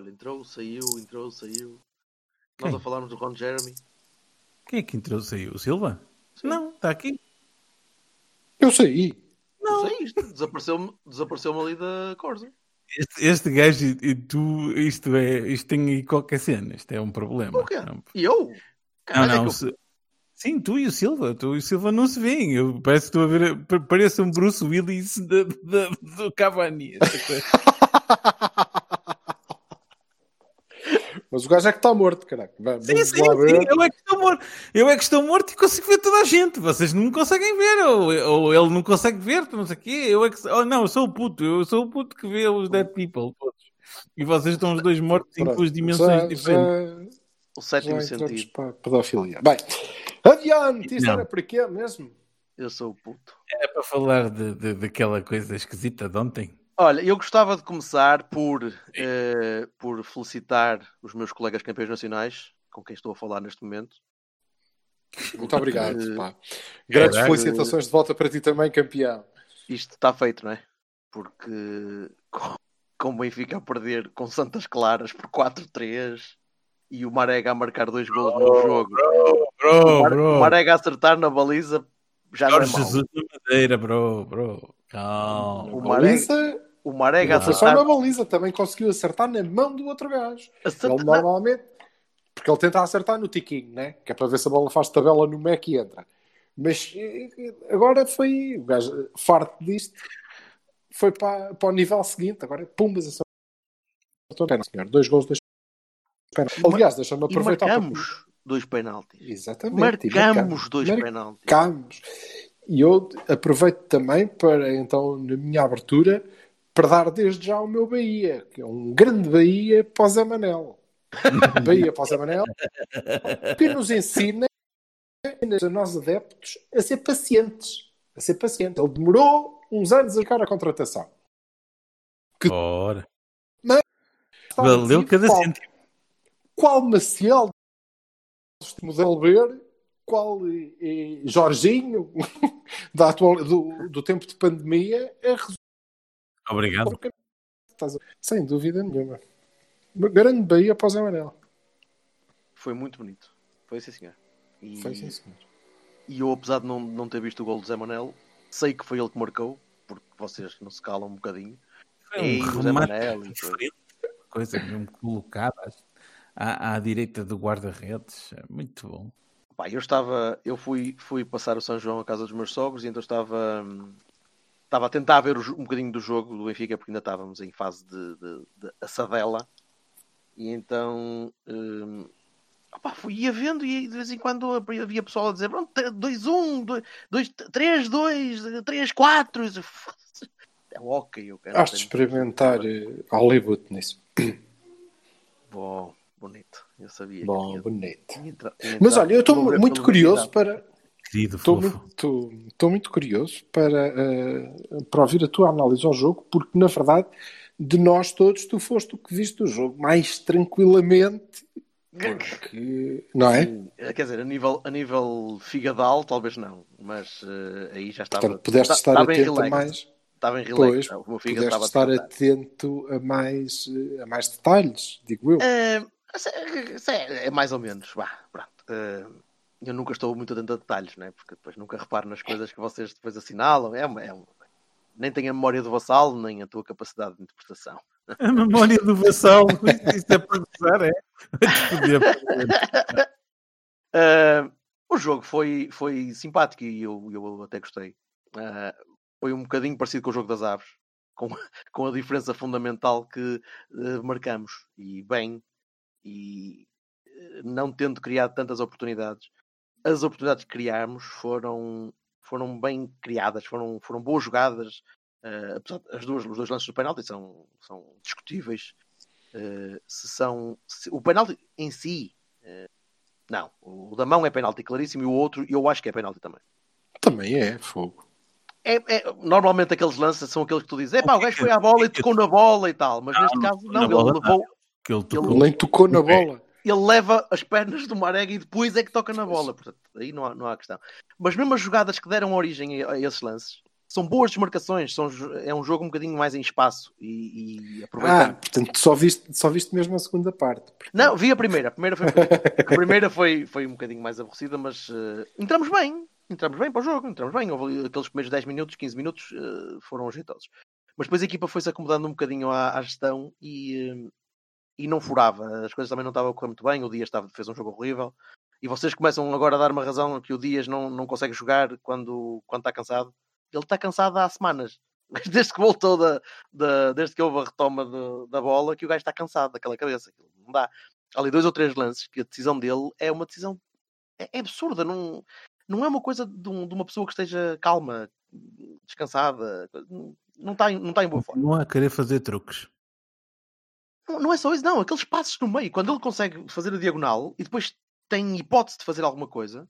Olha, 0.00 0.08
entrou, 0.08 0.42
saiu, 0.44 0.80
entrou, 0.98 1.30
saiu. 1.30 1.78
Nós 2.58 2.70
Quem? 2.70 2.76
a 2.76 2.80
falarmos 2.80 3.10
do 3.10 3.16
Ron 3.16 3.34
Jeremy. 3.34 3.74
Quem 4.66 4.78
é 4.78 4.82
que 4.82 4.96
entrou 4.96 5.20
saiu? 5.20 5.52
O 5.52 5.58
Silva? 5.58 6.00
Não, 6.42 6.70
está 6.70 6.88
aqui. 6.88 7.20
Eu 8.58 8.70
saí. 8.72 9.12
Não 9.60 9.86
desapareceu-me 10.32 10.90
desapareceu 11.06 11.60
ali 11.60 11.74
da 11.76 12.14
Corsa. 12.16 12.50
Este, 12.96 13.26
este 13.26 13.50
gajo 13.50 13.84
e, 13.84 13.90
e 14.10 14.14
tu, 14.14 14.72
isto 14.72 15.14
é, 15.14 15.40
isto 15.48 15.66
tem 15.68 15.86
aí 15.90 16.02
qualquer 16.02 16.40
cena, 16.40 16.74
isto 16.74 16.90
é 16.92 17.00
um 17.00 17.10
problema. 17.10 17.58
O 17.58 17.64
quê? 17.66 17.78
Não, 17.80 18.02
E 18.14 18.24
eu? 18.24 18.46
não, 18.48 18.54
Caralho, 19.04 19.32
é 19.32 19.36
não, 19.36 19.42
que 19.44 19.48
eu- 19.48 19.52
se- 19.52 19.76
Sim, 20.34 20.58
tu 20.58 20.78
e 20.78 20.86
o 20.86 20.90
Silva, 20.90 21.34
tu 21.34 21.54
e 21.54 21.58
o 21.58 21.62
Silva 21.62 21.92
não 21.92 22.06
se 22.06 22.18
veem. 22.18 22.54
Eu 22.54 22.80
parece 22.80 23.10
que 23.10 23.18
estou 23.18 23.22
a 23.24 23.26
ver, 23.26 23.66
pa- 23.66 23.80
parece 23.80 24.22
um 24.22 24.30
Bruce 24.30 24.64
Willis 24.64 25.18
do 25.18 26.32
Cavani. 26.34 26.94
Mas 31.30 31.46
o 31.46 31.48
gajo 31.48 31.68
é 31.68 31.72
que 31.72 31.78
está 31.78 31.94
morto, 31.94 32.26
caraca. 32.26 32.52
Sim, 32.82 33.04
sim, 33.04 33.20
lá 33.22 33.34
sim, 33.36 33.64
eu 33.68 33.82
é 33.82 33.88
que 33.88 33.96
estou 33.96 34.18
morto. 34.18 34.44
Eu 34.74 34.88
é 34.88 34.96
que 34.96 35.02
estou 35.04 35.22
morto 35.22 35.52
e 35.52 35.56
consigo 35.56 35.86
ver 35.86 35.98
toda 35.98 36.16
a 36.22 36.24
gente. 36.24 36.58
Vocês 36.58 36.92
não 36.92 37.04
me 37.04 37.12
conseguem 37.12 37.56
ver, 37.56 37.84
ou, 37.84 38.12
ou 38.12 38.54
ele 38.54 38.68
não 38.74 38.82
consegue 38.82 39.18
ver, 39.18 39.46
não 39.52 39.64
sei 39.64 39.76
o 39.76 39.78
quê. 39.78 40.06
Eu 40.08 40.24
é 40.24 40.30
que, 40.30 40.48
oh, 40.48 40.64
não, 40.64 40.82
eu 40.82 40.88
sou 40.88 41.04
o 41.04 41.12
puto, 41.12 41.44
eu 41.44 41.64
sou 41.64 41.84
o 41.84 41.88
puto 41.88 42.16
que 42.16 42.26
vê 42.28 42.48
os 42.48 42.68
dead 42.68 42.88
people 42.88 43.32
todos. 43.38 43.70
E 44.16 44.24
vocês 44.24 44.54
estão 44.56 44.74
os 44.74 44.82
dois 44.82 44.98
mortos 44.98 45.36
em 45.38 45.44
duas 45.44 45.70
dimensões 45.70 46.22
já- 46.22 46.26
diferentes. 46.26 47.14
já- 47.14 47.20
O 47.56 47.62
sétimo 47.62 48.00
já 48.00 48.18
sentido. 48.18 48.50
para 48.52 48.72
pedofilia. 48.72 49.40
Bem, 49.42 49.56
adiante. 50.24 50.96
Isto 50.96 51.06
Não. 51.06 51.12
era 51.14 51.24
para 51.24 51.42
quê 51.42 51.64
mesmo? 51.66 52.10
Eu 52.58 52.68
sou 52.70 52.90
o 52.90 52.94
puto. 52.94 53.34
Era 53.52 53.68
para 53.72 53.82
falar 53.82 54.30
de, 54.30 54.54
de- 54.54 54.74
daquela 54.74 55.22
coisa 55.22 55.54
esquisita 55.56 56.08
de 56.08 56.18
ontem. 56.18 56.58
Olha, 56.82 57.02
eu 57.02 57.14
gostava 57.14 57.58
de 57.58 57.62
começar 57.62 58.22
por, 58.22 58.72
eh, 58.94 59.68
por 59.76 60.02
felicitar 60.02 60.80
os 61.02 61.12
meus 61.12 61.30
colegas 61.30 61.60
campeões 61.60 61.90
nacionais, 61.90 62.52
com 62.70 62.82
quem 62.82 62.94
estou 62.94 63.12
a 63.12 63.14
falar 63.14 63.38
neste 63.42 63.62
momento. 63.62 63.96
Muito 65.36 65.54
obrigado. 65.54 66.00
Eh, 66.00 66.16
pá. 66.16 66.34
Grandes 66.88 67.16
Caraca. 67.16 67.34
felicitações 67.34 67.84
de 67.84 67.90
volta 67.90 68.14
para 68.14 68.30
ti 68.30 68.40
também, 68.40 68.70
campeão. 68.70 69.22
Isto 69.68 69.90
está 69.90 70.10
feito, 70.14 70.42
não 70.46 70.52
é? 70.52 70.62
Porque 71.10 72.10
com, 72.30 73.10
o 73.10 73.12
Benfica 73.12 73.58
a 73.58 73.60
perder 73.60 74.08
com 74.14 74.26
Santas 74.26 74.66
Claras 74.66 75.12
por 75.12 75.26
4-3 75.28 76.38
e 76.90 77.04
o 77.04 77.10
Marega 77.10 77.50
a 77.50 77.54
marcar 77.54 77.90
dois 77.90 78.08
gols 78.08 78.32
no 78.40 78.62
jogo. 78.62 78.90
Bro, 78.90 79.98
o, 79.98 80.02
Mar- 80.02 80.10
bro. 80.12 80.36
o 80.36 80.40
Marega 80.40 80.72
a 80.72 80.76
acertar 80.76 81.18
na 81.18 81.28
baliza 81.28 81.86
já 82.32 82.48
não 82.48 82.56
é 82.56 82.60
Jorge 82.60 82.72
mau. 82.72 82.82
Jesus 82.86 83.04
na 83.12 83.22
madeira, 83.34 83.76
bro, 83.76 84.24
bro. 84.24 84.74
Calma. 84.88 85.72
O 85.74 85.80
Marega, 85.86 86.26
Baliza, 86.26 86.69
o 86.84 86.92
Marega 86.92 87.36
a 87.36 87.38
não 87.38 87.44
foi 87.44 87.54
só 87.54 87.66
acertar, 87.66 87.84
na 87.86 87.94
baliza, 87.94 88.24
também 88.24 88.52
conseguiu 88.52 88.90
acertar 88.90 89.28
na 89.30 89.42
mão 89.42 89.74
do 89.74 89.86
outro 89.86 90.08
gajo. 90.08 90.50
acertar 90.64 90.90
Ele 90.92 91.04
normalmente, 91.04 91.62
porque 92.34 92.50
ele 92.50 92.58
tenta 92.58 92.80
acertar 92.82 93.18
no 93.18 93.28
tiquinho, 93.28 93.70
né? 93.72 93.92
que 94.04 94.12
é 94.12 94.14
para 94.14 94.26
ver 94.26 94.38
se 94.38 94.48
a 94.48 94.50
bola 94.50 94.70
faz 94.70 94.88
tabela 94.88 95.26
no 95.26 95.38
Mac 95.38 95.66
e 95.68 95.76
entra. 95.76 96.06
Mas 96.56 96.92
agora 97.70 98.06
foi 98.06 98.56
o 98.58 98.64
gajo 98.64 99.08
farto 99.16 99.62
disto, 99.64 99.98
foi 100.92 101.12
para, 101.12 101.54
para 101.54 101.68
o 101.68 101.72
nível 101.72 102.02
seguinte. 102.04 102.44
Agora, 102.44 102.66
pumbas, 102.66 103.06
acertou. 103.06 104.46
Pena, 104.46 104.62
senhor. 104.64 104.88
Dois 104.88 105.08
gols, 105.08 105.26
dois 105.26 105.38
pena. 106.34 106.48
Aliás, 106.72 106.94
deixa-me 106.94 107.22
e 107.22 107.24
aproveitar. 107.26 107.66
para- 107.66 107.80
marcamos 107.80 108.24
dois 108.44 108.64
penaltis. 108.64 109.20
Exatamente. 109.20 110.06
e 110.06 110.14
Marcamos 110.14 110.68
dois 110.68 110.88
penaltis. 110.90 111.40
marcamos. 111.46 112.02
E 112.68 112.80
eu 112.80 113.08
aproveito 113.28 113.78
também 113.88 114.26
para, 114.28 114.72
então, 114.74 115.16
na 115.16 115.36
minha 115.36 115.62
abertura, 115.62 116.22
para 116.72 116.88
dar 116.88 117.10
desde 117.10 117.46
já 117.46 117.60
o 117.60 117.66
meu 117.66 117.86
Bahia, 117.86 118.46
que 118.52 118.60
é 118.60 118.66
um 118.66 118.92
grande 118.92 119.28
Bahia 119.28 119.86
Zé 120.08 120.24
Manel. 120.24 120.78
Bahia 121.66 121.92
Zé 122.06 122.16
Manel, 122.16 122.44
que 123.58 123.68
nos 123.68 123.90
ensina, 123.90 124.46
a 125.62 125.68
nós 125.68 125.96
adeptos, 125.96 126.58
a 126.74 126.80
ser 126.80 126.98
pacientes. 126.98 127.90
A 128.14 128.20
ser 128.20 128.34
pacientes. 128.34 128.82
Ele 128.82 128.92
demorou 128.92 129.60
uns 129.70 129.92
anos 129.92 130.16
a 130.16 130.20
ficar 130.20 130.40
a 130.42 130.46
contratação. 130.46 131.10
Ora. 132.50 133.06
Está 133.62 134.62
Valeu 134.62 135.06
cada 135.06 135.26
qual- 135.26 135.42
cêntimo. 135.42 135.66
Qual 136.56 136.82
Maciel 136.82 137.48
de 138.62 138.84
modelo 138.84 139.18
ver, 139.20 139.62
qual 140.04 140.38
eh, 140.46 141.22
Jorginho 141.24 142.12
da 142.94 143.08
atual, 143.08 143.36
do, 143.36 143.88
do 143.88 144.02
tempo 144.02 144.26
de 144.26 144.34
pandemia 144.34 145.16
é 145.22 145.34
Obrigado. 146.50 146.98
A- 147.82 147.88
Sem 148.20 148.44
dúvida 148.44 148.82
nenhuma. 148.82 149.18
Uma 149.94 150.08
grande 150.08 150.42
Bahia 150.42 150.74
para 150.74 150.86
o 150.86 150.90
Zé 150.90 151.00
Manel. 151.00 151.34
Foi 152.54 152.74
muito 152.74 152.98
bonito. 152.98 153.34
Foi 153.66 153.78
assim, 153.78 153.92
senhor. 153.92 154.14
E, 154.60 154.82
Foi 154.82 154.94
sim, 154.94 155.08
senhor. 155.10 155.36
e 156.06 156.20
eu, 156.20 156.30
apesar 156.30 156.58
de 156.60 156.66
não, 156.66 156.78
não 156.80 157.08
ter 157.08 157.20
visto 157.20 157.40
o 157.40 157.44
gol 157.44 157.60
do 157.60 157.66
Zé 157.66 157.76
Manel, 157.76 158.14
sei 158.50 158.74
que 158.74 158.84
foi 158.84 158.98
ele 158.98 159.08
que 159.08 159.18
marcou, 159.18 159.58
porque 159.86 160.04
vocês 160.18 160.56
não 160.60 160.70
se 160.70 160.82
calam 160.82 161.08
um 161.08 161.14
bocadinho. 161.14 161.58
Foi 162.12 162.20
um 162.20 162.42
o 162.58 162.62
Zé 162.62 162.68
remate 162.68 162.92
Manel 162.92 163.24
e 163.24 163.28
diferente. 163.32 163.72
Coisa 164.28 164.58
mesmo 164.60 164.86
colocada 164.92 165.72
à, 166.36 166.74
à 166.74 166.78
direita 166.78 167.24
do 167.24 167.36
guarda-redes. 167.36 168.32
É 168.34 168.42
Muito 168.48 168.86
bom. 168.88 169.10
Pá, 169.56 169.68
eu 169.68 169.78
estava, 169.78 170.38
eu 170.44 170.56
fui, 170.56 170.94
fui 170.98 171.24
passar 171.24 171.56
o 171.56 171.60
São 171.60 171.78
João 171.78 171.98
à 172.00 172.04
casa 172.04 172.22
dos 172.22 172.32
meus 172.32 172.52
sogros 172.52 172.84
e 172.84 172.88
então 172.88 173.00
estava, 173.00 173.62
hum, 173.64 173.92
estava 174.70 174.86
a 174.86 174.88
tentar 174.88 175.20
ver 175.20 175.36
um 175.36 175.64
bocadinho 175.64 175.90
do 175.90 175.98
jogo 175.98 176.36
do 176.36 176.44
Benfica 176.44 176.78
porque 176.78 176.92
ainda 176.92 177.00
estávamos 177.00 177.40
em 177.40 177.50
fase 177.50 177.84
de, 177.84 178.14
de, 178.14 178.46
de 178.56 178.72
assadela 178.80 179.46
e 180.36 180.48
então 180.48 181.32
hum, 181.48 182.08
opá, 182.72 182.92
fui 182.94 183.14
ia 183.14 183.32
vendo 183.32 183.66
e 183.66 183.88
de 183.88 183.94
vez 183.96 184.12
em 184.12 184.18
quando 184.18 184.52
havia 184.54 185.02
pessoal 185.02 185.30
a 185.30 185.32
dizer 185.32 185.48
pronto, 185.48 185.72
2-1, 185.74 186.64
3-2, 187.50 188.62
3-4 188.62 189.42
e 189.42 189.56
eu, 189.58 189.62
"Foda-se, 189.64 190.30
é 190.70 190.80
ok, 190.80 191.24
eu 191.32 191.38
quero 191.38 191.58
Has 191.58 191.70
de 191.70 191.76
experimentar 191.76 192.64
eh, 192.64 193.02
Hollywood 193.10 193.64
nisso. 193.70 194.00
Bom, 195.50 195.92
bonito, 196.16 196.64
eu 196.78 196.88
sabia 196.88 197.26
Bom, 197.26 197.48
tinha- 197.48 197.62
bonito. 197.62 198.04
tinha 198.06 198.32
tinha 198.32 198.78
Mas 198.80 198.96
olha, 198.96 199.14
eu 199.14 199.20
estou 199.20 199.58
muito 199.58 199.82
curioso 199.82 200.30
para. 200.30 200.64
Querido 201.10 201.36
Estou 201.36 201.60
fofo. 201.60 201.78
muito, 201.78 202.32
estou 202.46 202.70
muito 202.70 202.90
curioso 202.90 203.44
para, 203.50 203.88
eh, 203.88 204.54
para 204.88 205.00
ouvir 205.00 205.24
a 205.24 205.28
tua 205.28 205.48
análise 205.48 205.84
ao 205.84 205.92
jogo, 205.92 206.24
porque 206.30 206.56
na 206.56 206.68
verdade, 206.68 207.08
de 207.58 207.78
nós 207.78 208.12
todos, 208.12 208.46
tu 208.46 208.60
foste 208.60 208.94
o 208.94 208.98
que 208.98 209.12
viste 209.12 209.42
o 209.42 209.46
jogo 209.46 209.80
mais 209.82 210.20
tranquilamente. 210.20 211.44
Porque, 211.92 213.04
não 213.12 213.28
é? 213.28 213.44
Sim, 213.44 213.68
eh, 213.76 213.92
quer 213.92 214.04
dizer, 214.04 214.20
a 214.20 214.24
nível, 214.24 214.60
a 214.62 214.70
nível 214.70 215.38
figadal, 215.40 216.04
talvez 216.04 216.36
não, 216.36 216.64
mas 216.78 217.24
eh, 217.24 217.76
aí 217.76 217.90
já 217.90 218.04
estava. 218.04 218.20
Portanto, 218.20 218.44
pudeste 218.44 218.72
estar 218.72 218.92
estava 218.92 219.12
em 219.12 219.16
atento 219.16 219.30
a 219.32 219.42
relax, 219.42 219.50
mais. 219.50 219.88
Estava 220.14 220.40
em 220.40 220.44
relax, 220.44 220.70
Pois, 220.70 220.88
não, 220.90 221.02
pudeste 221.02 221.44
estava 221.44 221.64
estar 221.64 221.90
a 221.90 221.94
atento 221.96 222.86
a 222.88 223.00
mais, 223.00 223.64
a 224.00 224.06
mais 224.06 224.28
detalhes, 224.28 225.00
digo 225.04 225.32
eu. 225.32 225.38
É 225.42 227.30
mais 227.30 227.50
ou 227.50 227.58
menos, 227.58 227.90
vá, 227.96 228.08
pronto. 228.30 228.48
Eh, 228.68 229.06
eu 229.62 229.74
nunca 229.74 229.92
estou 229.92 230.14
muito 230.14 230.32
atento 230.32 230.54
a 230.54 230.56
detalhes, 230.56 230.96
né? 230.96 231.10
porque 231.12 231.34
depois 231.34 231.56
nunca 231.56 231.76
reparo 231.76 232.08
nas 232.08 232.22
coisas 232.22 232.50
que 232.52 232.60
vocês 232.60 232.94
depois 232.94 233.16
assinalam. 233.16 233.74
É 233.74 233.84
uma, 233.84 234.02
é 234.02 234.12
uma- 234.12 234.26
Nem 234.96 235.12
tenho 235.12 235.30
a 235.30 235.34
memória 235.34 235.62
do 235.62 235.70
vassalo, 235.70 236.20
nem 236.20 236.42
a 236.42 236.46
tua 236.46 236.64
capacidade 236.64 237.16
de 237.16 237.22
interpretação. 237.22 237.78
A 238.18 238.32
memória 238.32 238.78
do 238.78 238.94
vassalo. 238.96 239.48
Isto 239.94 240.14
é 240.14 240.18
para 240.18 240.38
gozar, 240.38 240.82
é? 240.82 240.92
Uh, 243.94 244.52
o 244.88 244.96
jogo 244.96 245.22
foi, 245.22 245.68
foi 245.70 246.12
simpático 246.14 246.64
e 246.64 246.82
eu, 246.82 247.08
eu 247.12 247.42
até 247.42 247.60
gostei. 247.60 247.94
Uh, 248.34 248.74
foi 249.20 249.32
um 249.32 249.42
bocadinho 249.42 249.76
parecido 249.76 250.02
com 250.02 250.10
o 250.10 250.12
jogo 250.12 250.28
das 250.28 250.42
aves, 250.42 250.66
com, 251.14 251.28
com 251.72 251.86
a 251.86 251.92
diferença 251.92 252.32
fundamental 252.32 253.06
que 253.06 253.40
uh, 253.72 254.02
marcamos. 254.02 254.66
E 254.78 255.02
bem, 255.02 255.42
e 256.04 256.66
não 257.44 257.70
tendo 257.72 258.00
criado 258.00 258.34
tantas 258.34 258.60
oportunidades. 258.60 259.30
As 259.84 260.02
oportunidades 260.02 260.44
que 260.44 260.50
criámos 260.50 261.04
foram, 261.04 261.92
foram 262.22 262.60
bem 262.60 262.92
criadas, 263.02 263.44
foram, 263.44 263.78
foram 263.82 264.00
boas 264.00 264.22
jogadas. 264.24 264.82
eh, 265.22 265.54
apesar 265.56 265.78
de- 265.80 265.96
as 265.96 266.06
duas, 266.06 266.24
os 266.24 266.36
dois 266.36 266.48
lances 266.48 266.66
do 266.66 266.72
penalti 266.72 267.02
são, 267.02 267.46
são 267.60 267.84
discutíveis. 268.02 268.72
eh, 269.34 269.80
se 269.86 270.08
são 270.08 270.58
se- 270.66 270.88
o 270.90 271.00
penalti 271.00 271.38
em 271.58 271.70
si, 271.70 272.14
eh, 272.42 272.68
não. 273.30 273.50
O 273.60 273.94
da 273.94 274.04
mão 274.06 274.24
é 274.26 274.30
penalti 274.30 274.62
claríssimo 274.62 275.04
e 275.04 275.06
o 275.06 275.12
outro 275.12 275.44
eu 275.48 275.68
acho 275.68 275.82
que 275.82 275.88
é 275.88 275.92
penalti 275.92 276.18
também. 276.20 276.40
Também 277.00 277.34
é, 277.34 277.58
fogo. 277.58 278.04
É, 278.64 278.74
é- 278.76 279.12
normalmente 279.22 279.72
aqueles 279.74 279.96
lances 279.96 280.28
são 280.30 280.42
aqueles 280.42 280.62
que 280.64 280.68
tu 280.68 280.76
dizes, 280.78 280.94
é 280.94 281.02
pá, 281.02 281.14
o 281.16 281.20
gajo 281.20 281.36
foi 281.36 281.50
à 281.50 281.58
bola 281.60 281.84
e 281.84 281.88
tocou 282.10 282.14
na 282.14 282.26
bola 282.26 282.68
e 282.70 282.74
tal, 282.74 283.00
mas 283.02 283.16
neste 283.18 283.36
Não, 283.36 283.42
caso 283.42 283.60
tocou 283.60 283.72
não, 283.72 283.84
ele 283.84 283.92
bola, 283.94 284.12
levou, 284.14 284.44
Que 284.84 284.92
ele 284.94 285.04
tocou. 285.04 285.38
Nem 285.38 285.52
tocou 285.52 285.86
na 285.88 286.00
Ok. 286.00 286.26
bola. 286.26 286.42
Ele 286.64 286.80
leva 286.80 287.26
as 287.30 287.42
pernas 287.42 287.86
do 287.86 287.96
Marega 287.96 288.32
e 288.32 288.38
depois 288.38 288.76
é 288.76 288.82
que 288.82 288.92
toca 288.92 289.12
na 289.12 289.24
bola. 289.26 289.54
Portanto, 289.54 289.78
aí 289.96 290.12
não 290.12 290.24
há, 290.26 290.34
não 290.34 290.46
há 290.46 290.56
questão. 290.56 290.78
Mas 291.18 291.36
mesmo 291.36 291.54
as 291.54 291.60
jogadas 291.60 291.98
que 291.98 292.08
deram 292.08 292.32
origem 292.34 292.82
a, 292.82 292.98
esses 292.98 293.20
lances 293.20 293.62
são 293.88 294.06
boas 294.06 294.30
desmarcações. 294.30 294.94
São, 294.94 295.08
é 295.44 295.52
um 295.54 295.64
jogo 295.64 295.82
um 295.84 295.88
bocadinho 295.88 296.16
mais 296.16 296.34
em 296.34 296.40
espaço 296.40 296.92
e, 297.00 297.80
e 297.80 297.84
Ah, 297.94 298.32
portanto, 298.34 298.78
só 298.78 298.94
viste, 298.94 299.36
só 299.36 299.48
viste 299.48 299.74
mesmo 299.74 299.96
a 299.96 299.98
segunda 299.98 300.30
parte. 300.30 300.72
Não, 300.94 301.16
vi 301.16 301.30
a 301.30 301.36
primeira. 301.36 301.68
A 301.68 301.72
primeira 301.72 301.96
foi, 301.96 302.06
um 302.06 302.10
bocadinho- 302.10 302.40
a 302.58 302.64
primeira 302.64 303.10
foi, 303.10 303.46
foi 303.46 303.66
um 303.66 303.72
bocadinho 303.72 304.00
mais 304.02 304.20
aborrecida, 304.20 304.56
mas 304.56 304.88
eh, 304.90 305.26
entramos 305.38 305.68
bem. 305.68 306.06
Entramos 306.30 306.58
bem 306.60 306.70
para 306.70 306.80
o 306.80 306.84
jogo. 306.84 307.08
Entramos 307.08 307.34
bem. 307.34 307.50
Houve 307.50 307.84
aqueles 307.86 308.08
primeiros 308.08 308.30
10 308.30 308.44
minutos, 308.44 308.76
15 308.76 308.96
minutos 308.96 309.32
eh, 309.34 309.78
foram 309.82 310.06
ajeitosos. 310.06 310.48
Mas 310.96 311.06
depois 311.08 311.22
a 311.22 311.24
equipa 311.24 311.48
foi-se 311.48 311.68
acomodando 311.68 312.06
um 312.06 312.10
bocadinho 312.10 312.50
à, 312.50 312.78
à 312.78 312.82
gestão 312.82 313.32
e, 313.42 313.90
eh, 313.90 314.08
e 314.84 314.86
não 314.86 315.00
furava. 315.00 315.64
As 315.64 315.74
coisas 315.74 315.88
também 315.88 316.02
não 316.04 316.10
estavam 316.10 316.30
a 316.30 316.34
correr 316.34 316.48
muito 316.48 316.64
bem. 316.64 316.82
O 316.84 316.88
Dias 316.88 317.06
estava, 317.08 317.28
fez 317.28 317.48
um 317.48 317.54
jogo 317.54 317.70
horrível. 317.70 318.14
E 318.62 318.68
vocês 318.68 318.94
começam 318.94 319.32
agora 319.34 319.56
a 319.56 319.58
dar 319.58 319.70
uma 319.72 319.84
razão 319.84 320.20
que 320.20 320.32
o 320.34 320.38
Dias 320.38 320.68
não, 320.68 320.90
não 320.90 321.06
consegue 321.06 321.32
jogar 321.32 321.76
quando, 321.78 322.42
quando 322.46 322.60
está 322.60 322.72
cansado. 322.72 323.14
Ele 323.52 323.62
está 323.62 323.76
cansado 323.78 324.16
há 324.18 324.28
semanas. 324.28 324.78
Desde 325.26 325.52
que 325.52 325.60
voltou 325.60 325.96
da, 325.96 326.20
da- 326.52 326.92
desde 326.92 327.16
que 327.16 327.22
houve 327.22 327.38
a 327.40 327.44
retoma 327.44 327.84
de- 327.84 328.30
da 328.30 328.40
bola, 328.40 328.76
que 328.76 328.84
o 328.84 328.88
gajo 328.88 328.98
está 328.98 329.12
cansado 329.12 329.52
daquela 329.52 329.76
cabeça. 329.76 330.12
Não 330.44 330.52
dá. 330.52 330.70
Há 331.16 331.20
ali 331.20 331.30
dois 331.32 331.44
ou 331.44 331.50
três 331.50 331.74
lances 331.74 332.06
que 332.06 332.20
a 332.20 332.24
decisão 332.24 332.56
dele 332.58 332.90
é 332.98 333.10
uma 333.10 333.26
decisão 333.26 333.58
é, 334.20 334.28
é 334.32 334.38
absurda. 334.38 334.84
Não, 334.84 335.24
não 335.68 335.84
é 335.84 335.88
uma 335.88 336.00
coisa 336.00 336.24
de, 336.24 336.48
um- 336.48 336.66
de 336.68 336.74
uma 336.74 336.84
pessoa 336.84 337.04
que 337.06 337.12
esteja 337.12 337.58
calma, 337.60 338.08
descansada. 338.86 339.68
Não 340.38 340.52
está, 340.52 340.70
não 340.70 340.90
está 340.90 341.04
em 341.04 341.08
boa 341.08 341.22
forma. 341.22 341.42
Não 341.42 341.54
há 341.54 341.64
querer 341.66 341.90
fazer 341.90 342.20
truques. 342.20 342.68
Não, 344.18 344.32
é 344.32 344.36
só 344.36 344.52
isso, 344.52 344.64
não. 344.64 344.80
Aqueles 344.80 345.04
passos 345.04 345.38
no 345.40 345.48
meio, 345.48 345.70
quando 345.70 345.92
ele 345.92 346.00
consegue 346.00 346.50
fazer 346.50 346.74
a 346.74 346.78
diagonal 346.78 347.34
e 347.38 347.44
depois 347.44 347.74
tem 348.08 348.36
hipótese 348.36 348.78
de 348.78 348.84
fazer 348.84 349.04
alguma 349.04 349.28
coisa, 349.28 349.68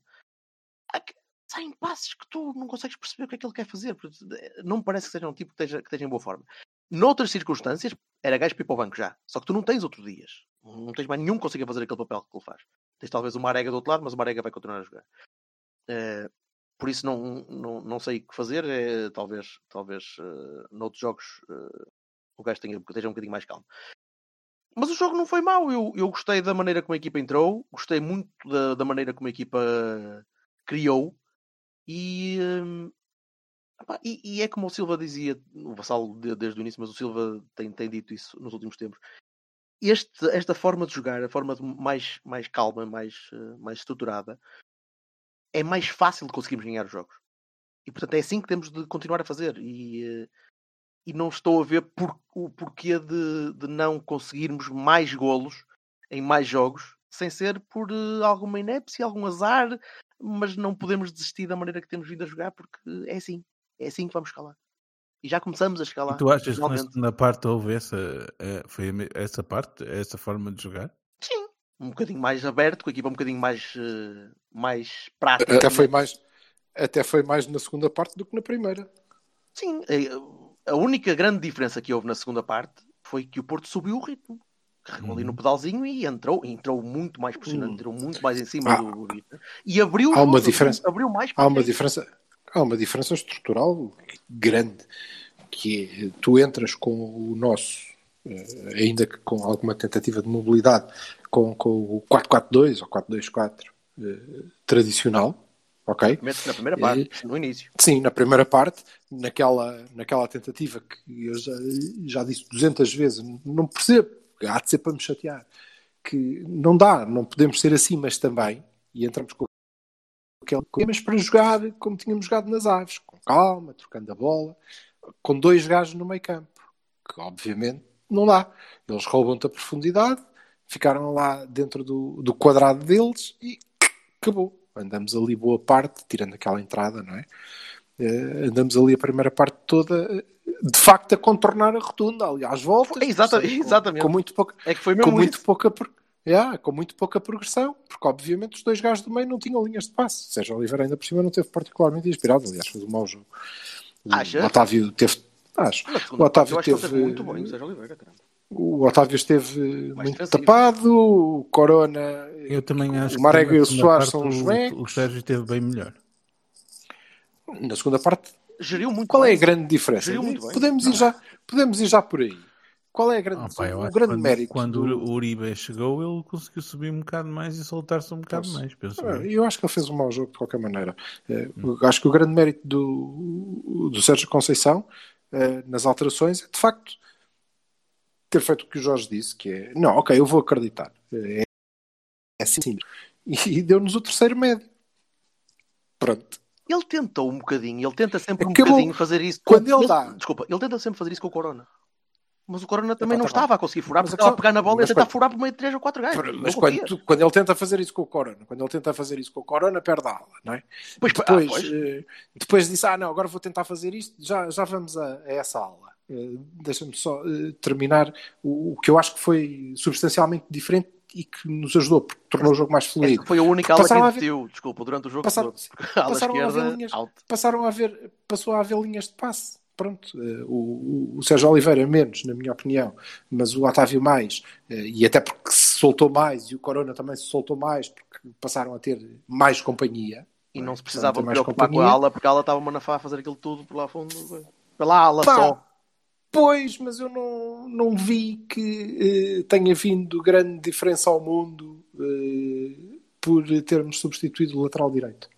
que- 1.05 1.13
saem 1.47 1.71
passos 1.73 2.13
que 2.13 2.25
tu 2.29 2.53
não 2.55 2.65
consegues 2.67 2.95
perceber 2.95 3.25
o 3.25 3.27
que 3.27 3.35
é 3.35 3.37
que 3.37 3.45
ele 3.45 3.53
quer 3.53 3.65
fazer. 3.67 3.95
Não 4.63 4.77
me 4.77 4.83
parece 4.83 5.07
que 5.07 5.11
seja 5.11 5.27
um 5.27 5.33
tipo 5.33 5.49
que 5.53 5.61
esteja, 5.63 5.79
que 5.81 5.87
esteja 5.87 6.05
em 6.05 6.09
boa 6.09 6.21
forma. 6.21 6.45
Noutras 6.89 7.29
circunstâncias, 7.31 7.93
era 8.23 8.37
gajo 8.37 8.55
para 8.55 8.63
ir 8.63 8.65
para 8.65 8.73
o 8.73 8.77
banco 8.77 8.95
já. 8.95 9.17
Só 9.27 9.39
que 9.39 9.45
tu 9.45 9.53
não 9.53 9.61
tens 9.63 9.83
outros 9.83 10.05
dias. 10.05 10.45
Não 10.63 10.91
tens 10.93 11.07
mais 11.07 11.19
nenhum 11.19 11.35
que 11.35 11.41
consiga 11.41 11.65
fazer 11.67 11.83
aquele 11.83 11.97
papel 11.97 12.21
que 12.23 12.37
ele 12.37 12.43
faz. 12.43 12.61
Tens 12.99 13.09
talvez 13.09 13.35
uma 13.35 13.49
arega 13.49 13.69
do 13.69 13.75
outro 13.75 13.91
lado, 13.91 14.03
mas 14.03 14.13
uma 14.13 14.23
arega 14.23 14.41
vai 14.41 14.51
continuar 14.51 14.79
a 14.79 14.83
jogar. 14.83 15.03
Eh, 15.89 16.29
por 16.77 16.89
isso 16.89 17.05
não, 17.05 17.43
não, 17.49 17.81
não 17.81 17.99
sei 17.99 18.17
o 18.17 18.27
que 18.27 18.35
fazer. 18.35 18.63
eh, 18.65 19.09
talvez, 19.09 19.59
talvez 19.69 20.15
eh, 20.19 20.67
noutros 20.71 20.99
jogos 20.99 21.25
eh, 21.49 21.85
o 22.37 22.43
gajo 22.43 22.61
tenha, 22.61 22.77
esteja 22.77 23.07
um 23.07 23.11
bocadinho 23.11 23.31
mais 23.31 23.45
calmo. 23.45 23.65
Mas 24.75 24.89
o 24.89 24.95
jogo 24.95 25.17
não 25.17 25.25
foi 25.25 25.41
mau. 25.41 25.71
Eu, 25.71 25.91
eu 25.95 26.09
gostei 26.09 26.41
da 26.41 26.53
maneira 26.53 26.81
como 26.81 26.93
a 26.93 26.97
equipa 26.97 27.19
entrou, 27.19 27.65
gostei 27.71 27.99
muito 27.99 28.29
da, 28.45 28.75
da 28.75 28.85
maneira 28.85 29.13
como 29.13 29.27
a 29.27 29.29
equipa 29.29 29.59
criou. 30.65 31.15
E, 31.87 32.39
hum, 32.41 32.91
epá, 33.81 33.99
e, 34.03 34.21
e 34.37 34.41
é 34.41 34.47
como 34.47 34.67
o 34.67 34.69
Silva 34.69 34.97
dizia, 34.97 35.39
o 35.53 35.75
Vassalo 35.75 36.19
de- 36.19 36.35
desde 36.35 36.59
o 36.59 36.61
início, 36.61 36.79
mas 36.79 36.89
o 36.89 36.93
Silva 36.93 37.43
tem, 37.55 37.71
tem 37.71 37.89
dito 37.89 38.13
isso 38.13 38.39
nos 38.41 38.53
últimos 38.53 38.77
tempos. 38.77 38.99
Este, 39.81 40.27
esta 40.29 40.53
forma 40.53 40.85
de 40.85 40.93
jogar, 40.93 41.23
a 41.23 41.29
forma 41.29 41.55
mais, 41.59 42.19
mais 42.23 42.47
calma, 42.47 42.85
mais, 42.85 43.29
eh, 43.33 43.57
mais 43.59 43.79
estruturada, 43.79 44.39
é 45.53 45.63
mais 45.63 45.87
fácil 45.87 46.27
de 46.27 46.33
conseguirmos 46.33 46.65
ganhar 46.65 46.85
os 46.85 46.91
jogos. 46.91 47.15
E 47.85 47.91
portanto 47.91 48.13
é 48.13 48.19
assim 48.19 48.39
que 48.41 48.47
temos 48.47 48.69
de 48.69 48.85
continuar 48.85 49.21
a 49.21 49.25
fazer. 49.25 49.57
E, 49.57 50.23
eh, 50.23 50.29
e 51.05 51.13
não 51.13 51.29
estou 51.29 51.61
a 51.61 51.65
ver 51.65 51.81
por, 51.81 52.15
o 52.33 52.49
porquê 52.49 52.99
de, 52.99 53.53
de 53.53 53.67
não 53.67 53.99
conseguirmos 53.99 54.69
mais 54.69 55.13
golos 55.13 55.65
em 56.09 56.21
mais 56.21 56.47
jogos, 56.47 56.95
sem 57.09 57.29
ser 57.29 57.59
por 57.59 57.89
eh, 57.91 58.23
alguma 58.23 58.59
inépcia, 58.59 59.05
algum 59.05 59.25
azar, 59.25 59.79
mas 60.19 60.55
não 60.55 60.75
podemos 60.75 61.11
desistir 61.11 61.47
da 61.47 61.55
maneira 61.55 61.81
que 61.81 61.87
temos 61.87 62.07
vindo 62.07 62.23
a 62.23 62.27
jogar, 62.27 62.51
porque 62.51 62.79
é 63.07 63.17
assim. 63.17 63.43
É 63.79 63.87
assim 63.87 64.07
que 64.07 64.13
vamos 64.13 64.29
escalar. 64.29 64.55
E 65.23 65.27
já 65.27 65.39
começamos 65.39 65.79
a 65.79 65.83
escalar. 65.83 66.15
E 66.15 66.17
tu 66.17 66.31
achas 66.31 66.57
que 66.57 66.99
na 66.99 67.11
parte 67.11 67.47
houve 67.47 67.73
essa, 67.73 67.97
eh, 68.39 68.63
foi 68.67 68.91
essa 69.15 69.41
parte, 69.41 69.83
essa 69.87 70.17
forma 70.17 70.51
de 70.51 70.61
jogar? 70.61 70.93
Sim. 71.23 71.47
Um 71.79 71.89
bocadinho 71.89 72.19
mais 72.19 72.45
aberto, 72.45 72.83
com 72.83 72.89
a 72.89 72.93
equipa 72.93 73.07
um 73.07 73.13
bocadinho 73.13 73.39
mais, 73.39 73.73
eh, 73.75 74.31
mais 74.51 75.09
prática. 75.19 75.55
Até 75.55 75.69
foi 75.69 75.87
mais, 75.87 76.19
até 76.75 77.03
foi 77.03 77.23
mais 77.23 77.47
na 77.47 77.57
segunda 77.57 77.89
parte 77.89 78.15
do 78.17 78.25
que 78.25 78.35
na 78.35 78.41
primeira. 78.41 78.91
Sim, 79.53 79.81
a 80.67 80.75
única 80.75 81.13
grande 81.15 81.39
diferença 81.39 81.81
que 81.81 81.93
houve 81.93 82.07
na 82.07 82.15
segunda 82.15 82.41
parte 82.43 82.83
foi 83.03 83.23
que 83.25 83.39
o 83.39 83.43
Porto 83.43 83.67
subiu 83.67 83.97
o 83.97 84.03
ritmo. 84.03 84.39
Carregou 84.83 85.13
ali 85.13 85.23
no 85.23 85.33
pedalzinho 85.33 85.85
e 85.85 86.05
entrou, 86.05 86.43
entrou 86.43 86.81
muito 86.81 87.21
mais 87.21 87.37
pressionante, 87.37 87.71
Hum. 87.71 87.73
entrou 87.75 87.93
muito 87.93 88.21
mais 88.21 88.39
em 88.41 88.45
cima 88.45 88.73
Ah. 88.73 88.81
do 88.81 89.07
Vitor. 89.13 89.39
E 89.65 89.79
abriu 89.79 90.11
Há 90.13 90.23
uma 90.23 90.39
jogo, 90.39 90.51
diferença. 90.51 90.81
abriu 90.87 91.07
mais 91.09 91.31
Há 91.35 91.45
uma 91.47 91.63
diferença, 91.63 92.07
há 92.53 92.61
uma 92.63 92.75
diferença 92.77 93.13
estrutural 93.13 93.91
grande, 94.29 94.77
que 95.51 95.83
é, 96.07 96.19
tu 96.19 96.39
entras 96.39 96.73
com 96.73 96.91
o 96.91 97.35
nosso, 97.35 97.77
eh, 98.25 98.73
ainda 98.75 99.05
que 99.05 99.17
com 99.17 99.43
alguma 99.43 99.75
tentativa 99.75 100.19
de 100.21 100.27
mobilidade, 100.27 100.91
com, 101.29 101.53
com 101.53 101.69
o 101.69 102.03
4-4-2 102.09 102.81
ou 102.81 102.87
4-2-4 102.87 103.71
eh, 104.01 104.19
tradicional, 104.65 105.35
ok? 105.85 106.19
Na 106.21 106.53
primeira 106.53 106.77
parte, 106.77 107.27
no 107.27 107.37
início. 107.37 107.71
Sim, 107.79 108.01
na 108.01 108.11
primeira 108.11 108.45
parte, 108.45 108.83
naquela, 109.09 109.85
naquela 109.93 110.27
tentativa 110.27 110.81
que 110.81 111.25
eu 111.25 111.37
já, 111.37 111.53
já 112.05 112.23
disse 112.23 112.45
200 112.49 112.93
vezes, 112.93 113.23
não 113.45 113.67
percebo, 113.67 114.09
há 114.47 114.59
de 114.59 114.69
ser 114.69 114.77
para 114.79 114.93
me 114.93 114.99
chatear, 114.99 115.45
que 116.03 116.43
não 116.47 116.75
dá, 116.75 117.05
não 117.05 117.25
podemos 117.25 117.59
ser 117.59 117.73
assim, 117.73 117.97
mas 117.97 118.17
também, 118.17 118.63
e 118.93 119.05
entramos 119.05 119.33
com 119.33 119.45
aquele 120.43 120.85
mas 120.85 120.99
para 120.99 121.17
jogar 121.17 121.71
como 121.73 121.95
tínhamos 121.95 122.25
jogado 122.25 122.49
nas 122.49 122.65
aves, 122.65 122.97
com 122.99 123.17
calma, 123.25 123.73
trocando 123.73 124.11
a 124.11 124.15
bola, 124.15 124.55
com 125.21 125.39
dois 125.39 125.65
gajos 125.67 125.93
no 125.93 126.05
meio 126.05 126.21
campo, 126.21 126.61
que 127.07 127.19
obviamente 127.19 127.83
não 128.09 128.25
dá. 128.25 128.51
Eles 128.87 129.05
roubam-te 129.05 129.45
a 129.45 129.49
profundidade, 129.49 130.21
ficaram 130.67 131.13
lá 131.13 131.45
dentro 131.45 131.83
do, 131.83 132.21
do 132.21 132.33
quadrado 132.33 132.83
deles 132.85 133.35
e 133.41 133.59
acabou. 134.21 134.60
Andamos 134.75 135.15
ali 135.15 135.35
boa 135.35 135.59
parte, 135.59 136.03
tirando 136.07 136.33
aquela 136.33 136.61
entrada, 136.61 137.03
não 137.03 137.13
é? 137.15 137.25
Eh, 137.99 138.45
andamos 138.47 138.77
ali 138.77 138.93
a 138.93 138.97
primeira 138.97 139.29
parte 139.29 139.57
toda, 139.67 140.07
eh, 140.11 140.23
de 140.63 140.79
facto, 140.79 141.13
a 141.13 141.17
contornar 141.17 141.75
a 141.75 141.79
rotunda, 141.79 142.25
ali 142.27 142.45
às 142.45 142.61
voltas, 142.63 142.97
Foi, 142.97 143.07
exata- 143.07 143.41
com- 143.41 143.47
exatamente. 143.47 144.01
com 144.01 144.09
muito 144.09 144.33
pouca, 144.33 144.55
É 144.65 144.73
que 144.73 144.79
foi 144.79 144.93
com 144.95 144.99
mesmo 144.99 145.11
muito 145.13 145.35
isso. 145.35 145.43
pouca 145.43 145.73
yeah, 146.25 146.57
com 146.57 146.71
muito 146.71 146.95
pouca 146.95 147.19
progressão, 147.19 147.75
porque 147.89 148.07
obviamente 148.07 148.55
os 148.57 148.63
dois 148.63 148.79
gajos 148.79 149.03
do 149.03 149.11
meio 149.13 149.27
não 149.27 149.37
tinham 149.39 149.63
linhas 149.65 149.85
de 149.85 149.91
passe. 149.91 150.31
Sérgio 150.31 150.55
Oliveira 150.55 150.83
ainda 150.83 150.95
por 150.95 151.05
cima 151.05 151.21
não 151.23 151.29
teve 151.31 151.47
particularmente 151.49 152.07
inspirado, 152.09 152.45
aliás, 152.47 152.67
fez 152.67 152.83
um 152.83 152.89
mau 152.89 153.05
jogo. 153.07 153.25
O 154.05 154.13
Achas? 154.13 154.43
Otávio 154.45 154.91
teve. 154.91 155.17
Acho. 155.57 155.83
O 156.15 156.23
Otávio 156.23 156.61
teve- 156.61 156.87
muito 156.95 157.23
bem, 157.23 157.43
o 157.43 157.47
Sérgio 157.47 157.67
Oliveira, 157.67 157.95
caramba. 157.95 158.17
O 158.53 158.85
Otávio 158.85 159.15
esteve 159.15 159.59
muito 159.93 160.11
defensivo. 160.11 160.29
tapado, 160.39 160.93
o 160.93 161.43
Corona. 161.45 162.01
Eu 162.49 162.61
também 162.61 162.97
acho 162.97 163.17
o 163.17 163.21
Marega 163.21 163.51
que 163.51 163.55
e 163.55 163.61
o 163.61 163.65
Soares 163.65 164.09
são 164.09 164.27
os 164.27 164.41
o, 164.41 164.43
bonecos. 164.43 164.77
o 164.81 164.87
Sérgio 164.93 165.19
esteve 165.19 165.43
bem 165.43 165.61
melhor. 165.61 165.93
Na 167.61 167.75
segunda 167.75 167.97
parte, 167.99 168.31
Geriu 168.59 168.91
muito 168.91 169.07
qual 169.07 169.23
é 169.25 169.29
bem. 169.29 169.37
a 169.37 169.39
grande 169.39 169.67
diferença? 169.67 170.05
Geriu 170.05 170.23
muito 170.23 170.41
bem. 170.41 170.51
Podemos 170.53 170.85
ir, 170.85 170.93
já, 170.93 171.15
podemos 171.47 171.81
ir 171.81 171.87
já 171.87 172.01
por 172.01 172.21
aí. 172.21 172.37
Qual 172.93 173.09
é 173.11 173.17
a 173.17 173.21
grande, 173.21 173.55
Ah, 173.57 173.63
eu 173.69 173.79
o 173.79 173.89
grande 173.89 174.13
quando, 174.13 174.21
mérito? 174.21 174.51
quando 174.53 174.85
do- 174.85 174.97
o 175.05 175.11
Uribe 175.13 175.55
chegou, 175.55 176.03
ele 176.03 176.23
conseguiu 176.23 176.61
subir 176.61 176.91
um 176.91 176.99
bocado 176.99 177.29
mais 177.29 177.57
e 177.57 177.63
soltar-se 177.63 178.13
um 178.13 178.19
bocado 178.19 178.49
mais, 178.49 178.75
penso 178.75 178.99
Ah, 179.05 179.15
eu. 179.25 179.45
Acho 179.45 179.57
que 179.59 179.65
ele 179.65 179.71
fez 179.73 179.89
um 179.89 179.95
mau 179.95 180.11
jogo 180.11 180.31
de 180.33 180.37
qualquer 180.37 180.59
maneira. 180.59 180.93
Hum. 181.29 181.77
Acho 181.83 182.01
que 182.01 182.07
o 182.09 182.11
grande 182.11 182.33
mérito 182.33 182.59
do, 182.67 183.89
do 183.93 184.01
Sérgio 184.01 184.27
Conceição 184.27 184.85
eh, 185.31 185.63
nas 185.65 185.85
alterações 185.85 186.43
é 186.43 186.47
de 186.51 186.59
facto 186.59 186.91
ter 188.31 188.41
feito 188.41 188.63
o 188.63 188.67
que 188.67 188.79
o 188.79 188.81
Jorge 188.81 189.07
disse, 189.09 189.35
que 189.35 189.49
é 189.51 189.73
não, 189.75 189.97
ok, 189.97 190.17
eu 190.17 190.25
vou 190.25 190.39
acreditar. 190.39 190.91
É, 191.13 191.41
é 191.41 192.43
assim 192.43 192.61
simples. 192.61 192.89
E, 193.27 193.57
e 193.59 193.61
deu-nos 193.61 193.93
o 193.95 194.01
terceiro 194.01 194.35
médio. 194.35 194.67
Pronto. 195.99 196.39
Ele 196.67 196.83
tentou 196.85 197.29
um 197.29 197.37
bocadinho, 197.37 197.87
ele 197.87 197.95
tenta 197.95 198.17
sempre 198.17 198.45
um 198.47 198.51
Acabou. 198.51 198.71
bocadinho 198.71 198.93
fazer 198.93 199.21
isso. 199.21 199.41
Quando 199.45 199.67
ele 199.71 199.87
dá. 199.87 200.05
Desculpa, 200.13 200.45
ele 200.49 200.59
tenta 200.59 200.79
sempre 200.79 200.97
fazer 200.97 201.11
isso 201.11 201.21
com 201.21 201.27
o 201.27 201.31
Corona. 201.31 201.67
Mas 202.47 202.63
o 202.63 202.67
Corona 202.67 202.95
também 202.95 203.17
não 203.17 203.25
tá 203.25 203.31
bem. 203.31 203.37
estava 203.37 203.55
a 203.55 203.57
conseguir 203.57 203.81
furar, 203.83 204.03
Mas 204.03 204.09
porque 204.11 204.21
estava 204.21 204.33
a 204.33 204.37
pegar 204.37 204.51
na 204.51 204.61
bola 204.61 204.83
e 204.83 204.87
tentar 204.87 205.01
quando- 205.01 205.11
furar 205.11 205.29
por 205.29 205.37
meio 205.37 205.51
de 205.51 205.57
3 205.57 205.73
ou 205.73 205.79
4 205.79 206.01
gajos. 206.01 206.39
Mas 206.41 206.55
quando, 206.55 206.83
tu- 206.85 206.97
quando 207.05 207.21
ele 207.21 207.31
tenta 207.31 207.53
fazer 207.55 207.79
isso 207.79 207.93
com 207.93 208.01
o 208.01 208.05
Corona, 208.07 208.45
quando 208.45 208.61
ele 208.61 208.69
tenta 208.69 208.93
fazer 208.93 209.19
isso 209.19 209.31
com 209.31 209.41
o 209.41 209.43
Corona, 209.43 209.79
perde 209.81 210.07
a 210.07 210.11
ala, 210.11 210.27
não 210.43 210.53
é? 210.53 210.63
Pois, 210.99 211.13
ah, 211.19 211.35
Depois, 211.35 211.47
pois. 211.49 211.71
eh, 211.71 212.05
depois 212.35 212.67
disse: 212.69 212.85
Ah, 212.87 212.97
não, 212.97 213.09
agora 213.09 213.27
vou 213.27 213.39
tentar 213.39 213.63
fazer 213.63 213.93
isto, 213.93 214.15
já, 214.23 214.49
já 214.49 214.63
vamos 214.65 214.97
a, 214.97 215.17
a 215.25 215.31
essa 215.33 215.59
aula. 215.59 215.90
Eh, 216.11 216.37
Deixa-me 216.61 216.93
só 216.95 217.23
eh, 217.25 217.53
terminar 217.61 218.13
o, 218.43 218.73
o 218.73 218.75
que 218.81 218.91
eu 218.91 218.99
acho 218.99 219.13
que 219.15 219.19
foi 219.21 219.73
substancialmente 219.77 220.45
diferente 220.49 220.89
e 221.15 221.23
que 221.23 221.47
nos 221.47 221.75
ajudou, 221.75 222.01
porque 222.01 222.21
tornou 222.29 222.51
o 222.51 222.55
jogo 222.55 222.71
mais 222.71 222.85
fluido. 222.85 223.25
foi 223.25 223.37
a 223.37 223.43
única 223.43 223.73
ala 223.73 223.81
que 223.83 223.89
Passaram 223.89 224.05
a 224.05 224.11
ver- 224.11 224.47
desculpa, 224.47 224.85
durante 224.85 225.07
o 225.07 225.09
jogo 225.09 225.23
Passaram- 225.23 225.53
passaram 225.93 226.35
a 226.41 226.49
ver 226.49 226.71
linhas. 226.75 226.93
out. 226.93 227.11
Passaram 227.27 227.65
a 227.65 227.67
haver, 227.67 228.11
passou 228.27 228.53
a 228.53 228.59
haver 228.61 228.77
linhas 228.79 229.07
de 229.07 229.13
passe. 229.13 229.59
Pronto, 229.75 230.09
eh, 230.21 230.43
o, 230.47 230.53
o- 231.15 231.17
o 231.17 231.23
Sérgio 231.23 231.49
Oliveira 231.49 231.85
menos, 231.87 232.23
na 232.25 232.33
minha 232.33 232.51
opinião, 232.51 232.93
mas 233.29 233.55
o 233.55 233.65
Otávio 233.65 234.01
mais, 234.01 234.43
e 234.69 235.05
até 235.05 235.19
porque 235.19 235.49
se 235.51 235.79
soltou 235.79 236.09
mais, 236.09 236.45
e 236.51 236.55
o 236.55 236.59
Corona 236.59 236.93
também 236.93 237.15
se 237.15 237.23
soltou 237.23 237.55
mais, 237.57 237.89
porque 237.89 238.29
passaram 238.39 238.73
a 238.75 238.79
ter 238.79 238.99
mais 239.27 239.59
companhia. 239.61 240.25
E 240.53 240.61
não 240.61 240.75
se 240.75 240.83
Passaram 240.83 241.13
precisava 241.13 241.23
preocupar 241.31 241.55
com 241.55 241.63
a 241.63 241.67
companhia. 241.77 241.91
ala, 241.93 242.11
porque 242.11 242.27
a 242.27 242.29
ala 242.29 242.41
estava 242.41 242.59
a 242.59 242.61
manafar 242.63 242.97
a 242.97 242.99
fazer 242.99 243.19
aquilo 243.19 243.35
tudo 243.35 243.63
por 243.65 243.75
lá 243.75 243.87
fundo. 243.87 244.13
Pela 244.77 244.97
ala 244.99 245.23
Pá, 245.23 245.35
só. 245.35 245.67
Pois, 246.31 246.77
mas 246.77 246.99
eu 246.99 247.09
não, 247.09 247.67
não 247.67 247.95
vi 247.97 248.37
que 248.47 249.39
eh, 249.39 249.43
tenha 249.49 249.75
vindo 249.75 250.21
grande 250.21 250.59
diferença 250.61 251.09
ao 251.09 251.19
mundo 251.19 251.83
eh, 251.99 252.99
por 253.19 253.43
termos 253.63 253.99
substituído 253.99 254.57
o 254.57 254.63
lateral 254.63 254.89
direito. 254.89 255.29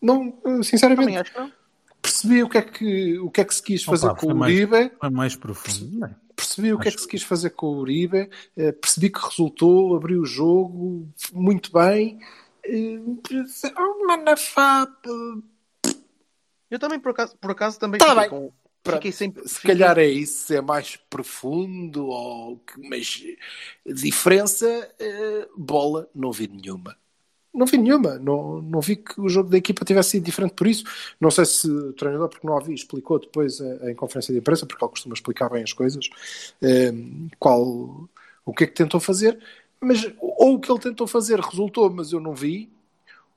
Não, 0.00 0.38
eh, 0.46 0.62
sinceramente, 0.62 1.32
não. 1.36 1.52
percebi 2.00 2.42
o 2.44 2.48
que 2.48 2.58
é 2.58 2.62
que, 2.62 3.18
o 3.18 3.28
que, 3.30 3.40
é 3.40 3.44
que 3.44 3.54
se 3.54 3.62
quis 3.62 3.82
Opa, 3.88 3.90
fazer 3.96 4.06
foi 4.20 4.28
com 4.28 4.34
o 4.34 4.36
mais- 4.38 4.54
Uribe, 4.54 4.92
É 5.02 5.10
mais 5.10 5.34
profundo. 5.34 6.06
Bem, 6.06 6.14
percebi 6.36 6.72
o 6.72 6.78
que 6.78 6.88
é 6.88 6.92
que 6.92 7.00
se 7.00 7.08
quis 7.08 7.22
fazer 7.24 7.50
com 7.50 7.66
o 7.66 7.78
Uribe, 7.80 8.30
eh, 8.56 8.70
percebi 8.70 9.10
que 9.10 9.18
resultou, 9.18 9.96
abriu 9.96 10.20
o 10.22 10.26
jogo 10.26 11.08
muito 11.32 11.72
bem. 11.72 12.20
Eh, 12.64 13.00
Oh, 13.76 14.06
Manafá, 14.06 14.86
eh, 15.04 15.90
Eu 16.70 16.78
também, 16.78 17.00
por 17.00 17.10
acaso, 17.10 17.36
por 17.38 17.50
acaso 17.50 17.80
também 17.80 17.98
Tá 17.98 18.10
fiquei, 18.14 18.28
com. 18.28 18.52
Fiquei 18.94 19.12
sempre. 19.12 19.46
se 19.48 19.56
fiquei- 19.56 19.72
calhar 19.74 19.98
é 19.98 20.06
isso, 20.06 20.52
é 20.52 20.60
mais 20.60 20.96
profundo, 20.96 22.06
ou 22.06 22.60
mas 22.88 23.22
diferença, 23.86 24.66
eh, 24.98 25.48
bola, 25.56 26.08
não 26.14 26.32
vi 26.32 26.48
nenhuma. 26.48 26.96
Não 27.54 27.66
vi 27.66 27.78
nenhuma, 27.78 28.18
não, 28.18 28.62
não 28.62 28.80
vi 28.80 28.96
que 28.96 29.20
o 29.20 29.28
jogo 29.28 29.50
da 29.50 29.58
equipa 29.58 29.84
tivesse 29.84 30.10
sido 30.10 30.24
diferente 30.24 30.54
por 30.54 30.66
isso. 30.66 30.84
Não 31.20 31.30
sei 31.30 31.44
se 31.46 31.70
o 31.70 31.92
treinador, 31.94 32.28
porque 32.28 32.46
não 32.46 32.54
ouvi, 32.54 32.74
explicou 32.74 33.18
depois 33.18 33.60
eh, 33.60 33.90
em 33.92 33.94
conferência 33.94 34.32
de 34.32 34.40
imprensa, 34.40 34.66
porque 34.66 34.84
ele 34.84 34.90
costuma 34.90 35.14
explicar 35.14 35.48
bem 35.50 35.62
as 35.64 35.72
coisas, 35.72 36.08
eh, 36.62 36.92
qual, 37.38 38.08
o 38.44 38.52
que 38.54 38.64
é 38.64 38.66
que 38.66 38.74
tentou 38.74 39.00
fazer, 39.00 39.38
mas 39.80 40.04
ou 40.20 40.54
o 40.54 40.60
que 40.60 40.70
ele 40.70 40.80
tentou 40.80 41.06
fazer 41.06 41.40
resultou, 41.40 41.90
mas 41.90 42.12
eu 42.12 42.20
não 42.20 42.34
vi, 42.34 42.70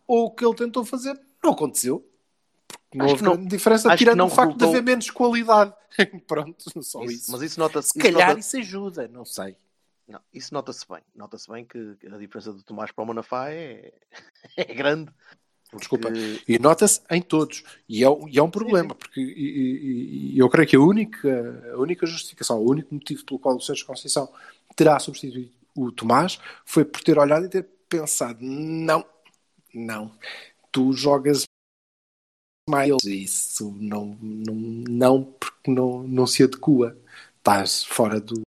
ou 0.08 0.26
o 0.28 0.32
que 0.32 0.46
ele 0.46 0.56
tentou 0.56 0.86
fazer 0.86 1.20
não 1.44 1.52
aconteceu. 1.54 2.06
Não 2.94 3.08
houve 3.08 3.24
não- 3.24 3.46
diferença, 3.46 3.96
tirando 3.96 4.18
não 4.18 4.28
o 4.28 4.30
facto 4.30 4.50
de 4.50 4.66
resultou- 4.66 4.70
haver 4.70 4.84
menos 4.84 5.10
qualidade. 5.10 5.74
Pronto, 6.28 6.84
só 6.84 7.04
Isso, 7.04 7.14
isso. 7.14 7.32
Mas 7.32 7.42
isso 7.42 7.60
nota-se. 7.60 7.90
Se 7.90 8.00
calhar 8.00 8.28
nota- 8.30 8.40
isso 8.40 8.58
ajuda, 8.58 9.08
não 9.08 9.24
sei. 9.26 9.56
Não, 10.08 10.20
isso 10.34 10.54
nota-se 10.54 10.86
bem. 10.90 11.00
Nota-se 11.16 11.50
bem 11.50 11.64
que 11.64 11.78
a 12.12 12.18
diferença 12.18 12.52
do 12.52 12.62
Tomás 12.64 12.92
para 12.92 13.04
o 13.04 13.08
Manafá 13.08 13.50
é, 13.50 13.94
é 14.58 14.74
grande. 14.74 15.10
Porque- 15.70 15.78
Desculpa. 15.98 16.10
E 16.46 16.60
nota-se 16.60 17.00
em 17.10 17.22
todos. 17.22 17.64
E 17.88 18.04
é, 18.04 18.08
e 18.30 18.38
é 18.38 18.44
um 18.44 18.52
problema, 18.52 18.94
porque 18.94 19.22
e- 19.22 19.24
e- 19.24 20.34
e 20.36 20.38
eu 20.40 20.50
creio 20.50 20.68
que 20.68 20.76
a 20.76 20.82
única, 20.82 21.72
a 21.74 21.78
única 21.78 22.06
justificação, 22.06 22.58
o 22.60 22.70
único 22.70 22.94
motivo 22.94 23.24
pelo 23.26 23.40
qual 23.40 23.56
o 23.56 23.62
Sérgio 23.62 23.86
Conceição 23.86 24.30
terá 24.76 25.00
substituído 25.00 25.50
o 25.74 25.90
Tomás 25.90 26.38
foi 26.66 26.84
por 26.84 27.02
ter 27.02 27.18
olhado 27.18 27.46
e 27.46 27.50
ter 27.50 27.66
pensado: 27.88 28.40
não, 28.42 29.06
não, 29.74 30.12
tu 30.74 30.92
jogas 30.92 31.46
mais 32.70 32.92
isso 33.04 33.72
não, 33.80 34.18
não, 34.22 34.56
não 34.56 35.24
porque 35.24 35.72
não, 35.72 36.04
não 36.04 36.28
se 36.28 36.44
adequa. 36.44 36.98
Estás 37.38 37.84
fora 37.84 38.20
do 38.20 38.42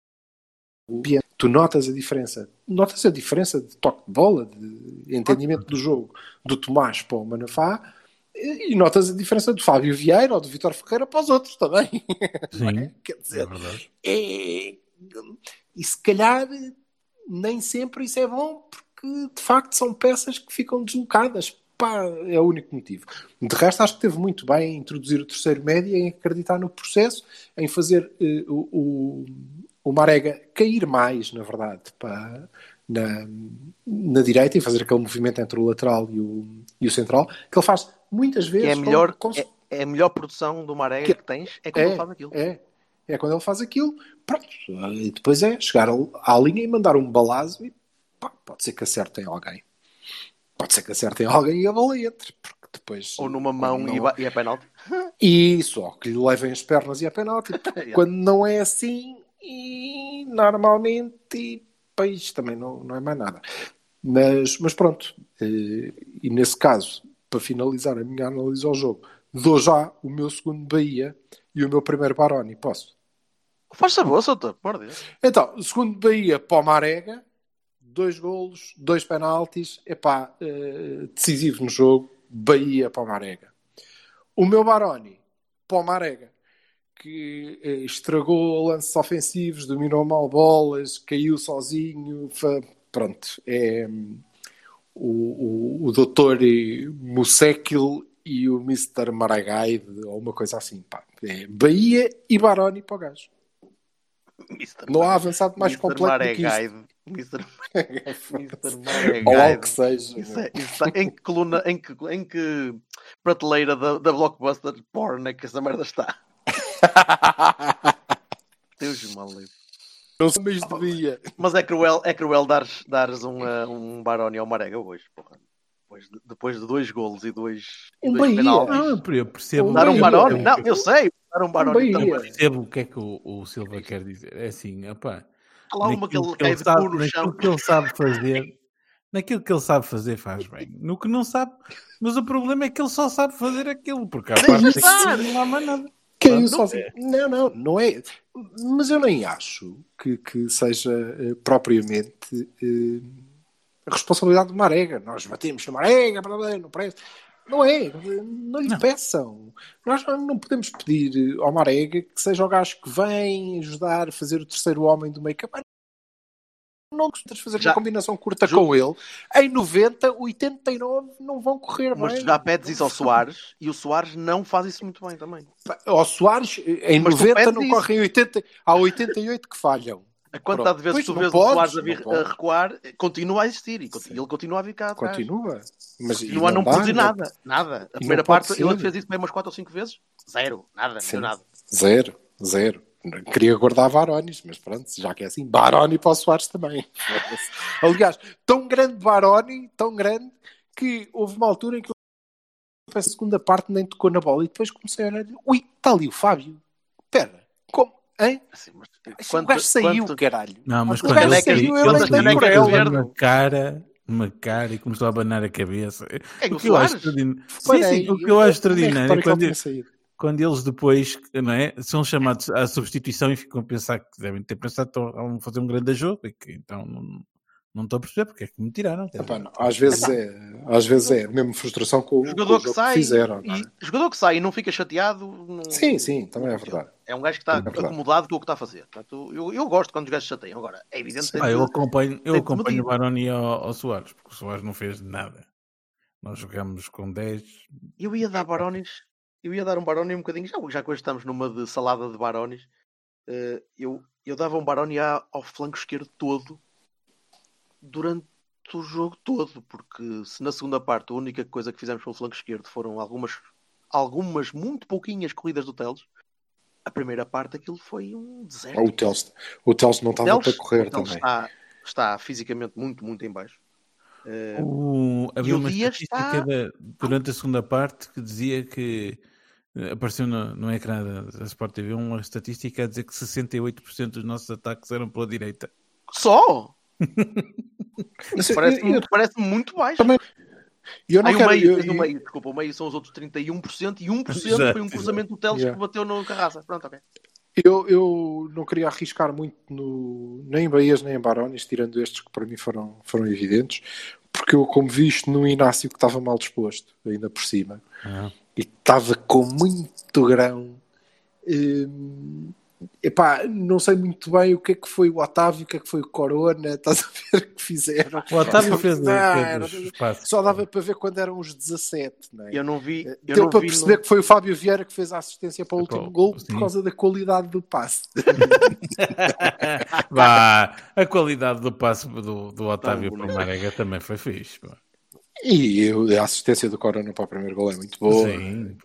ambiente. 0.89 1.27
Tu 1.39 1.49
notas 1.49 1.89
a 1.89 1.93
diferença. 1.93 2.51
Notas 2.69 3.05
a 3.05 3.11
diferença 3.11 3.61
de 3.61 3.77
toque 3.77 4.05
de 4.07 4.13
bola, 4.13 4.47
de 4.47 5.17
entendimento 5.17 5.67
do 5.67 5.77
jogo 5.77 6.15
do 6.45 6.57
Tomás 6.57 7.03
para 7.03 7.17
o 7.17 7.25
Manafá 7.25 7.95
e 8.35 8.75
notas 8.75 9.11
a 9.11 9.17
diferença 9.17 9.53
do 9.53 9.63
Fábio 9.63 9.95
Vieira 9.95 10.35
ou 10.35 10.41
do 10.41 10.49
Vitor 10.49 10.73
Ferreira 10.73 11.07
para 11.07 11.21
os 11.21 11.29
outros 11.29 11.57
também. 11.57 11.89
sim, 12.53 12.91
Quer 13.05 13.13
é 13.13 13.21
dizer, 13.21 13.47
verdade. 13.47 13.91
é... 14.05 14.77
e 15.77 15.85
se 15.85 16.01
calhar 16.01 16.49
nem 17.29 17.61
sempre 17.61 18.05
isso 18.05 18.19
é 18.19 18.27
bom 18.27 18.69
porque 18.71 19.31
de 19.35 19.43
facto 19.43 19.75
são 19.75 19.93
peças 19.93 20.39
que 20.39 20.53
ficam 20.53 20.85
deslocadas. 20.85 21.62
Pá, 21.83 22.05
é 22.29 22.39
o 22.39 22.45
único 22.45 22.73
motivo. 22.77 23.05
De 23.41 23.57
resto, 23.57 23.83
acho 23.83 23.95
que 23.97 24.03
teve 24.03 24.17
muito 24.17 24.47
bem 24.47 24.75
em 24.75 24.77
introduzir 24.79 25.21
o 25.21 25.27
terceiro 25.27 25.65
médio, 25.65 25.97
em 25.97 26.07
acreditar 26.11 26.57
no 26.57 26.69
processo, 26.69 27.25
em 27.57 27.67
fazer 27.67 28.09
eh, 28.21 28.45
o, 28.47 28.69
o, 28.71 29.27
o 29.83 29.93
Marega 29.93 30.41
cair 30.55 30.87
mais, 30.87 31.33
na 31.33 31.43
verdade, 31.43 31.81
pá, 31.99 32.49
na, 32.89 33.27
na 33.85 34.23
direita 34.23 34.57
e 34.57 34.61
fazer 34.61 34.85
aquele 34.85 35.01
movimento 35.01 35.41
entre 35.41 35.59
o 35.59 35.65
lateral 35.65 36.09
e 36.09 36.21
o, 36.21 36.47
e 36.81 36.87
o 36.87 36.91
central, 36.91 37.27
que 37.51 37.59
ele 37.59 37.67
faz 37.67 37.91
muitas 38.13 38.45
que 38.45 38.53
vezes. 38.53 38.69
é, 38.69 38.75
melhor, 38.77 39.15
com- 39.15 39.33
com- 39.33 39.41
é, 39.41 39.45
é 39.69 39.83
a 39.83 39.87
melhor 39.87 40.11
produção 40.11 40.65
do 40.65 40.77
Marega 40.77 41.07
Que- 41.07 41.15
que, 41.15 41.25
tens 41.25 41.51
é 41.65 41.73
quando 41.73 41.87
ele 41.89 41.97
faz 41.97 42.11
aquilo. 42.11 42.31
é, 42.33 42.61
é 43.09 43.19
quando 43.19 43.33
ele 43.33 43.41
faz 43.41 43.61
aquilo. 43.61 43.93
Pronto. 44.25 44.47
E 44.95 45.11
depois 45.11 45.43
é 45.43 45.59
chegar 45.61 45.89
à 46.23 46.39
linha 46.39 46.63
e 46.63 46.69
mandar 46.69 46.95
um 46.95 47.11
balazo 47.11 47.67
e 47.67 47.73
pá, 48.21 48.31
pode 48.45 48.63
ser 48.63 48.71
que 48.73 48.85
acertem 48.85 49.25
alguém. 49.25 49.65
Pode 50.63 50.75
ser 50.75 50.83
que 50.83 50.93
acertem 50.93 51.27
alguém 51.27 51.63
e 51.63 51.67
a 51.67 51.73
bola 51.73 51.99
entre. 51.99 52.33
Porque 52.41 52.69
depois. 52.73 53.17
Ou 53.19 53.29
numa 53.29 53.53
mão 53.53 53.79
não- 53.79 54.09
e, 54.17 54.23
e 54.23 54.25
é 54.25 54.31
penalti. 54.31 54.67
Isso, 55.21 55.83
ou 55.83 55.93
que 55.93 56.09
lhe 56.09 56.17
levem 56.19 56.53
as 56.53 56.63
pernas 56.63 57.03
e 57.03 57.07
a 57.07 57.11
penalti. 57.11 57.53
Quando 57.95 58.13
não 58.13 58.47
é 58.47 58.61
assim, 58.61 59.17
e 59.41 60.25
normalmente, 60.27 61.15
e, 61.35 61.67
pois 61.97 62.33
também 62.33 62.55
não, 62.57 62.83
não 62.85 62.95
é 62.97 63.01
mais 63.01 63.19
nada. 63.19 63.43
Mas, 64.03 64.59
mas 64.59 64.75
pronto, 64.75 65.15
eh, 65.41 65.93
e 66.23 66.31
nesse 66.31 66.57
caso, 66.57 67.03
para 67.29 67.41
finalizar 67.41 67.99
a 67.99 68.05
minha 68.05 68.27
análise 68.29 68.65
ao 68.67 68.75
jogo, 68.75 69.07
dou 69.33 69.59
já 69.59 69.93
o 70.03 70.09
meu 70.11 70.29
segundo 70.31 70.65
Bahia 70.67 71.17
e 71.55 71.65
o 71.65 71.69
meu 71.69 71.83
primeiro 71.83 72.15
Baroni. 72.15 72.57
Posso? 72.57 72.97
Faz 73.75 73.95
sabor, 73.95 74.23
Souto, 74.23 74.55
por 74.63 74.79
Deus. 74.79 75.05
Então, 75.23 75.55
o 75.57 75.63
segundo 75.63 75.99
Bahia 75.99 76.39
para 76.39 76.59
o 76.59 76.63
Marega, 76.63 77.25
dois 77.93 78.19
golos, 78.19 78.75
dois 78.77 79.05
penaltis, 79.05 79.81
epá, 79.87 80.35
eh, 80.41 81.09
decisivo 81.15 81.65
no 81.65 81.71
jogo, 81.71 82.11
Bahia 82.29 82.89
para 82.89 83.03
o 83.03 83.07
Marega. 83.07 83.53
O 84.35 84.47
meu 84.47 84.65
Baroni 84.65 85.21
para 85.69 85.79
o 85.79 85.83
Marega, 85.83 86.33
que 86.97 87.61
eh, 87.63 87.85
estragou 87.85 88.69
lances 88.69 88.95
ofensivos, 88.97 89.67
dominou 89.67 90.05
mal 90.05 90.29
bolas, 90.29 90.99
caiu 90.99 91.37
sozinho, 91.37 92.31
pronto, 92.91 93.43
é 93.47 93.87
hum, 93.87 94.19
o, 94.95 95.85
o, 95.85 95.87
o 95.87 95.93
doutor 95.93 96.39
Musekil 97.01 98.07
e 98.25 98.49
o 98.49 98.61
Mr. 98.61 99.11
Maragaide, 99.11 100.05
ou 100.07 100.19
uma 100.19 100.33
coisa 100.33 100.57
assim, 100.57 100.83
pá. 100.83 101.05
É 101.23 101.47
Bahia 101.47 102.09
e 102.29 102.39
Baroni 102.39 102.83
para 102.83 102.97
o 102.97 102.99
gajo. 102.99 103.29
Mr. 104.51 104.87
Não 104.89 105.03
há 105.03 105.15
avançado 105.15 105.59
mais 105.59 105.73
Mr. 105.73 105.83
completo 105.83 106.19
do 106.19 106.35
que 106.35 106.47
isto. 106.47 106.92
Mr. 107.07 107.45
Mr. 107.75 109.25
Ou 109.27 109.41
algo 109.41 109.61
que 109.61 109.69
seja. 109.69 110.19
Isso 110.21 110.39
é, 110.39 110.51
isso 110.55 110.85
é- 110.85 111.01
em 111.01 111.11
que 111.11 111.23
coluna, 111.23 111.63
em 111.67 111.77
que, 111.79 111.93
em 112.11 112.25
que 112.25 112.75
prateleira 113.23 113.75
da, 113.75 113.99
da 113.99 114.13
Blockbuster 114.13 114.75
Porn 114.93 115.29
é 115.29 115.33
que 115.33 115.47
essa 115.47 115.61
merda 115.61 115.83
está? 115.83 116.19
Deus 118.79 119.15
maluco. 119.15 119.43
Não 120.21 120.29
sei, 120.29 120.43
mas 120.45 120.61
devia. 120.61 121.21
Mas 121.37 121.55
é 121.55 121.63
cruel, 121.63 122.01
é 122.05 122.15
cruel 122.15 122.47
dares, 122.47 122.85
dares 122.87 123.25
um, 123.25 123.43
uh, 123.43 123.69
um 123.69 124.03
Baroni 124.03 124.39
ao 124.39 124.47
Marega 124.47 124.79
hoje, 124.79 125.05
porra. 125.15 125.37
Depois 125.83 126.09
de, 126.09 126.21
depois 126.25 126.61
de 126.61 126.67
dois 126.67 126.91
golos 126.91 127.25
e 127.25 127.33
dois, 127.33 127.91
Um 128.03 128.13
dois 128.15 128.35
penaltis. 128.35 128.75
Não, 128.77 128.89
eu 129.15 129.27
percebo. 129.27 129.69
Um 129.69 129.73
Dar 129.73 129.89
um 129.89 129.99
Bahia. 129.99 130.01
Baroni? 130.03 130.43
Não, 130.43 130.59
eu 130.65 130.77
sei. 130.77 131.11
Dar 131.33 131.45
um 131.45 131.53
Baroni 131.53 131.75
Bahia. 131.75 131.93
também. 131.93 132.09
Eu 132.15 132.21
percebo 132.21 132.61
o 132.61 132.67
que 132.67 132.81
é 132.81 132.85
que 132.85 132.99
o, 132.99 133.21
o 133.25 133.45
Silva 133.47 133.83
quer 133.83 134.03
dizer. 134.05 134.33
É 134.37 134.47
assim, 134.47 134.89
opá, 134.89 135.25
Há 135.73 135.79
lá 135.79 135.89
uma 135.89 136.09
que 136.09 136.19
naquilo 136.19 136.25
ele 136.25 136.33
que 136.33 136.39
cai 136.39 136.53
ele 136.53 136.57
de 136.57 136.65
cu 136.65 136.89
no 136.89 137.09
chão. 137.09 137.27
naquilo 137.27 137.37
que 137.37 137.47
ele 137.47 137.59
sabe 137.59 137.97
fazer, 137.97 138.59
naquilo 139.13 139.41
que 139.43 139.53
ele 139.53 139.61
sabe 139.61 139.87
fazer, 139.87 140.17
faz 140.17 140.47
bem. 140.47 140.71
No 140.81 140.99
que 140.99 141.09
não 141.09 141.25
sabe, 141.25 141.53
mas 142.01 142.17
o 142.17 142.25
problema 142.25 142.65
é 142.65 142.71
que 142.71 142.81
ele 142.81 142.89
só 142.89 143.09
sabe 143.09 143.35
fazer 143.35 143.69
aquilo, 143.69 144.07
porque 144.07 144.33
a 144.33 144.37
parte 144.37 144.65
daquilo 144.65 145.33
não 145.33 145.43
há 145.43 145.47
mais 145.47 145.67
nada. 145.67 145.93
Caiu 146.21 146.41
Não 146.41 146.49
sozinho. 146.49 146.87
Não, 146.97 147.29
não, 147.29 147.51
não 147.51 147.81
é. 147.81 148.01
Mas 148.77 148.91
eu 148.91 149.01
nem 149.01 149.25
acho 149.25 149.77
que, 149.99 150.17
que 150.17 150.49
seja 150.49 150.93
eh, 151.19 151.35
propriamente 151.43 152.49
eh, 152.63 153.01
a 153.85 153.93
responsabilidade 153.93 154.49
do 154.49 154.55
Marega. 154.55 155.01
Nós 155.01 155.27
batemos 155.27 155.67
no 155.67 155.73
Marega, 155.73 156.23
blá, 156.23 156.37
blá, 156.37 156.51
não. 157.49 157.59
Não 157.59 157.65
é? 157.65 157.91
Não 158.23 158.61
lhe 158.61 158.79
peçam. 158.79 159.53
Nós 159.85 160.05
não 160.07 160.27
não 160.27 160.39
podemos 160.39 160.71
pedir 160.71 161.39
ao 161.41 161.53
Marega 161.53 162.03
que 162.03 162.21
seja 162.21 162.45
o 162.45 162.49
gajo 162.49 162.81
que 162.81 162.89
vem 162.91 163.59
ajudar 163.59 164.09
a 164.09 164.13
fazer 164.13 164.41
o 164.41 164.47
terceiro 164.47 164.83
homem 164.83 165.11
do 165.13 165.21
make-up. 165.23 165.61
Não 166.95 167.09
gostas 167.09 167.39
de 167.39 167.43
fazer 167.43 167.61
Já- 167.61 167.71
uma 167.71 167.75
combinação 167.75 168.15
curta 168.19 168.47
Ju- 168.47 168.57
com 168.57 168.75
ele. 168.75 168.95
Em 169.35 169.49
90, 169.49 170.13
89 170.13 171.11
não 171.21 171.41
vão 171.41 171.59
correr 171.59 171.95
Mas 171.97 172.13
bem. 172.15 172.23
já 172.25 172.39
pedes 172.39 172.69
isso 172.69 172.85
ao 172.85 172.91
Soares 172.91 173.55
e 173.59 173.71
o 173.71 173.73
Soares 173.73 174.15
não 174.15 174.45
faz 174.45 174.67
isso 174.67 174.85
muito 174.85 175.05
bem 175.07 175.17
também. 175.17 175.47
Ao 175.87 176.05
Soares, 176.05 176.59
em 176.59 177.01
Mas 177.01 177.15
tu 177.15 177.19
90 177.21 177.35
pedes 177.35 177.55
não 177.55 177.63
isso. 177.63 177.71
correm 177.75 178.01
80, 178.01 178.45
há 178.67 178.75
88 178.75 179.49
que 179.49 179.57
falham. 179.57 180.05
A 180.33 180.39
quantidade 180.39 180.79
de 180.79 180.83
vezes 180.85 180.95
Pois, 180.95 181.05
que 181.07 181.13
tu 181.13 181.15
não 181.15 181.21
vês 181.21 181.33
podes, 181.33 181.51
o 181.51 181.55
Soares 181.55 181.73
a, 181.73 181.77
não 181.77 181.85
vir- 181.85 182.03
podes. 182.03 182.21
a 182.21 182.29
recuar, 182.29 182.81
continua 182.97 183.43
a 183.43 183.47
existir 183.47 183.83
e 183.83 183.91
ele 184.11 184.27
continua 184.27 184.59
a 184.61 184.63
vir 184.63 184.73
cá 184.75 184.91
atrás. 184.93 185.17
Continua. 185.17 185.61
Mas 186.01 186.23
e 186.23 186.27
Continua 186.27 186.49
a 186.49 186.53
não 186.53 186.63
dá, 186.65 186.71
produzir 186.71 186.93
não- 186.95 187.05
nada. 187.05 187.33
Nada. 187.45 187.77
A 187.77 187.81
não 187.81 187.89
primeira 187.99 188.25
parte, 188.25 188.53
ele 188.53 188.71
ser. 188.71 188.79
fez 188.79 188.95
isso 188.97 189.07
bem 189.09 189.19
umas 189.19 189.31
4 189.31 189.49
ou 189.51 189.55
5 189.55 189.71
vezes. 189.71 190.01
Zero. 190.31 190.65
Nada. 190.75 191.01
Sim. 191.01 191.17
Não 191.17 191.21
deu 191.23 191.31
nada. 191.31 191.43
Zero, 191.75 192.17
zero. 192.43 192.83
Queria 193.33 193.55
guardar 193.57 193.91
Barones, 193.91 194.43
mas 194.45 194.59
pronto, 194.59 194.89
já 194.97 195.13
que 195.13 195.25
é 195.25 195.27
assim, 195.27 195.45
Baroni 195.45 195.99
para 195.99 196.13
o 196.13 196.15
Soares 196.15 196.47
também. 196.47 196.87
Aliás, 197.83 198.19
tão 198.47 198.67
grande 198.69 198.95
Baroni, 198.95 199.69
tão 199.77 199.95
grande, 199.95 200.31
que 200.77 201.09
houve 201.13 201.37
uma 201.37 201.47
altura 201.47 201.79
em 201.79 201.83
que 201.83 201.89
eu 201.91 201.93
a 202.95 203.03
segunda 203.03 203.39
parte 203.41 203.73
nem 203.73 203.85
tocou 203.87 204.11
na 204.11 204.21
bola 204.21 204.45
e 204.45 204.49
depois 204.49 204.71
comecei 204.71 205.05
a 205.05 205.09
olhar 205.09 205.25
ui, 205.47 205.65
está 205.77 205.93
ali 205.93 206.07
o 206.09 206.13
Fábio. 206.13 206.61
Espera, 207.05 207.45
como? 207.73 207.93
Hein? 208.23 208.41
Assim, 208.53 208.71
mas, 208.75 208.89
Esse 209.19 209.31
quanto- 209.31 209.49
gajo 209.49 209.61
saiu, 209.65 210.05
quanto- 210.05 210.17
caralho. 210.17 210.55
Não, 210.67 210.85
mas 210.87 211.01
O 211.01 211.05
quando 211.07 211.19
ele 211.19 211.41
saiu, 211.43 211.57
ele 211.77 212.23
nem 212.23 212.35
com 212.35 212.41
por 212.41 212.51
ele. 212.51 212.89
uma 212.89 213.09
cara, 213.15 213.85
uma 214.07 214.31
cara 214.31 214.73
e 214.75 214.79
começou 214.79 215.07
a 215.07 215.11
abanar 215.11 215.43
a 215.43 215.49
cabeça. 215.49 216.07
Quem, 216.41 216.53
O 216.53 216.57
o 216.57 216.59
que 216.59 216.69
eu 216.69 216.77
acho 216.77 216.97
extraordinário. 216.97 217.43
Sim, 217.49 217.83
sim, 217.83 218.11
o 218.11 218.17
que 218.19 218.31
eu 218.31 218.41
acho 218.41 218.51
extraordinário 218.51 219.15
é 219.15 219.19
é 219.19 219.23
quando, 219.23 219.53
quando 220.17 220.41
eles 220.41 220.63
depois 220.63 221.19
não 221.35 221.53
é, 221.53 221.75
são 221.79 222.05
chamados 222.05 222.49
à 222.51 222.67
substituição 222.67 223.33
e 223.33 223.37
ficam 223.37 223.61
a 223.61 223.65
pensar 223.65 223.99
que 223.99 224.21
devem 224.21 224.43
ter 224.43 224.57
pensado 224.57 224.91
que 224.91 224.99
estão 224.99 225.37
a 225.37 225.41
fazer 225.41 225.61
um 225.61 225.67
grande 225.67 225.95
jogo 225.95 226.21
e 226.25 226.33
que 226.33 226.53
então 226.53 226.85
não, 226.87 227.03
não 227.75 227.85
estou 227.85 227.97
a 227.97 228.01
perceber 228.01 228.27
porque 228.27 228.45
é 228.45 228.47
que 228.47 228.63
me 228.63 228.71
tiraram. 228.71 229.07
Epá, 229.15 229.39
não, 229.39 229.51
às 229.59 229.77
vezes 229.79 230.03
é, 230.09 230.31
às 230.69 230.85
vezes 230.87 231.11
é 231.11 231.27
mesmo 231.27 231.55
frustração 231.55 232.03
com, 232.03 232.17
o- 232.17 232.21
O 232.21 232.23
com 232.23 232.29
jogador 232.31 232.57
o 232.57 232.63
que 232.63 232.69
sai, 232.73 232.95
fizeram. 232.95 233.41
não 233.43 233.55
é? 233.55 233.59
e, 233.61 233.65
jogador 233.85 234.11
que 234.11 234.17
sai 234.17 234.37
e 234.37 234.41
não 234.41 234.53
fica 234.53 234.71
chateado, 234.71 235.27
não- 235.27 235.65
Sim, 235.71 235.99
sim, 235.99 236.27
também 236.27 236.53
é 236.53 236.57
verdade. 236.57 236.89
É 237.13 237.17
um 237.17 237.21
gajo 237.21 237.39
que 237.39 237.43
está 237.43 237.57
É 237.57 237.87
acomodado 237.87 238.27
com 238.29 238.37
o 238.37 238.41
que 238.41 238.45
está 238.45 238.55
a 238.55 238.57
fazer. 238.57 238.87
Portanto, 238.87 239.33
eu, 239.35 239.53
eu 239.53 239.69
gosto 239.69 239.93
quando 239.93 240.07
os 240.07 240.11
gajos 240.11 240.29
chateiam. 240.29 240.59
Agora, 240.59 240.83
é 240.91 240.99
evidente 240.99 241.31
que 241.31 241.39
Ah, 241.41 241.51
eu 241.51 241.63
acompanho, 241.63 242.21
eu 242.25 242.37
acompanho 242.37 242.83
o. 242.83 242.87
Baroni 242.87 243.29
ao, 243.29 243.65
ao 243.65 243.75
Soares, 243.75 244.13
porque 244.13 244.31
o 244.31 244.35
Soares 244.35 244.63
não 244.63 244.73
fez 244.73 245.01
nada. 245.01 245.47
Nós 246.23 246.39
jogamos 246.39 246.89
com 246.89 247.13
10. 247.13 247.43
eu 247.99 248.17
ia 248.17 248.29
dar 248.29 248.45
Barones, 248.45 249.03
eu 249.43 249.53
ia 249.53 249.65
dar 249.65 249.77
um 249.77 249.85
Baroni 249.85 250.15
um 250.15 250.19
bocadinho, 250.19 250.47
já, 250.47 250.57
já 250.71 250.83
que 250.83 250.91
hoje 250.91 251.01
estamos 251.01 251.25
numa 251.25 251.51
de 251.51 251.67
salada 251.67 252.11
de 252.11 252.17
Barones, 252.17 252.69
eh, 253.27 253.63
eu, 253.77 254.03
eu 254.25 254.37
dava 254.37 254.57
um 254.57 254.65
Baroni 254.65 254.99
ao 254.99 255.43
flanco 255.43 255.77
esquerdo 255.77 256.09
todo 256.17 256.61
durante 257.81 258.27
o 258.73 258.83
jogo 258.83 259.17
todo, 259.25 259.61
porque 259.63 260.25
se 260.25 260.43
na 260.43 260.53
segunda 260.53 260.81
parte 260.81 261.13
a 261.13 261.17
única 261.17 261.45
coisa 261.45 261.73
que 261.73 261.81
fizemos 261.81 262.03
pelo 262.03 262.15
flanco 262.15 262.37
esquerdo 262.37 262.69
foram 262.69 263.01
algumas, 263.01 263.41
algumas 263.91 264.53
muito 264.53 264.87
pouquinhas 264.87 265.33
corridas 265.33 265.65
do 265.65 265.73
Teles, 265.73 266.07
a 266.85 266.91
primeira 266.91 267.25
parte 267.25 267.57
aquilo 267.57 267.77
foi 267.77 268.15
um 268.15 268.45
deserto. 268.45 268.81
O 268.83 268.91
Teles, 268.93 269.33
o 269.65 269.75
Teles 269.75 270.01
não 270.03 270.11
estava 270.11 270.39
para 270.41 270.53
correr 270.55 270.91
também. 270.91 271.15
Está, 271.15 271.51
está 271.85 272.19
fisicamente 272.19 272.73
muito, 272.77 273.05
muito 273.05 273.25
em 273.25 273.31
baixo. 273.31 273.59
Eh, 274.27 274.59
O, 274.63 275.31
havia 275.35 275.57
uma 275.57 275.69
estatística 275.71 276.17
está- 276.17 276.71
durante 276.79 277.31
a 277.31 277.35
segunda 277.35 277.63
parte 277.63 278.09
que 278.11 278.21
dizia 278.21 278.65
que 278.65 279.19
eh, 279.75 279.91
apareceu 279.93 280.27
no, 280.27 280.55
no 280.55 280.73
ecrã 280.73 281.03
da, 281.03 281.45
Sport 281.45 281.73
TV 281.73 281.93
uma 281.95 282.21
estatística 282.21 282.85
a 282.85 282.87
dizer 282.87 283.03
que 283.05 283.13
68% 283.13 284.07
dos 284.11 284.25
nossos 284.25 284.49
ataques 284.51 284.91
eram 284.93 285.09
pela 285.09 285.27
direita. 285.27 285.71
Só! 286.13 286.75
Isso 288.37 288.55
parece-me 288.55 288.95
eu- 288.95 289.03
parece 289.11 289.39
muito 289.41 289.75
baixo. 289.77 289.97
Também- 289.99 290.19
E 291.09 291.15
eu 291.15 291.23
não 291.23 291.31
Aí 291.31 291.35
o 291.35 291.39
quero. 291.39 291.51
meio, 291.51 291.71
eu- 291.71 291.77
tens 291.81 291.91
o 291.91 291.95
meio, 291.95 292.19
desculpa, 292.21 292.49
o 292.49 292.55
meio 292.55 292.75
são 292.75 292.87
os 292.89 292.95
outros 292.95 293.13
31% 293.13 294.01
e 294.01 294.11
1% 294.11 294.47
Exato, 294.47 294.73
foi 294.73 294.81
um 294.81 294.89
cruzamento 294.89 295.29
do 295.31 295.37
Teles 295.37 295.59
Yeah. 295.61 295.75
que 295.77 295.81
bateu 295.81 296.05
no 296.05 296.25
Carraça. 296.25 296.63
Pronto, 296.67 296.87
ok. 296.87 296.99
Eu, 297.63 297.87
eu 297.89 298.51
não 298.55 298.65
queria 298.65 298.89
arriscar 298.89 299.33
muito 299.33 299.55
no, 299.69 300.43
nem 300.47 300.65
em 300.65 300.69
Bahias 300.71 301.03
nem 301.03 301.15
em 301.15 301.21
Barones, 301.21 301.67
tirando 301.67 302.01
estes 302.03 302.21
que 302.23 302.31
para 302.33 302.47
mim 302.47 302.57
foram, 302.57 302.97
foram 303.05 303.27
evidentes, 303.27 303.83
porque 304.33 304.57
eu, 304.57 304.65
como 304.65 304.89
vi 304.89 305.07
isto 305.07 305.31
no 305.31 305.47
Inácio, 305.47 305.89
que 305.91 305.97
estava 305.97 306.19
mal 306.21 306.39
disposto, 306.39 306.95
ainda 307.07 307.29
por 307.29 307.43
cima, 307.45 307.83
e 308.57 308.63
estava 308.63 309.15
com 309.15 309.45
muito 309.45 310.25
grão. 310.25 310.75
hum, 311.47 312.51
epá, 313.03 313.45
não 313.47 313.79
sei 313.79 313.97
muito 313.97 314.31
bem 314.31 314.55
o 314.55 314.61
que 314.61 314.73
é 314.73 314.75
que 314.75 314.89
foi 314.89 315.11
o 315.11 315.19
Otávio, 315.19 315.65
o 315.65 315.67
que 315.67 315.77
é 315.77 315.81
que 315.81 315.89
foi 315.89 316.01
o 316.01 316.09
Corona, 316.09 316.71
estás 316.75 317.03
a 317.05 317.07
ver 317.37 317.43
o 317.45 317.55
que 317.55 317.63
fizeram. 317.63 318.23
O 318.31 318.37
Otávio 318.37 318.79
fez, 318.79 318.99
Não, 319.01 319.13
era-. 319.13 319.67
Só 320.25 320.43
dava 320.43 320.67
para 320.67 320.81
ver 320.81 320.95
quando 320.97 321.19
eram 321.19 321.39
os 321.39 321.55
17, 321.55 322.15
não 322.33 322.49
é? 322.49 322.51
Eu 322.53 322.65
não 322.65 322.79
vi. 322.79 323.05
Eu 323.05 323.17
Deu 323.23 323.37
não 323.45 323.51
para 323.51 323.61
vi 323.61 323.67
perceber 323.69 323.93
no- 323.97 324.03
que 324.03 324.09
foi 324.09 324.19
o 324.19 324.23
Fábio 324.23 324.55
Vieira 324.57 324.85
que 324.85 324.93
fez 324.93 325.13
a 325.13 325.19
assistência 325.19 325.65
para 325.65 325.77
o 325.77 325.81
último 325.81 326.11
gol 326.11 326.39
sim. 326.39 326.47
por 326.47 326.59
causa 326.61 326.83
da 326.83 326.91
qualidade 326.91 327.49
do 327.49 327.61
passe. 327.63 328.03
Vá, 330.11 330.77
a 330.95 331.07
qualidade 331.07 331.61
do 331.61 331.73
passo 331.73 332.09
do, 332.09 332.53
do 332.53 332.65
Otávio 332.67 333.11
Tá, 333.11 333.17
para 333.17 333.27
o 333.27 333.35
Marega 333.35 333.73
também 333.73 334.01
foi 334.01 334.17
fixe. 334.17 334.59
pá. 334.61 334.77
E 335.45 335.81
eu- 335.85 336.07
a 336.21 336.25
assistência 336.25 336.69
do 336.69 336.79
Corona 336.79 337.13
para 337.13 337.25
o 337.25 337.27
primeiro 337.27 337.57
gol 337.57 337.73
é 337.73 337.77
muito 337.77 337.99
boa. 337.99 338.29
Sim, 338.29 338.77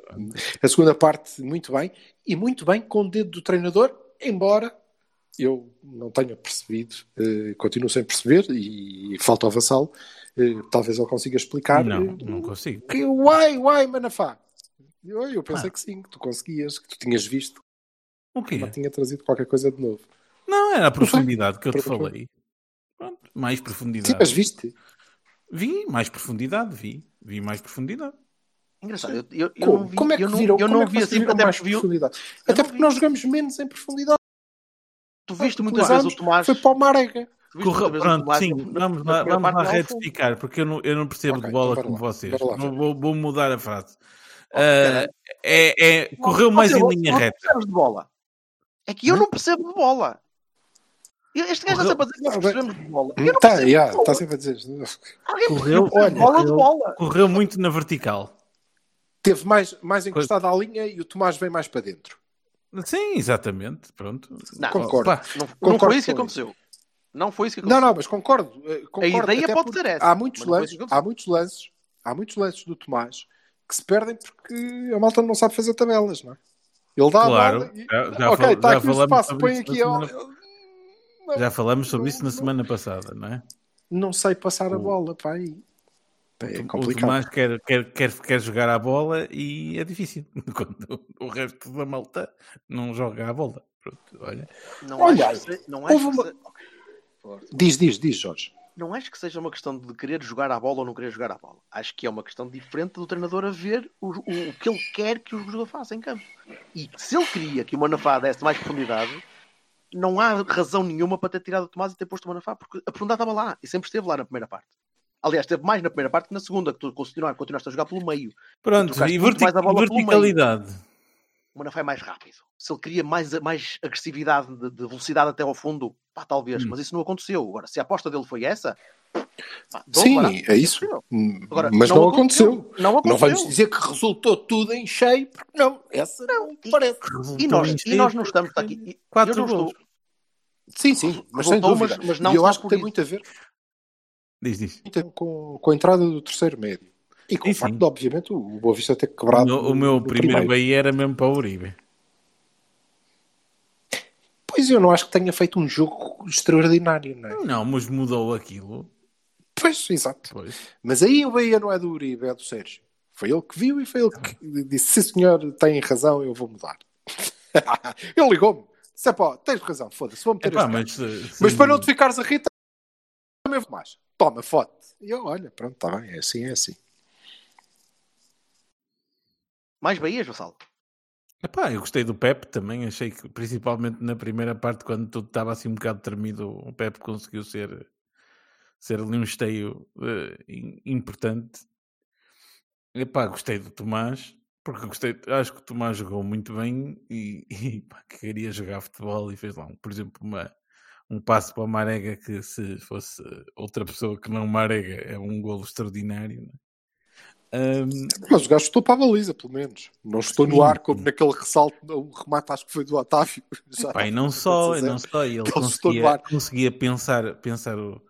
A 0.61 0.67
segunda 0.67 0.95
parte, 0.95 1.41
muito 1.41 1.71
bem. 1.71 1.91
E 2.27 2.35
muito 2.35 2.65
bem 2.65 2.81
com 2.81 3.01
o 3.05 3.09
dedo 3.09 3.31
do 3.31 3.41
treinador, 3.41 3.95
embora 4.21 4.75
eu 5.39 5.71
não 5.83 6.09
tenha 6.11 6.35
percebido, 6.35 6.95
eh, 7.17 7.53
continuo 7.57 7.89
sem 7.89 8.03
perceber, 8.03 8.45
e 8.49 9.15
falta 9.21 9.47
Vassal, 9.49 9.93
eh, 10.35 10.61
talvez 10.71 10.97
ele 10.97 11.07
consiga 11.07 11.37
explicar. 11.37 11.85
não, 11.85 12.03
eh, 12.03 12.17
não 12.25 12.41
consigo. 12.41 12.85
que, 12.87 13.05
uai, 13.05 13.57
uai, 13.57 13.87
Manafá. 13.87 14.37
Eu, 15.03 15.21
eu 15.29 15.43
pensei 15.43 15.69
Ah. 15.69 15.71
que 15.71 15.79
sim, 15.79 16.01
que 16.01 16.09
tu 16.09 16.19
conseguias, 16.19 16.79
que 16.79 16.87
tu 16.89 16.97
tinhas 16.99 17.25
visto, 17.25 17.61
O 18.33 18.43
quê? 18.43 18.57
não 18.57 18.69
tinha 18.69 18.89
trazido 18.91 19.23
qualquer 19.23 19.45
coisa 19.45 19.71
de 19.71 19.79
novo. 19.81 20.05
Não, 20.47 20.75
era 20.75 20.87
a 20.87 20.91
profundidade 20.91 21.59
que 21.59 21.67
eu 21.67 21.73
te 21.73 21.81
falei. 21.81 22.27
Pronto, 22.97 23.29
mais 23.33 23.59
Sim, 23.59 23.63
profundidade. 23.63 24.17
mas 24.19 24.31
viste? 24.31 24.73
Vi 25.51 25.85
mais 25.85 26.09
profundidade, 26.09 26.75
vi. 26.75 27.05
Vi 27.21 27.39
mais 27.41 27.61
profundidade. 27.61 28.15
Engraçado, 28.81 29.13
eu, 29.15 29.25
eu, 29.31 29.51
eu 29.55 29.65
Como, 29.65 29.79
não 29.79 29.87
vi, 29.87 29.95
como 29.95 30.13
é 30.13 30.17
que 30.17 30.23
eu 30.23 30.29
não, 30.29 30.37
viram? 30.37 30.57
eu 30.59 30.67
não 30.67 30.81
é 30.83 30.85
vi 30.85 31.01
assim, 31.03 31.23
até 31.23 31.43
mais 31.43 31.57
porque 31.57 31.71
profundidade? 31.71 32.19
Até 32.47 32.63
porque 32.63 32.75
vi. 32.77 32.81
nós 32.81 32.93
jogamos 32.93 33.25
menos 33.25 33.59
em 33.59 33.67
profundidade. 33.67 34.17
tu 35.25 35.33
viste 35.35 35.61
muitas 35.61 35.87
vezes 35.87 36.05
o 36.13 36.15
Tomás. 36.15 36.45
Foi 36.45 36.55
para 36.55 36.71
o 36.71 36.77
Marega. 36.77 37.27
o 37.55 37.61
pronto, 37.61 38.19
Tomás 38.23 38.39
sim, 38.39 38.53
vamos 38.55 39.03
na 39.03 39.11
lá, 39.11 39.23
vamos 39.23 39.53
lá 39.53 39.63
retificar, 39.63 40.37
porque 40.37 40.61
eu 40.61 40.65
não, 40.65 40.79
eu 40.83 40.95
não 40.95 41.07
percebo 41.07 41.37
Ok, 41.39 41.47
de 41.47 41.51
bola 41.51 41.71
então 41.71 41.83
como 41.83 41.95
lá, 41.95 41.99
vocês. 42.13 42.39
lá 42.39 42.57
Não 42.57 42.75
vou, 42.75 42.93
vou 42.95 43.15
mudar 43.15 43.51
a 43.51 43.57
frase. 43.57 43.97
Oh, 44.51 44.55
caralho. 44.57 45.13
é, 45.43 45.85
é- 46.03 46.15
correu 46.17 46.51
mais 46.51 46.71
em 46.71 46.87
linha 46.87 47.11
não 47.11 47.19
reta. 47.19 47.59
de 47.59 47.67
bola. 47.67 48.07
É 48.85 48.93
que 48.93 49.07
eu 49.09 49.17
não 49.17 49.29
percebo 49.29 49.67
de 49.67 49.73
bola. 49.73 50.19
Este 51.35 51.65
gajo 51.65 51.81
está 51.81 51.89
sempre 51.89 52.03
a 52.03 52.05
dizer 52.05 52.13
que 52.17 52.23
nós 52.23 52.33
bem. 52.33 52.41
percebemos 52.41 52.75
de 52.75 52.91
bola. 52.91 53.13
Tá, 53.41 53.53
yeah, 53.59 53.91
bola. 53.91 54.01
está 54.03 54.13
sempre 54.15 54.35
a 54.35 54.37
dizer. 54.37 54.57
Alguém 55.25 55.47
Correu, 55.49 55.83
percebe 55.89 56.13
de 56.13 56.19
bola 56.19 56.37
de 56.37 56.43
correu, 56.45 56.55
bola. 56.55 56.93
correu 56.95 57.27
muito 57.27 57.59
na 57.59 57.69
vertical. 57.69 58.36
Teve 59.27 59.45
mais, 59.45 59.75
mais 59.81 60.07
encostado 60.07 60.45
à 60.47 60.55
linha 60.55 60.85
e 60.85 60.99
o 60.99 61.05
Tomás 61.05 61.37
vem 61.37 61.49
mais 61.49 61.67
para 61.67 61.81
dentro. 61.81 62.17
Sim, 62.85 63.15
exatamente. 63.15 63.91
Pronto. 63.93 64.29
Não, 64.59 64.69
Concordo. 64.69 65.09
Não, 65.09 65.17
não 65.41 65.47
Concordo 65.59 65.85
foi 65.85 65.95
isso 65.97 66.05
que 66.05 66.11
aconteceu. 66.11 66.55
Não 67.13 67.31
foi 67.31 67.47
isso 67.47 67.55
que 67.55 67.61
Não, 67.61 67.69
aconteceu. 67.77 67.87
não, 67.87 67.95
mas 67.95 68.07
concordo. 68.07 68.51
eh, 68.65 68.81
concordo 68.91 69.31
ideia 69.31 69.43
até 69.45 69.53
pode 69.53 69.73
ser 69.73 69.85
essa, 69.85 70.05
Há 70.05 70.13
muitos, 70.15 70.45
não 70.45 70.51
lances, 70.53 70.77
há 70.91 71.01
muitos 71.01 71.25
lances, 71.25 71.69
há 72.03 72.13
muitos 72.15 72.35
lances 72.35 72.63
do 72.65 72.75
Tomás 72.75 73.25
que 73.67 73.75
se 73.75 73.83
perdem 73.83 74.15
porque 74.15 74.91
a 74.93 74.99
malta 74.99 75.21
não 75.21 75.33
sabe 75.33 75.55
fazer 75.55 75.73
tabelas, 75.73 76.21
não 76.23 76.33
é? 76.33 76.37
Ele 76.95 77.09
dá 77.11 77.25
Claro. 77.25 77.57
a 77.57 77.59
bola 77.65 77.71
e... 77.75 77.85
Já- 77.89 78.11
já 78.11 78.31
ok, 78.31 78.53
está 78.53 78.69
aqui 78.69 78.77
o 78.77 78.81
falamos 78.81 79.01
espaço, 79.01 79.29
sobre 79.29 79.41
põe 79.41 79.53
isso 79.53 79.61
aqui. 79.61 79.79
na 79.79 79.87
ó, 79.89 80.05
semana- 80.05 80.33
Não, 81.27 81.37
Já 81.39 81.51
falamos 81.51 81.87
sobre 81.89 82.09
isso 82.09 82.23
na 82.23 82.31
semana 82.31 82.63
passada, 82.65 83.13
não 83.15 83.27
é? 83.27 83.43
não 83.89 84.13
sei 84.13 84.35
passar 84.35 84.71
a 84.73 84.77
O- 84.77 84.79
bola, 84.79 85.15
pá, 85.15 85.33
aí. 85.33 85.55
É 86.41 86.59
O 86.59 86.67
complicado. 86.67 87.01
Tomás 87.01 87.27
quer, 87.27 87.59
quer, 87.61 87.91
quer, 87.91 88.13
quer 88.19 88.39
jogar 88.39 88.69
a 88.69 88.77
bola 88.77 89.27
e 89.31 89.79
é 89.79 89.83
difícil. 89.83 90.25
Quando 90.55 91.03
o 91.19 91.27
resto 91.27 91.71
da 91.71 91.85
malta 91.85 92.31
não 92.69 92.93
joga 92.93 93.27
a 93.27 93.33
bola. 93.33 93.63
Pronto, 93.81 94.17
olha. 94.19 94.47
Não 94.83 94.99
Olha, 94.99 95.29
acho 95.29 95.45
que 95.45 95.61
não 95.67 95.87
acho 95.87 96.09
uma- 96.09 96.25
se-. 96.25 96.35
Diz, 97.51 97.77
diz, 97.77 97.97
diz, 97.99 98.17
Jorge. 98.19 98.53
Não 98.75 98.93
acho 98.93 99.09
que 99.09 99.17
seja 99.17 99.39
uma 99.39 99.49
questão 99.49 99.75
de 99.77 99.91
querer 99.95 100.21
jogar 100.21 100.51
a 100.51 100.59
bola 100.59 100.79
ou 100.79 100.85
não 100.85 100.93
querer 100.93 101.09
jogar 101.09 101.31
a 101.31 101.37
bola. 101.37 101.57
Acho 101.71 101.95
que 101.95 102.05
é 102.05 102.09
uma 102.09 102.23
questão 102.23 102.47
diferente 102.47 102.93
do 102.93 103.07
treinador 103.07 103.43
a 103.43 103.49
ver 103.49 103.89
o, 103.99 104.09
o, 104.09 104.49
o 104.49 104.53
que 104.53 104.69
ele 104.69 104.79
quer 104.93 105.19
que 105.19 105.35
o 105.35 105.39
jogador 105.39 105.65
faça 105.65 105.95
em 105.95 105.99
campo. 105.99 106.23
E 106.75 106.87
se 106.95 107.17
ele 107.17 107.25
queria 107.25 107.63
que 107.63 107.75
o 107.75 107.79
Manafá 107.79 108.19
desse 108.19 108.43
mais 108.43 108.55
profundidade, 108.57 109.23
não 109.91 110.19
há 110.19 110.33
razão 110.43 110.83
nenhuma 110.83 111.17
para 111.17 111.29
ter 111.29 111.39
tirado 111.39 111.63
o 111.63 111.67
Tomás 111.67 111.91
e 111.93 111.97
ter 111.97 112.05
posto 112.05 112.25
o 112.25 112.27
Manafá, 112.27 112.55
porque 112.55 112.77
a 112.85 112.91
profundidade 112.91 113.23
estava 113.23 113.33
lá 113.33 113.57
e 113.63 113.67
sempre 113.67 113.87
esteve 113.87 114.07
lá 114.07 114.17
na 114.17 114.25
primeira 114.25 114.47
parte. 114.47 114.67
Aliás, 115.21 115.45
teve 115.45 115.63
mais 115.63 115.81
na 115.81 115.89
primeira 115.89 116.09
parte 116.09 116.27
que 116.27 116.33
na 116.33 116.39
segunda, 116.39 116.71
que 116.71 116.79
tu 116.79 116.93
continuaste, 116.93 117.37
continuaste 117.37 117.67
a 117.69 117.71
jogar 117.71 117.85
pelo 117.85 118.05
meio. 118.05 118.31
Pronto, 118.61 118.93
e 119.07 119.17
mais 119.19 119.55
a 119.55 119.61
bola 119.61 119.75
pelo 119.81 119.95
meio. 119.95 120.05
verticalidade. 120.07 120.73
O 121.53 121.59
Manafá 121.59 121.79
é 121.79 121.83
mais 121.83 122.01
rápido. 122.01 122.35
Se 122.57 122.71
ele 122.71 122.79
queria 122.79 123.03
mais, 123.03 123.31
mais 123.39 123.79
agressividade 123.83 124.55
de, 124.55 124.69
de 124.69 124.87
velocidade 124.87 125.29
até 125.31 125.41
ao 125.43 125.55
fundo, 125.55 125.95
pá, 126.13 126.23
talvez, 126.23 126.63
Hum. 126.63 126.67
mas 126.69 126.79
isso 126.79 126.93
não 126.93 127.01
aconteceu. 127.01 127.41
Agora, 127.47 127.65
se 127.67 127.79
a 127.79 127.83
aposta 127.83 128.11
dele 128.11 128.23
foi 128.25 128.43
essa, 128.43 128.77
pá, 129.11 129.83
Sim, 129.91 130.15
barato. 130.17 130.51
é 130.51 130.55
isso. 130.55 130.85
Hum, 131.11 131.39
Agora, 131.49 131.71
Mas 131.73 131.89
não, 131.89 132.09
aconteceu. 132.09 132.71
Não 132.77 132.91
Não 132.91 132.99
aconteceu. 132.99 133.17
vamos 133.17 133.47
dizer 133.47 133.67
que 133.71 133.87
resultou 133.87 134.37
tudo 134.37 134.71
em 134.73 134.85
cheio, 134.85 135.25
porque 135.27 135.51
não, 135.57 135.81
essa 135.91 136.25
não, 136.27 136.55
parece. 136.69 136.99
E 137.39 137.47
nós, 137.47 137.75
e 137.85 137.95
nós 137.95 138.13
não 138.13 138.21
estamos 138.23 138.51
aqui. 138.55 138.73
e- 138.85 138.99
Quatro 139.09 139.35
não 139.35 139.45
estou. 139.45 139.73
Sim, 140.75 140.93
sim, 140.93 141.25
mas 141.31 141.47
sem 141.47 141.55
Resultou, 141.55 141.75
dúvida. 141.77 141.95
mas- 141.97 142.07
mas 142.07 142.19
não 142.19 142.33
e 142.33 142.35
eu 142.35 142.45
acho 142.45 142.61
que 142.61 142.67
tem 142.67 142.77
isso. 142.77 142.83
muito 142.83 142.99
a 143.01 143.03
ver 143.03 143.21
Diz, 144.41 144.59
diz. 144.59 144.81
ver 144.93 145.03
com, 145.15 145.57
com 145.61 145.71
a 145.71 145.75
entrada 145.75 146.03
do 146.05 146.21
terceiro 146.21 146.59
médio. 146.59 146.87
E 147.29 147.37
com 147.37 147.45
Sim, 147.47 147.51
o 147.51 147.55
facto 147.55 147.75
de, 147.77 147.83
obviamente, 147.83 148.31
o 148.33 148.39
Boa 148.39 148.73
Vista 148.75 148.95
ter 148.95 149.07
O 149.07 149.15
quebrado. 149.15 149.51
o 149.59 149.63
no- 149.69 149.75
meu 149.75 149.99
no 149.99 150.03
primeiro 150.05 150.47
Bahia 150.47 150.77
era 150.77 150.91
mesmo 150.93 151.15
para 151.15 151.27
o 151.27 151.35
Uribe. 151.35 151.75
Pois 154.45 154.69
eu 154.69 154.79
não 154.79 154.91
acho 154.91 155.05
que 155.05 155.11
tenha 155.11 155.31
feito 155.33 155.59
um 155.59 155.67
jogo 155.67 156.23
extraordinário, 156.27 157.15
não 157.15 157.29
é? 157.29 157.43
Não, 157.45 157.65
mas 157.65 157.87
mudou 157.89 158.33
aquilo. 158.33 158.89
Pois, 159.53 159.87
exato. 159.89 160.29
Pois. 160.31 160.55
Mas 160.81 161.03
aí 161.03 161.25
o 161.25 161.31
Bahia 161.31 161.59
não 161.59 161.71
é 161.71 161.77
do 161.77 161.89
Uribe, 161.89 162.27
é 162.27 162.33
do 162.33 162.41
Sérgio. 162.41 162.81
Foi 163.13 163.29
ele 163.31 163.41
que 163.41 163.57
viu 163.59 163.81
e 163.81 163.85
foi 163.85 164.01
ele 164.01 164.11
que 164.11 164.63
disse: 164.63 165.01
Sim, 165.01 165.13
senhor, 165.13 165.51
tem 165.53 165.79
razão, 165.79 166.23
eu 166.23 166.33
vou 166.33 166.47
mudar. 166.47 166.77
ele 168.15 168.29
ligou-me. 168.29 168.63
Disse: 168.95 169.11
pá, 169.13 169.35
tens 169.37 169.59
razão, 169.61 169.89
foda-se, 169.91 170.23
vou 170.23 170.35
meter 170.35 170.47
Epá, 170.49 170.67
mas, 170.67 170.97
gajo." 170.97 171.05
eh, 171.25 171.29
Mas 171.41 171.53
para 171.53 171.67
não 171.67 171.79
te 171.79 171.85
ficares 171.87 172.17
a 172.19 172.23
rir, 172.23 172.41
também 173.43 173.59
vou 173.59 173.71
mais. 173.71 173.97
Toma, 174.17 174.41
foto. 174.41 174.75
E 174.99 175.09
eu, 175.09 175.25
olha, 175.25 175.51
pronto, 175.51 175.73
está 175.73 175.95
bem, 175.99 176.11
é 176.11 176.19
assim, 176.19 176.43
é 176.45 176.51
assim. 176.51 176.75
Mais 179.79 179.99
Bahias, 179.99 180.25
Vassal. 180.27 180.57
Epá, 181.43 181.71
eu 181.71 181.79
gostei 181.81 182.03
do 182.03 182.15
Pep 182.15 182.47
também, 182.47 182.85
achei 182.85 183.11
que 183.11 183.29
principalmente 183.29 184.03
na 184.03 184.15
primeira 184.15 184.55
parte, 184.55 184.83
quando 184.83 185.07
tudo 185.09 185.27
estava 185.27 185.51
assim 185.51 185.69
um 185.69 185.75
bocado 185.75 185.99
tremido, 186.01 186.49
o 186.49 186.73
Pep 186.73 186.99
conseguiu 186.99 187.43
ser, 187.43 187.87
ser 188.79 188.99
ali 188.99 189.17
um 189.17 189.23
esteio 189.23 189.87
im- 190.47 190.81
importante. 190.85 191.61
Epá, 192.93 193.27
gostei 193.27 193.59
do 193.59 193.69
Tomás, 193.69 194.35
porque 194.63 194.87
gostei, 194.87 195.15
acho 195.27 195.53
que 195.53 195.59
o 195.59 195.63
Tomás 195.63 195.97
jogou 195.97 196.23
muito 196.23 196.55
bem 196.55 196.99
e, 197.09 197.45
e 197.51 197.81
pá, 197.81 198.03
que 198.09 198.17
queria 198.17 198.51
jogar 198.51 198.81
futebol 198.81 199.31
e 199.31 199.37
fez 199.37 199.55
lá, 199.55 199.67
um- 199.67 199.75
por 199.75 199.91
exemplo, 199.91 200.19
uma, 200.21 200.51
um 201.09 201.21
passo 201.21 201.53
para 201.53 201.63
o 201.63 201.67
Marega 201.67 202.17
que 202.17 202.41
se 202.43 202.77
fosse 202.79 203.23
outra 203.55 203.85
pessoa 203.85 204.19
que 204.19 204.29
não 204.29 204.45
Marega 204.47 204.95
é 204.95 205.17
um 205.17 205.41
golo 205.41 205.63
extraordinário. 205.63 206.41
não 206.41 206.49
é? 206.49 206.67
Ahm, 207.53 207.89
Mas 208.29 208.45
o 208.45 208.49
gajo 208.49 208.65
estou 208.65 208.81
para 208.81 208.95
a 208.95 208.97
baliza, 208.97 209.33
pelo 209.33 209.53
menos. 209.53 209.89
Não 210.03 210.19
estou 210.19 210.45
no 210.45 210.61
ar 210.61 210.79
como 210.79 211.01
naquele 211.01 211.31
ressalto, 211.31 211.77
o 211.89 212.11
remate 212.11 212.51
acho 212.51 212.65
que 212.65 212.73
foi 212.73 212.83
do 212.83 212.95
Otávio. 212.97 213.41
Já 213.71 213.87
e 214.05 214.11
estava 214.11 214.11
não 214.11 214.29
só, 214.31 214.71
e 214.73 214.75
dizer. 214.75 214.89
não 214.89 214.99
só, 214.99 215.23
ele 215.25 215.51
conseguia, 215.51 216.17
conseguia 216.19 216.71
pensar, 216.71 217.35
pensar 217.35 217.79
o, 217.79 218.01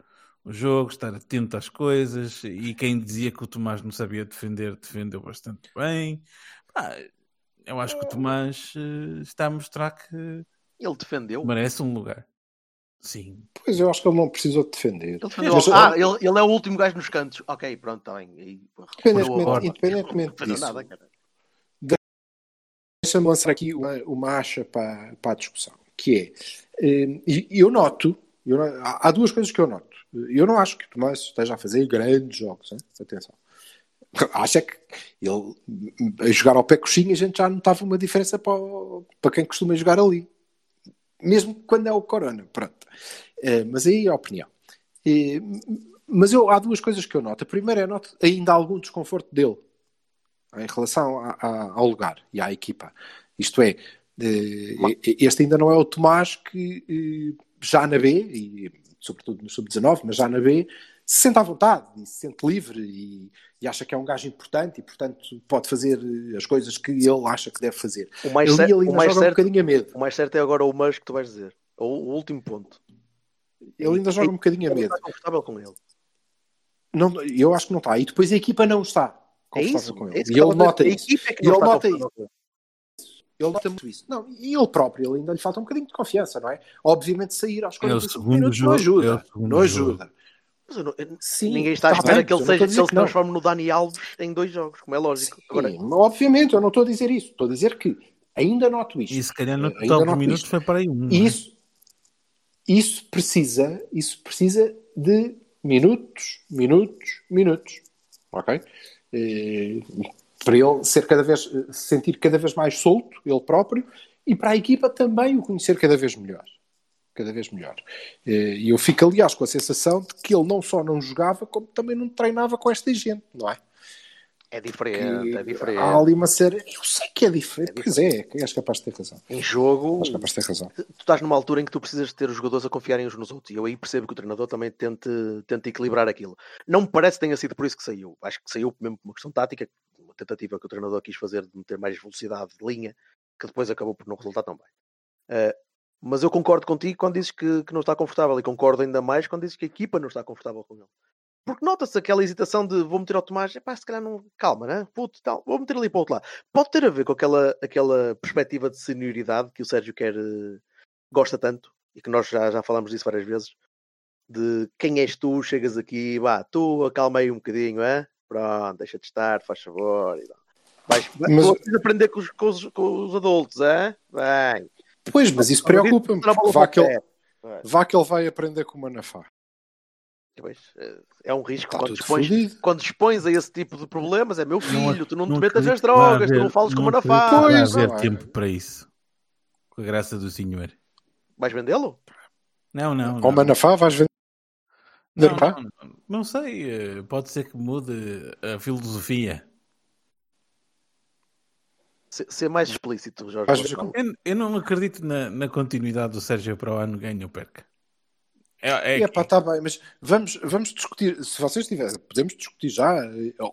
o 0.43 0.51
jogo, 0.51 0.89
estar 0.89 1.13
atento 1.13 1.55
às 1.55 1.69
coisas, 1.69 2.43
e 2.43 2.73
quem 2.73 2.99
dizia 2.99 3.31
que 3.31 3.43
o 3.43 3.47
Tomás 3.47 3.81
não 3.83 3.91
sabia 3.91 4.25
defender, 4.25 4.75
defendeu 4.75 5.21
bastante 5.21 5.69
bem. 5.75 6.21
Eu 7.65 7.79
acho 7.79 7.99
que 7.99 8.05
o 8.05 8.09
Tomás 8.09 8.73
eh, 8.75 9.21
está 9.21 9.45
a 9.45 9.49
mostrar 9.49 9.91
que 9.91 10.15
Ele 10.79 10.95
defendeu. 10.97 11.45
merece 11.45 11.83
um 11.83 11.93
lugar. 11.93 12.25
Sim. 12.99 13.41
Pois 13.63 13.79
eu 13.79 13.89
acho 13.89 14.01
que 14.01 14.07
ele 14.07 14.17
não 14.17 14.27
precisou 14.29 14.63
de 14.63 14.71
defender. 14.71 15.07
Ele. 15.09 15.19
Mas, 15.53 15.67
ah, 15.69 15.93
ele, 15.95 16.17
ele 16.27 16.39
é 16.39 16.41
o 16.41 16.47
último 16.49 16.77
gajo 16.77 16.95
nos 16.95 17.09
cantos. 17.09 17.41
Ok, 17.47 17.77
pronto, 17.77 17.99
está 17.99 18.15
bem. 18.15 18.29
Independentemente- 18.35 19.67
independentemente 19.67 20.45
disso. 20.45 20.61
nada. 20.61 20.85
Deixa-me 23.03 23.27
lançar 23.27 23.51
aqui 23.51 23.73
uma, 23.73 23.93
uma 24.03 24.37
acha 24.37 24.65
para, 24.65 25.15
para 25.21 25.31
a 25.31 25.35
discussão, 25.35 25.73
que 25.95 26.33
é, 26.81 27.21
e 27.25 27.47
eu 27.51 27.69
noto, 27.71 28.17
eu 28.45 28.61
há, 28.61 29.07
há 29.07 29.11
duas 29.11 29.31
coisas 29.31 29.51
que 29.51 29.59
eu 29.61 29.67
noto. 29.67 29.95
Eu 30.29 30.45
não 30.45 30.57
acho 30.57 30.77
que 30.77 30.85
o 30.85 30.89
Tomás 30.89 31.19
esteja 31.19 31.53
a 31.53 31.57
fazer 31.57 31.85
grandes 31.87 32.37
jogos, 32.37 32.71
hein? 32.71 32.77
atenção. 32.99 33.35
Acho 34.33 34.57
é 34.57 34.61
que 34.61 34.73
ele, 35.21 35.53
a 36.21 36.31
jogar 36.31 36.55
ao 36.55 36.63
pé 36.63 36.77
coxinha, 36.77 37.13
a 37.13 37.15
gente 37.17 37.37
já 37.37 37.47
notava 37.49 37.83
uma 37.83 37.97
diferença 37.97 38.39
para, 38.39 38.53
o- 38.53 39.05
para 39.21 39.31
quem 39.31 39.45
costuma 39.45 39.75
jogar 39.75 39.99
ali. 39.99 40.27
Mesmo 41.21 41.55
quando 41.65 41.87
é 41.87 41.91
o 41.91 42.01
Corona, 42.01 42.45
pronto. 42.53 42.85
Eh, 43.41 43.63
mas 43.63 43.87
aí 43.87 44.05
é 44.07 44.09
a 44.09 44.15
opinião. 44.15 44.47
Eh, 45.05 45.41
mas 46.07 46.31
eu, 46.33 46.49
há 46.49 46.59
duas 46.59 46.79
coisas 46.79 47.05
que 47.05 47.15
eu 47.15 47.21
noto. 47.21 47.43
A 47.43 47.47
primeira 47.47 47.81
é 47.81 47.87
noto 47.87 48.15
ainda 48.21 48.53
algum 48.53 48.79
desconforto 48.79 49.33
dele 49.33 49.57
em 50.55 50.65
relação 50.73 51.19
a- 51.19 51.37
a- 51.39 51.71
ao 51.73 51.87
lugar 51.87 52.21
e 52.33 52.39
à 52.41 52.51
equipa. 52.51 52.93
Isto 53.37 53.61
é, 53.61 53.75
eh, 54.21 54.75
este 55.19 55.43
ainda 55.43 55.57
não 55.57 55.69
é 55.71 55.75
o 55.75 55.85
Tomás 55.85 56.35
que 56.35 56.83
eh, 56.89 57.43
já 57.61 57.85
na 57.87 57.97
B, 57.99 58.09
e 58.11 58.71
sobretudo 58.99 59.43
no 59.43 59.49
Sub-19, 59.49 60.01
mas 60.05 60.15
já 60.15 60.27
na 60.29 60.39
B, 60.39 60.67
se 61.09 61.21
sente 61.21 61.39
à 61.39 61.41
vontade 61.43 61.87
e 61.95 62.05
se 62.05 62.15
sente 62.19 62.45
livre 62.45 62.81
e, 62.81 63.31
e 63.61 63.67
acha 63.67 63.85
que 63.85 63.95
é 63.95 63.97
um 63.97 64.03
gajo 64.03 64.27
importante 64.27 64.79
e, 64.79 64.83
portanto, 64.83 65.19
pode 65.47 65.69
fazer 65.69 65.97
eh, 66.03 66.35
as 66.37 66.45
coisas 66.45 66.77
que 66.77 66.91
ele 66.91 67.25
acha 67.27 67.49
que 67.49 67.61
deve 67.61 67.77
fazer. 67.77 68.09
O 68.25 68.29
mais, 68.29 68.53
cer- 68.53 68.65
ele 68.65 68.73
o 68.73 68.79
ainda 68.81 68.93
mais 68.93 69.13
joga 69.13 69.19
um 69.21 69.23
certo, 69.23 69.37
bocadinho 69.37 69.61
a 69.61 69.65
medo. 69.65 69.91
o 69.95 69.99
mais 69.99 70.13
certo 70.15 70.35
é 70.35 70.39
agora 70.41 70.65
o 70.65 70.73
mas 70.73 70.99
que 70.99 71.05
tu 71.05 71.13
vais 71.13 71.29
dizer. 71.29 71.55
O, 71.77 71.85
o 71.85 72.13
último 72.15 72.41
ponto. 72.41 72.81
Ele 73.79 73.97
ainda 73.97 74.11
joga 74.11 74.29
um 74.29 74.33
bocadinho 74.33 74.69
a 74.69 74.73
Ele 74.73 74.81
medo. 74.81 74.93
está 74.93 75.05
confortável 75.05 75.41
com 75.41 75.57
ele. 75.59 75.73
Não, 76.93 77.21
eu 77.23 77.53
acho 77.53 77.67
que 77.67 77.73
não 77.73 77.79
está. 77.79 77.97
E 77.97 78.05
depois 78.05 78.31
a 78.31 78.35
equipa 78.35 78.65
não 78.65 78.81
está 78.81 79.17
É 79.55 79.61
confortável 79.61 79.79
isso. 79.79 79.93
com 79.95 80.07
é 80.07 80.11
ele. 80.11 80.21
isso 80.23 80.31
e 80.33 80.39
ele 80.41 80.55
nota 80.55 80.87
isso. 80.87 81.05
é 81.09 81.33
E 81.41 81.47
ele 81.47 81.57
nota 81.57 81.89
com 81.89 81.95
ele. 81.95 82.29
Nota 83.39 83.69
muito 83.69 83.87
isso. 83.87 84.03
Não, 84.09 84.27
e 84.31 84.55
ele 84.55 84.67
próprio, 84.67 85.11
ele 85.11 85.19
ainda 85.19 85.31
lhe 85.31 85.39
falta 85.39 85.59
um 85.59 85.63
bocadinho 85.63 85.85
de 85.85 85.93
confiança, 85.93 86.39
não 86.39 86.49
é? 86.49 86.59
Obviamente 86.83 87.35
sair 87.35 87.63
aos 87.63 87.75
É 87.75 87.79
45 87.79 88.11
segundo 88.13 88.33
minutos 88.35 88.59
não 88.59 88.71
ajuda. 88.71 89.07
é 89.07 89.39
não 89.39 89.63
jogo. 89.65 89.91
ajuda. 89.91 90.11
Mas 90.67 90.77
eu 90.77 90.83
não- 90.83 90.93
Sim, 91.19 91.53
Ninguém 91.53 91.73
está 91.73 91.89
à 91.89 91.91
tá 91.91 91.97
espera 91.99 92.17
bem, 92.17 92.25
que 92.25 92.33
ele, 92.33 92.45
seja, 92.45 92.57
que 92.57 92.63
ele 92.63 92.71
se 92.73 92.87
transforme 92.87 93.31
no 93.31 93.39
Dani 93.41 93.71
Alves 93.71 93.99
em 94.19 94.33
dois 94.33 94.51
jogos, 94.51 94.81
como 94.81 94.95
é 94.95 94.99
lógico. 94.99 95.41
Agora, 95.49 95.69
Sim, 95.71 95.79
obviamente, 95.91 96.53
eu 96.53 96.61
não 96.61 96.67
estou 96.67 96.83
a 96.83 96.85
dizer 96.85 97.09
isso. 97.09 97.27
Estou 97.27 97.47
a 97.47 97.49
dizer 97.49 97.77
que 97.77 97.97
ainda 98.35 98.69
noto 98.69 99.01
isto. 99.01 99.13
E 99.13 99.23
se 99.23 99.33
calhar 99.33 99.57
no 99.57 99.67
Ainda 99.67 99.79
total 99.79 100.05
de 100.13 100.19
minutos 100.19 100.41
isto. 100.43 100.49
foi 100.49 100.59
para 100.61 100.79
aí 100.79 100.89
um. 100.89 101.07
é? 101.09 101.13
Isso, 101.15 101.55
isso 102.67 103.05
precisa, 103.09 103.81
isso 103.93 104.21
precisa 104.23 104.75
de 104.95 105.35
minutos, 105.63 106.41
minutos, 106.49 107.21
minutos. 107.29 107.81
Ok? 108.31 108.59
Eh, 109.13 109.79
para 110.43 110.57
ele 110.57 110.83
ser 110.83 111.07
cada 111.07 111.23
vez, 111.23 111.49
eh, 111.53 111.71
se 111.71 111.87
sentir 111.87 112.19
cada 112.19 112.37
vez 112.37 112.53
mais 112.55 112.77
solto, 112.77 113.21
ele 113.25 113.39
próprio, 113.41 113.85
e 114.25 114.35
para 114.35 114.49
a 114.51 114.55
equipa 114.57 114.89
também 114.89 115.37
o 115.37 115.41
conhecer 115.41 115.79
cada 115.79 115.95
vez 115.95 116.15
melhor. 116.15 116.43
Cada 117.17 117.33
vez 117.33 117.49
melhor. 117.51 117.75
Eh, 118.25 118.55
E 118.65 118.69
eu 118.69 118.77
fico, 118.77 119.05
aliás, 119.05 119.33
com 119.33 119.43
a 119.43 119.47
sensação 119.47 120.01
de 120.01 120.13
que 120.23 120.35
ele 120.35 120.47
não 120.47 120.61
só 120.61 120.83
não 120.83 121.01
jogava, 121.01 121.45
como 121.47 121.65
também 121.67 121.95
não 121.95 122.07
treinava 122.07 122.57
com 122.57 122.69
esta 122.69 122.93
gente, 122.93 123.23
não 123.33 123.49
é? 123.49 123.57
é 124.49 124.61
diferente, 124.61 125.35
é 125.35 125.43
diferente. 125.43 125.77
Há 125.77 125.97
ali 125.97 126.13
uma 126.13 126.27
série. 126.27 126.57
Eu 126.73 126.81
sei 126.83 127.07
que 127.13 127.25
é 127.25 127.29
diferente. 127.29 127.71
É 127.71 127.83
Pois 127.83 127.97
é, 127.97 128.23
que 128.23 128.37
és 128.41 128.53
capaz 128.53 128.77
de 128.77 128.85
ter 128.85 128.93
razão. 128.97 129.21
Em 129.29 129.41
jogo, 129.41 129.99
És 130.05 130.09
capaz 130.09 130.31
de 130.31 130.35
ter 130.35 130.47
razão. 130.47 130.71
tu 130.75 130.85
estás 131.01 131.21
numa 131.21 131.35
altura 131.35 131.59
em 131.61 131.65
que 131.65 131.71
tu 131.71 131.81
precisas 131.81 132.13
ter 132.13 132.29
os 132.29 132.35
jogadores 132.37 132.65
a 132.65 132.69
confiarem 132.69 133.05
uns 133.05 133.15
nos 133.17 133.29
outros. 133.31 133.51
E 133.51 133.55
eu 133.55 133.65
aí 133.65 133.75
percebo 133.75 134.07
que 134.07 134.13
o 134.13 134.15
treinador 134.15 134.47
também 134.47 134.71
tente, 134.71 135.09
tente 135.45 135.67
equilibrar 135.69 136.07
aquilo. 136.07 136.37
Não 136.65 136.81
me 136.81 136.87
parece 136.87 137.17
que 137.17 137.25
tenha 137.25 137.35
sido 137.35 137.55
por 137.55 137.65
isso 137.65 137.75
que 137.75 137.83
saiu. 137.83 138.17
Acho 138.21 138.41
que 138.41 138.49
saiu 138.49 138.73
mesmo 138.79 138.97
por 138.97 139.07
uma 139.09 139.13
questão 139.13 139.31
tática, 139.31 139.67
uma 139.99 140.13
tentativa 140.13 140.57
que 140.59 140.65
o 140.65 140.69
treinador 140.69 141.01
quis 141.01 141.17
fazer 141.17 141.41
de 141.41 141.51
meter 141.53 141.77
mais 141.77 141.99
velocidade 141.99 142.51
de 142.57 142.65
linha, 142.65 142.95
que 143.37 143.47
depois 143.47 143.69
acabou 143.69 143.95
por 143.95 144.07
não 144.07 144.15
resultar 144.15 144.43
tão 144.43 144.55
bem. 144.55 144.67
Eh, 145.29 145.53
mas 146.01 146.23
eu 146.23 146.29
concordo 146.29 146.65
contigo 146.65 146.97
quando 146.97 147.15
dizes 147.15 147.31
que, 147.31 147.63
que 147.63 147.73
não 147.73 147.81
está 147.81 147.95
confortável 147.95 148.37
e 148.39 148.43
concordo 148.43 148.81
ainda 148.81 149.01
mais 149.01 149.27
quando 149.27 149.41
dizes 149.41 149.55
que 149.55 149.65
a 149.65 149.67
equipa 149.67 149.99
não 149.99 150.07
está 150.07 150.23
confortável 150.23 150.63
com 150.63 150.75
ele. 150.75 150.85
Porque 151.45 151.65
nota-se 151.65 151.97
aquela 151.97 152.21
hesitação 152.23 152.67
de 152.67 152.83
vou 152.83 152.99
meter 152.99 153.15
ao 153.15 153.21
Tomás, 153.21 153.55
epá, 153.55 153.73
se 153.73 153.85
calhar 153.85 154.01
não. 154.01 154.25
Calma, 154.37 154.67
né? 154.67 154.87
Puto, 154.93 155.21
tal, 155.23 155.41
vou 155.45 155.57
meter 155.57 155.77
ali 155.77 155.89
para 155.89 155.97
o 155.97 156.01
outro 156.01 156.15
lado. 156.15 156.25
Pode 156.51 156.69
ter 156.69 156.83
a 156.83 156.89
ver 156.89 157.05
com 157.05 157.13
aquela, 157.13 157.55
aquela 157.63 158.15
perspectiva 158.15 158.69
de 158.69 158.77
senioridade 158.77 159.49
que 159.55 159.61
o 159.61 159.65
Sérgio 159.65 159.93
quer, 159.93 160.13
eh, 160.13 160.59
gosta 161.09 161.37
tanto 161.37 161.71
e 161.95 162.01
que 162.01 162.09
nós 162.09 162.27
já, 162.27 162.51
já 162.51 162.61
falamos 162.61 162.91
disso 162.91 163.05
várias 163.05 163.25
vezes. 163.25 163.55
De 164.29 164.69
quem 164.77 164.99
és 164.99 165.15
tu, 165.15 165.41
chegas 165.41 165.77
aqui, 165.77 166.19
vá, 166.19 166.43
tu 166.43 166.83
acalma 166.83 167.19
aí 167.19 167.31
um 167.31 167.35
bocadinho, 167.35 167.81
é? 167.81 168.05
Pronto, 168.27 168.77
deixa 168.77 168.99
de 168.99 169.05
estar, 169.05 169.41
faz 169.41 169.61
favor. 169.61 170.19
E. 170.19 170.27
Vais, 170.85 171.09
Mas- 171.17 171.75
aprender 171.75 172.09
com 172.09 172.19
os, 172.19 172.29
com 172.29 172.49
os, 172.49 172.65
com 172.65 173.05
os 173.05 173.15
adultos, 173.15 173.61
é? 173.61 173.95
Bem. 174.11 174.69
Pois, 175.11 175.31
mas 175.31 175.49
isso 175.49 175.63
preocupa-me. 175.63 176.21
Não, 176.21 176.33
porque 176.33 176.45
não, 176.45 176.51
Vá 176.51 176.67
que, 176.67 176.79
ele, 176.79 176.99
não, 177.43 177.61
vá 177.63 177.85
que 177.85 177.95
ele 177.95 178.05
vai 178.05 178.27
aprender 178.27 178.65
com 178.65 178.77
o 178.77 178.81
Manafá. 178.81 179.25
Pois, 180.39 180.57
eh, 180.77 181.01
é 181.23 181.33
um 181.33 181.41
risco 181.41 181.75
quando 181.75 181.93
expões, 181.95 182.53
quando 182.61 182.81
expões 182.81 183.25
a 183.25 183.31
esse 183.31 183.51
tipo 183.51 183.75
de 183.75 183.87
problemas. 183.87 184.37
É 184.37 184.45
meu 184.45 184.61
filho, 184.61 185.05
tu 185.05 185.15
não 185.15 185.25
te 185.25 185.31
Não 185.31 185.39
metas 185.39 185.65
nas 185.65 185.81
drogas, 185.81 186.29
tu 186.29 186.33
não 186.35 186.41
haver- 186.41 186.51
fales 186.51 186.73
com 186.75 186.81
o 186.81 186.83
não 186.85 186.91
Manafá. 186.91 187.41
Pois, 187.41 187.75
haver 187.75 187.87
não 187.87 187.95
é? 187.95 187.99
tempo 187.99 188.27
para 188.27 188.47
isso. 188.47 188.87
Com 189.69 189.81
a 189.81 189.85
graça 189.85 190.17
do 190.17 190.29
senhor. 190.29 190.71
Vais 191.37 191.51
vendê-lo? 191.53 191.99
Não, 192.73 192.93
não. 192.93 193.15
Ao 193.15 193.21
não. 193.21 193.31
Manafá 193.31 193.75
vais. 193.75 193.99
Não, 193.99 195.29
não, 195.29 195.61
não, 195.63 195.95
não 196.07 196.23
sei, 196.23 196.69
eh, 196.99 197.01
pode 197.01 197.31
ser 197.31 197.49
que 197.49 197.57
mude 197.57 198.31
a 198.43 198.59
filosofia. 198.59 199.46
Se- 202.17 202.25
Ser 202.29 202.49
mais 202.49 202.69
explícito, 202.69 203.29
Jorge. 203.29 203.75
Eu, 203.93 204.13
eu 204.25 204.35
não 204.35 204.55
acredito 204.55 205.05
na, 205.05 205.29
na 205.29 205.47
continuidade 205.47 206.13
do 206.13 206.21
Sérgio 206.21 206.57
para 206.57 206.73
o 206.73 206.77
ano 206.77 206.97
ganha 206.97 207.25
ou 207.25 207.29
perca. 207.29 207.63
É, 208.61 208.95
é, 208.97 209.01
É 209.03 209.07
pá, 209.07 209.21
está 209.21 209.39
bem, 209.39 209.61
mas 209.61 209.79
vamos, 210.01 210.39
vamos 210.43 210.73
discutir. 210.73 211.23
Se 211.23 211.39
vocês 211.39 211.67
tiverem, 211.67 211.93
podemos 211.99 212.35
discutir 212.35 212.69
já, 212.69 212.95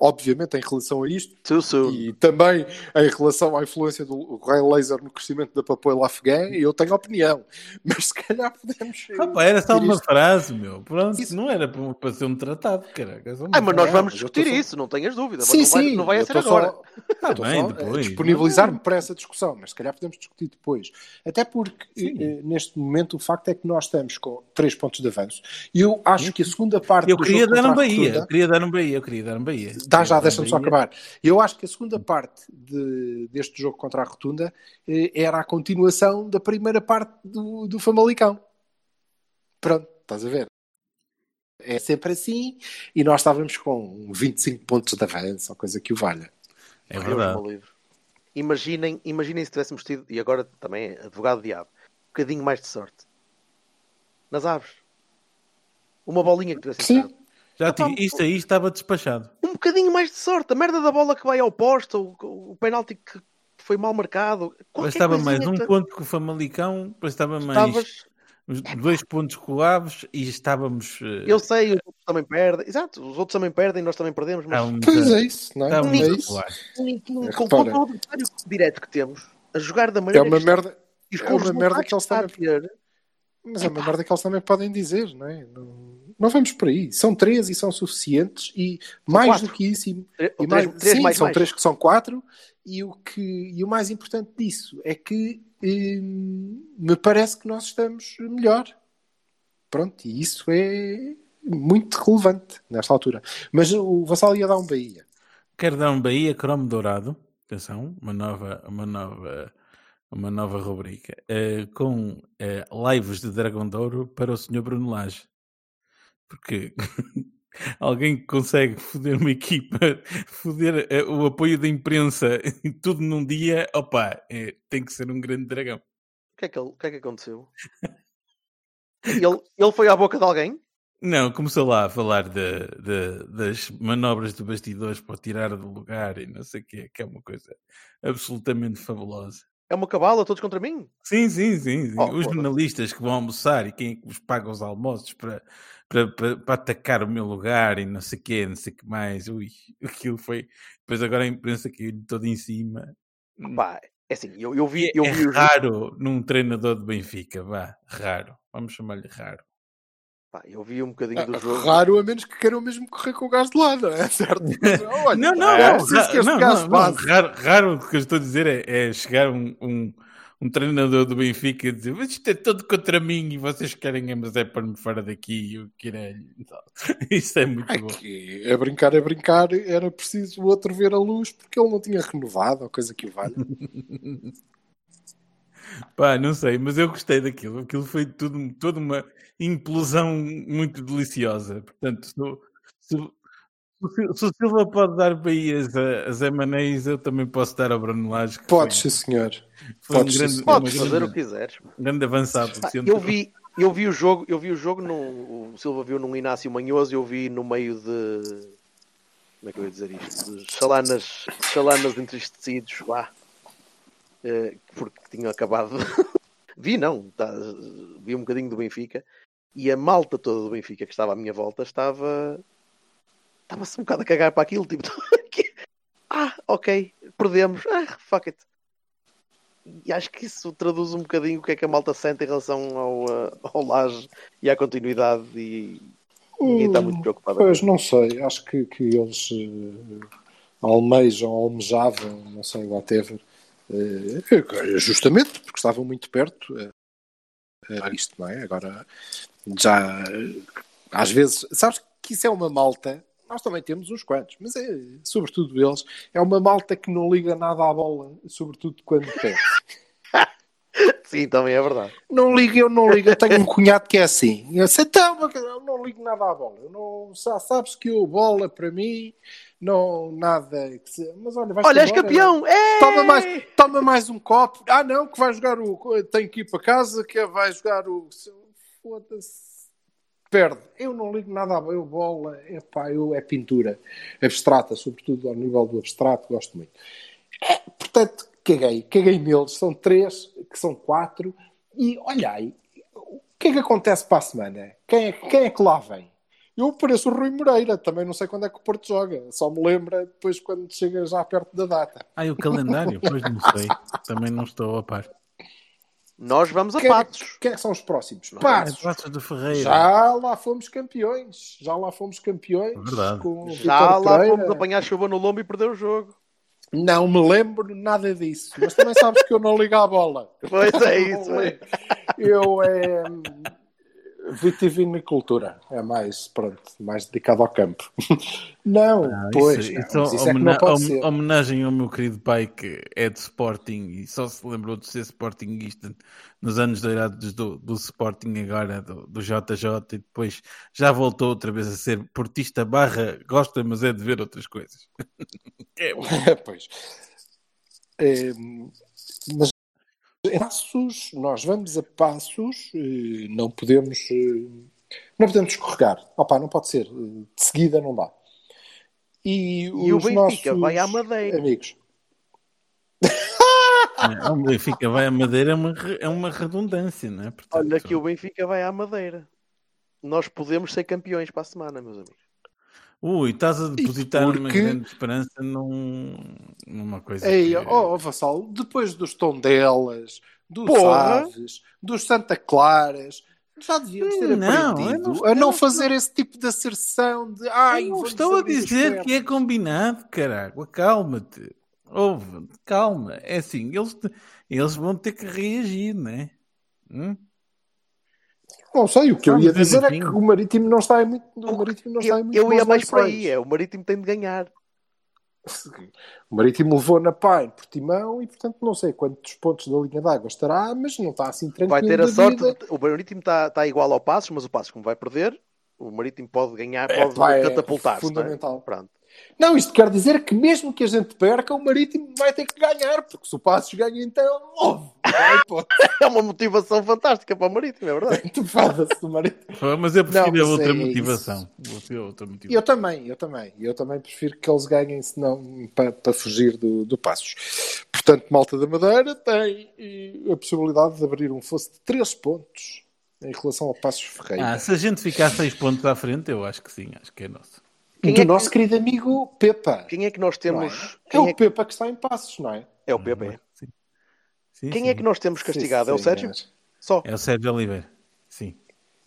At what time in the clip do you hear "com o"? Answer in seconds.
65.95-66.05, 69.37-69.63, 163.13-163.29, 313.21-313.51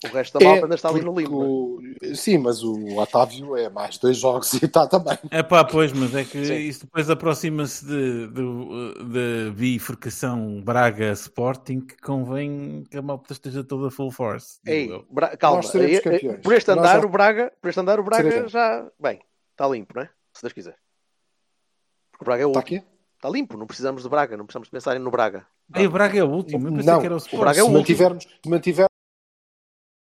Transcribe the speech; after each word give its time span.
O 0.05 0.07
resto 0.09 0.37
da 0.37 0.45
malta 0.45 0.59
É, 0.59 0.63
ainda 0.63 0.75
está 0.75 0.89
ali 0.89 1.01
no 1.01 1.11
limbo. 1.19 1.39
o- 1.79 2.15
Sim, 2.15 2.37
mas 2.37 2.61
o 2.63 2.97
Otávio 2.99 3.57
é 3.57 3.67
mais 3.67 3.97
dois 3.97 4.17
jogos 4.17 4.53
e 4.53 4.63
está 4.65 4.85
também. 4.87 5.17
É 5.31 5.41
pá, 5.41 5.63
pois, 5.65 5.91
mas 5.91 6.13
é 6.13 6.23
que 6.23 6.45
Sim. 6.45 6.53
isso 6.55 6.81
depois 6.85 7.09
aproxima-se 7.09 7.83
de, 7.83 8.27
de, 8.27 9.03
de 9.47 9.51
bifurcação 9.55 10.61
Braga-Sporting 10.61 11.79
que 11.81 11.97
convém 11.97 12.83
que 12.91 12.97
a 12.97 13.01
malta 13.01 13.33
esteja 13.33 13.63
toda 13.63 13.89
full 13.89 14.11
force. 14.11 14.59
Ei. 14.67 14.87
Bra- 15.09 15.35
calma. 15.35 15.61
Nós. 15.63 15.71
Por 15.71 16.53
este 16.53 16.69
Nós 16.69 16.77
andar, 16.77 16.99
já- 17.01 17.05
o 17.05 17.09
Braga, 17.09 17.51
por 17.59 17.67
este 17.69 17.79
andar, 17.79 17.99
o 17.99 18.03
Braga 18.03 18.47
já. 18.47 18.87
Bem, 18.99 19.19
está 19.51 19.67
limpo, 19.67 19.93
não 19.95 20.03
é? 20.03 20.09
Se 20.33 20.43
Deus 20.43 20.53
quiser. 20.53 20.75
Porque 22.11 22.23
o 22.23 22.25
Braga 22.25 22.43
é 22.43 22.45
o 22.45 22.49
Está 22.49 22.59
último. 22.59 22.77
aqui? 22.79 22.87
Está 23.15 23.29
limpo, 23.31 23.57
não 23.57 23.65
precisamos 23.65 24.03
de 24.03 24.09
Braga, 24.09 24.37
não 24.37 24.45
precisamos 24.45 24.67
de 24.67 24.71
pensar 24.71 24.99
no 24.99 25.09
Braga. 25.09 25.47
Ei, 25.75 25.87
o 25.87 25.91
Braga 25.91 26.19
é 26.19 26.23
o 26.23 26.29
último. 26.29 26.67
Eu 26.67 26.71
pensei 26.73 26.85
Não, 26.93 26.99
que 26.99 27.05
era 27.07 27.15
o 27.15 27.17
o 27.17 27.19
Sporting. 27.19 27.41
Braga 27.43 27.59
é 27.59 27.63
o 27.63 27.65
se 27.65 27.71
último. 27.71 27.79
mantivermos, 27.79 28.23
se 28.43 28.49
mantivermos 28.49 28.96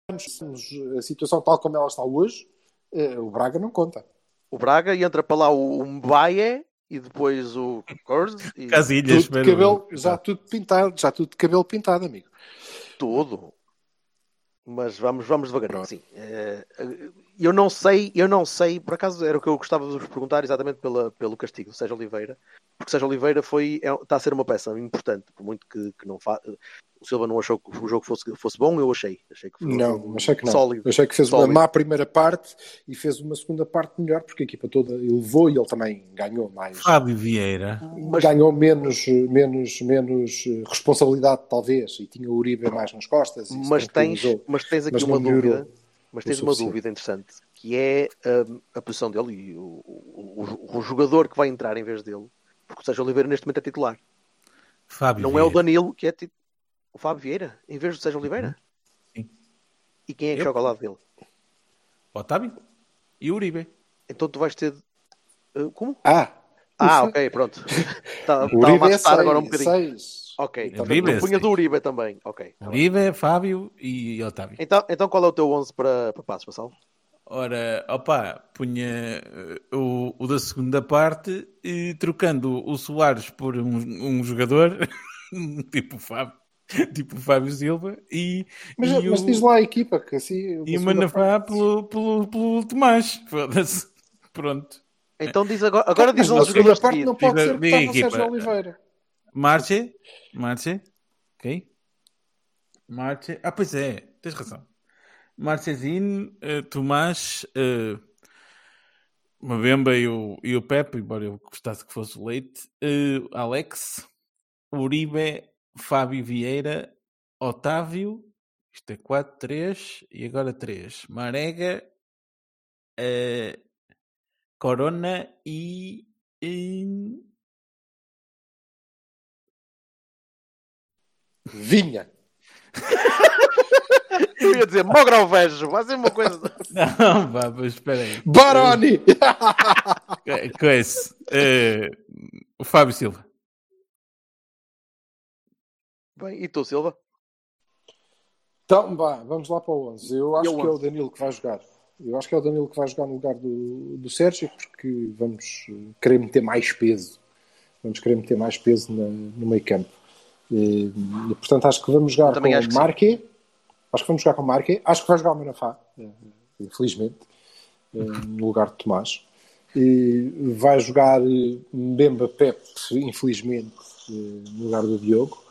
a 0.09 1.03
situação 1.03 1.41
tal 1.41 1.59
como 1.59 1.77
ela 1.77 1.89
está 1.89 2.05
hoje, 2.05 2.49
eh, 2.93 3.19
o 3.19 3.29
Braga 3.29 3.59
não 3.59 3.71
conta. 3.71 4.07
O 4.49 4.57
Braga 4.57 4.95
e 4.95 5.03
entra 5.03 5.21
para 5.21 5.37
lá 5.37 5.51
o, 5.51 5.85
Mbaye 5.85 6.65
e 6.89 7.01
depois 7.01 7.57
o 7.57 7.83
Cordes 8.05 8.53
e 8.57 8.69
Casilhas, 8.69 9.25
Tudo 9.25 9.45
cabelo, 9.45 9.89
já 9.91 10.17
tudo 10.17 10.41
pintado, 10.49 10.95
já 10.97 11.11
tudo 11.11 11.31
de 11.31 11.37
cabelo 11.37 11.65
pintado, 11.65 12.07
amigo. 12.07 12.29
tudo. 12.97 13.53
Mas 14.65 14.97
vamos, 14.99 15.27
vamos. 15.27 15.51
Pronto. 15.51 15.89
Sim. 15.89 16.03
Eh, 16.15 16.65
eu 17.39 17.53
não 17.53 17.69
sei, 17.69 18.13
eu 18.15 18.29
não 18.29 18.45
sei, 18.45 18.79
por 18.79 18.95
acaso 18.95 19.25
era 19.25 19.39
o 19.39 19.41
que 19.41 19.49
eu 19.49 19.59
gostava 19.59 19.87
de 19.87 19.99
vos 19.99 20.09
perguntar 20.09 20.45
exatamente 20.45 20.79
pela, 20.79 21.11
pelo 21.13 21.37
castigo 21.37 21.71
do 21.71 21.77
Sérgio 21.77 21.97
Oliveira, 21.97 22.39
porque 22.79 22.91
Sérgio 22.91 23.09
Oliveira 23.09 23.43
foi, 23.43 23.81
é- 23.83 23.93
está 23.93 24.17
a 24.17 24.21
ser 24.21 24.33
uma 24.33 24.45
peça 24.45 24.77
importante, 24.79 25.27
por 25.35 25.45
muito 25.45 25.67
que, 25.69 25.93
que 25.93 26.07
não 26.07 26.19
fa... 26.19 26.41
O 27.07 27.09
Silva 27.09 27.27
não 27.29 27.39
achou 27.39 27.57
que 27.57 27.71
o 27.85 27.87
jogo 27.87 28.05
fosse, 28.05 28.25
fosse 28.35 28.59
bom, 28.59 28.81
eu 28.81 28.91
achei. 28.91 29.21
Achei 29.31 29.49
que 29.49 29.61
foi 29.61 29.73
Não, 29.77 30.17
achei 30.17 30.35
que 30.35 30.45
não. 30.45 30.51
sólido. 30.51 30.89
Achei 30.89 31.07
que 31.07 31.15
fez 31.15 31.29
Sólido. 31.29 31.53
uma 31.53 31.61
má 31.61 31.69
primeira 31.69 32.05
parte 32.05 32.57
e 32.89 32.97
fez 32.97 33.21
uma 33.21 33.37
segunda 33.37 33.65
parte 33.65 34.01
melhor, 34.01 34.23
porque 34.23 34.43
a 34.43 34.45
equipa 34.45 34.67
toda 34.69 34.93
elevou 34.93 35.49
e 35.49 35.57
ele 35.57 35.67
também 35.67 36.05
ganhou 36.15 36.51
mais. 36.51 36.81
Fábio 36.81 37.17
Vieira. 37.17 37.81
Mas- 38.11 38.25
Ganhou 38.25 38.51
menos, 38.51 39.07
menos, 39.07 39.81
menos 39.83 40.45
eh, 40.49 40.65
responsabilidade, 40.69 41.43
talvez, 41.49 41.97
e 42.01 42.09
tinha 42.09 42.29
o 42.29 42.35
Uribe 42.35 42.69
mais 42.73 42.93
nas 42.93 43.07
costas. 43.07 43.51
mas 43.53 43.87
tens, 43.87 44.21
mas 44.49 44.65
tens 44.65 44.87
aqui 44.87 44.95
Mas 44.95 45.03
uma 45.05 45.21
melhorou 45.21 45.43
dúvida. 45.43 45.69
Mas 46.13 46.25
tens 46.25 46.43
uma 46.43 46.57
dúvida 46.57 46.89
interessante, 46.89 47.35
que 47.55 47.77
é 47.77 48.09
hum, 48.49 48.61
a 48.75 48.83
posição 48.83 49.13
dele 49.13 49.33
e 49.33 49.55
o, 49.57 49.61
o- 49.63 50.59
o- 50.73 50.79
o 50.79 50.83
jogador 50.83 51.29
que 51.29 51.37
vai 51.37 51.47
entrar 51.47 51.77
em 51.77 51.85
vez 51.85 52.03
dele. 52.03 52.27
Porque 52.67 52.83
o 52.83 52.85
Sérgio 52.85 53.05
Oliveira 53.05 53.29
neste 53.29 53.47
momento 53.47 53.59
é 53.59 53.61
titular. 53.61 53.97
Fábio 54.89 55.23
Não 55.23 55.39
é 55.39 55.43
o 55.43 55.47
Vieira. 55.51 55.55
Danilo 55.55 55.95
que 55.95 56.09
é 56.09 56.11
titular. 56.11 56.35
O 56.97 56.99
Fábio 56.99 57.21
Vieira, 57.21 57.59
em 57.69 57.77
vez 57.77 57.99
do 57.99 58.01
Sérgio 58.01 58.19
Oliveira. 58.19 58.57
Sim. 59.15 59.29
E 60.09 60.15
quem 60.15 60.31
é 60.31 60.35
que 60.35 60.41
Eu? 60.41 60.45
joga 60.45 60.61
ao 60.61 60.65
lado 60.65 60.79
dele? 60.79 60.97
Otávio 62.15 62.57
e 63.21 63.31
Uribe. 63.31 63.69
Então 64.09 64.27
tu 64.31 64.39
vais 64.39 64.55
ter. 64.55 64.73
uh, 65.55 65.71
como? 65.73 65.95
Ah, 66.03 66.33
Ah, 66.79 67.03
ok, 67.03 67.29
pronto. 67.29 67.63
Estava 68.19 68.47
o 68.47 68.65
a 68.65 68.71
Uribe 68.71 68.93
é 68.93 68.95
agora 69.09 69.39
um 69.39 69.43
bocadinho. 69.43 69.71
seis. 69.71 70.35
Ok, 70.39 70.73
O 70.79 70.83
Uribe 70.85 71.11
é 71.11 71.21
punha 71.21 71.39
do 71.39 71.51
Uribe 71.51 71.81
também. 71.81 72.19
Ok. 72.25 72.55
tá 72.59 72.71
bem. 72.71 72.89
Uribe, 72.89 73.13
Fábio 73.13 73.71
e 73.79 74.23
Otávio. 74.23 74.57
Então, 74.59 74.83
então 74.89 75.07
qual 75.07 75.23
é 75.23 75.27
o 75.27 75.33
teu 75.33 75.53
11 75.53 75.75
para, 75.75 76.15
para 76.15 76.23
passos, 76.23 76.47
Vassal? 76.47 76.73
Ora, 77.27 77.85
opa, 77.91 78.43
punha 78.55 79.21
eh, 79.23 79.61
o, 79.71 80.15
o 80.19 80.27
da 80.27 80.39
segunda 80.39 80.81
parte 80.81 81.47
e 81.63 81.93
trocando 81.95 82.65
o 82.67 82.79
Soares 82.79 83.29
por 83.29 83.55
um, 83.59 83.77
um 83.77 84.25
jogador, 84.25 84.79
tipo 85.71 85.97
o 85.97 85.99
Fábio. 85.99 86.46
tipo 86.95 87.17
o 87.17 87.21
Fábio 87.21 87.51
Silva, 87.53 87.97
e, 88.11 88.47
Mas, 88.77 88.91
e 88.91 89.09
mas 89.09 89.21
o, 89.23 89.27
diz 89.27 89.41
lá 89.41 89.57
a 89.57 89.63
equipa, 89.63 90.01
que 90.01 90.17
assim. 90.17 90.65
e 90.67 90.77
o 90.77 90.81
Manafá 90.81 91.41
pelo, 91.41 91.85
pelo, 91.85 92.27
pelo 92.27 92.65
Tomás. 92.65 93.21
Foda-se. 93.29 93.89
Pronto. 94.33 94.85
Então 95.19 95.47
diz 95.47 95.63
agora, 95.63 95.91
agora 95.91 96.13
diz 96.13 96.29
os 96.29 96.47
segunda 96.47 96.75
jogadores 96.75 96.81
parte 96.81 97.05
não 97.05 97.15
pode 97.15 97.41
ser 97.41 97.55
está 97.55 97.81
no 97.81 97.91
equipa. 97.91 98.11
Sérgio 98.11 98.31
Oliveira. 98.31 98.81
Marche, 99.33 99.95
Marche, 100.35 100.83
ok? 101.39 101.69
Marche, 102.89 103.41
ah, 103.43 103.53
pois 103.53 103.75
é, 103.75 104.01
tens 104.21 104.35
razão. 104.35 104.67
Marchezinho, 105.37 106.35
eh, 106.41 106.63
Tomás, 106.63 107.45
uh, 107.55 108.01
Mabemba 109.39 109.95
e 109.95 110.09
o, 110.09 110.39
e 110.43 110.57
o 110.57 110.63
Pepe, 110.63 110.99
embora 110.99 111.25
eu 111.25 111.39
gostasse 111.39 111.85
que 111.85 111.93
fosse 111.93 112.19
o 112.19 112.25
Leite, 112.25 112.69
eh, 112.81 113.21
Alex, 113.33 114.09
Uribe, 114.73 115.43
Fábio 115.77 116.25
Vieira, 116.25 116.93
Otávio, 117.41 118.25
isto 118.73 118.91
é 118.93 118.97
4, 118.97 119.39
3 119.39 120.05
e 120.11 120.25
agora 120.25 120.53
3. 120.53 121.07
Marega, 121.09 121.83
eh, 122.99 123.59
Corona 124.59 125.29
e. 125.45 126.07
e- 126.43 127.23
Vinha. 131.53 132.11
Eu 134.41 134.55
ia 134.55 134.67
dizer 134.67 134.85
Mogrovejo, 134.85 135.69
vai 135.71 135.85
ser 135.85 135.95
uma 135.95 136.11
coisa. 136.11 136.41
Não, 136.71 137.31
vá, 137.33 137.51
mas 137.51 137.75
espera 137.75 138.01
aí. 138.01 138.23
Baroni! 138.25 139.01
Eh, 140.27 140.49
Coisa. 140.59 141.15
eh, 141.31 141.91
o 142.59 142.65
Fábio 142.65 142.93
Silva. 142.95 143.26
Bem, 146.17 146.43
e 146.43 146.49
tu, 146.49 146.65
Silva? 146.65 146.97
Então, 148.65 148.97
vá, 148.97 149.17
vamos 149.17 149.49
lá 149.49 149.61
para 149.61 149.73
o 149.75 149.89
11. 149.91 150.17
Eu 150.17 150.35
acho 150.37 150.51
o 150.51 150.57
que 150.57 150.67
é 150.67 150.71
o 150.71 150.73
11? 150.75 150.83
Danilo 150.83 151.11
que 151.11 151.21
vai 151.21 151.31
jogar. 151.33 151.61
Eu 152.05 152.17
acho 152.17 152.29
que 152.29 152.35
é 152.35 152.39
o 152.39 152.41
Danilo 152.41 152.69
que 152.69 152.77
vai 152.77 152.89
jogar 152.89 153.07
no 153.07 153.15
lugar 153.15 153.35
do, 153.35 153.97
do 153.99 154.11
Sérgio, 154.11 154.51
porque 154.57 155.11
vamos 155.17 155.67
eh, 155.69 155.75
querer 156.01 156.19
meter 156.19 156.43
mais 156.43 156.73
peso. 156.73 157.21
Vamos 157.83 158.01
querer 158.01 158.17
meter 158.17 158.37
mais 158.37 158.57
peso 158.59 158.93
na- 158.93 159.09
no 159.09 159.47
meio 159.47 159.63
campo. 159.63 159.89
E, 160.51 160.87
e, 161.31 161.35
portanto, 161.35 161.67
acho 161.67 161.85
que 161.85 161.93
vamos 161.93 162.13
jogar 162.15 162.41
com 162.41 162.63
sim. 162.63 162.69
Marque. 162.75 163.25
Acho 163.93 164.05
que 164.05 164.09
vamos 164.09 164.23
jogar 164.23 164.35
com 164.35 164.43
Marque. 164.43 164.81
Acho 164.85 165.03
que 165.03 165.09
vai 165.09 165.19
jogar 165.19 165.33
o 165.33 165.37
Manafá, 165.37 165.79
eh, 165.99 166.09
infelizmente, 166.61 167.15
eh, 167.95 167.99
no 168.27 168.47
lugar 168.47 168.71
de 168.71 168.77
Tomás. 168.85 169.25
E 169.75 170.55
vai 170.59 170.81
jogar 170.81 171.21
eh, 171.23 171.59
Mbemba 171.73 172.27
Pep, 172.29 172.59
infelizmente, 172.93 173.73
eh, 174.11 174.13
no 174.53 174.65
lugar 174.65 174.83
do 174.83 174.99
Diogo. 174.99 175.46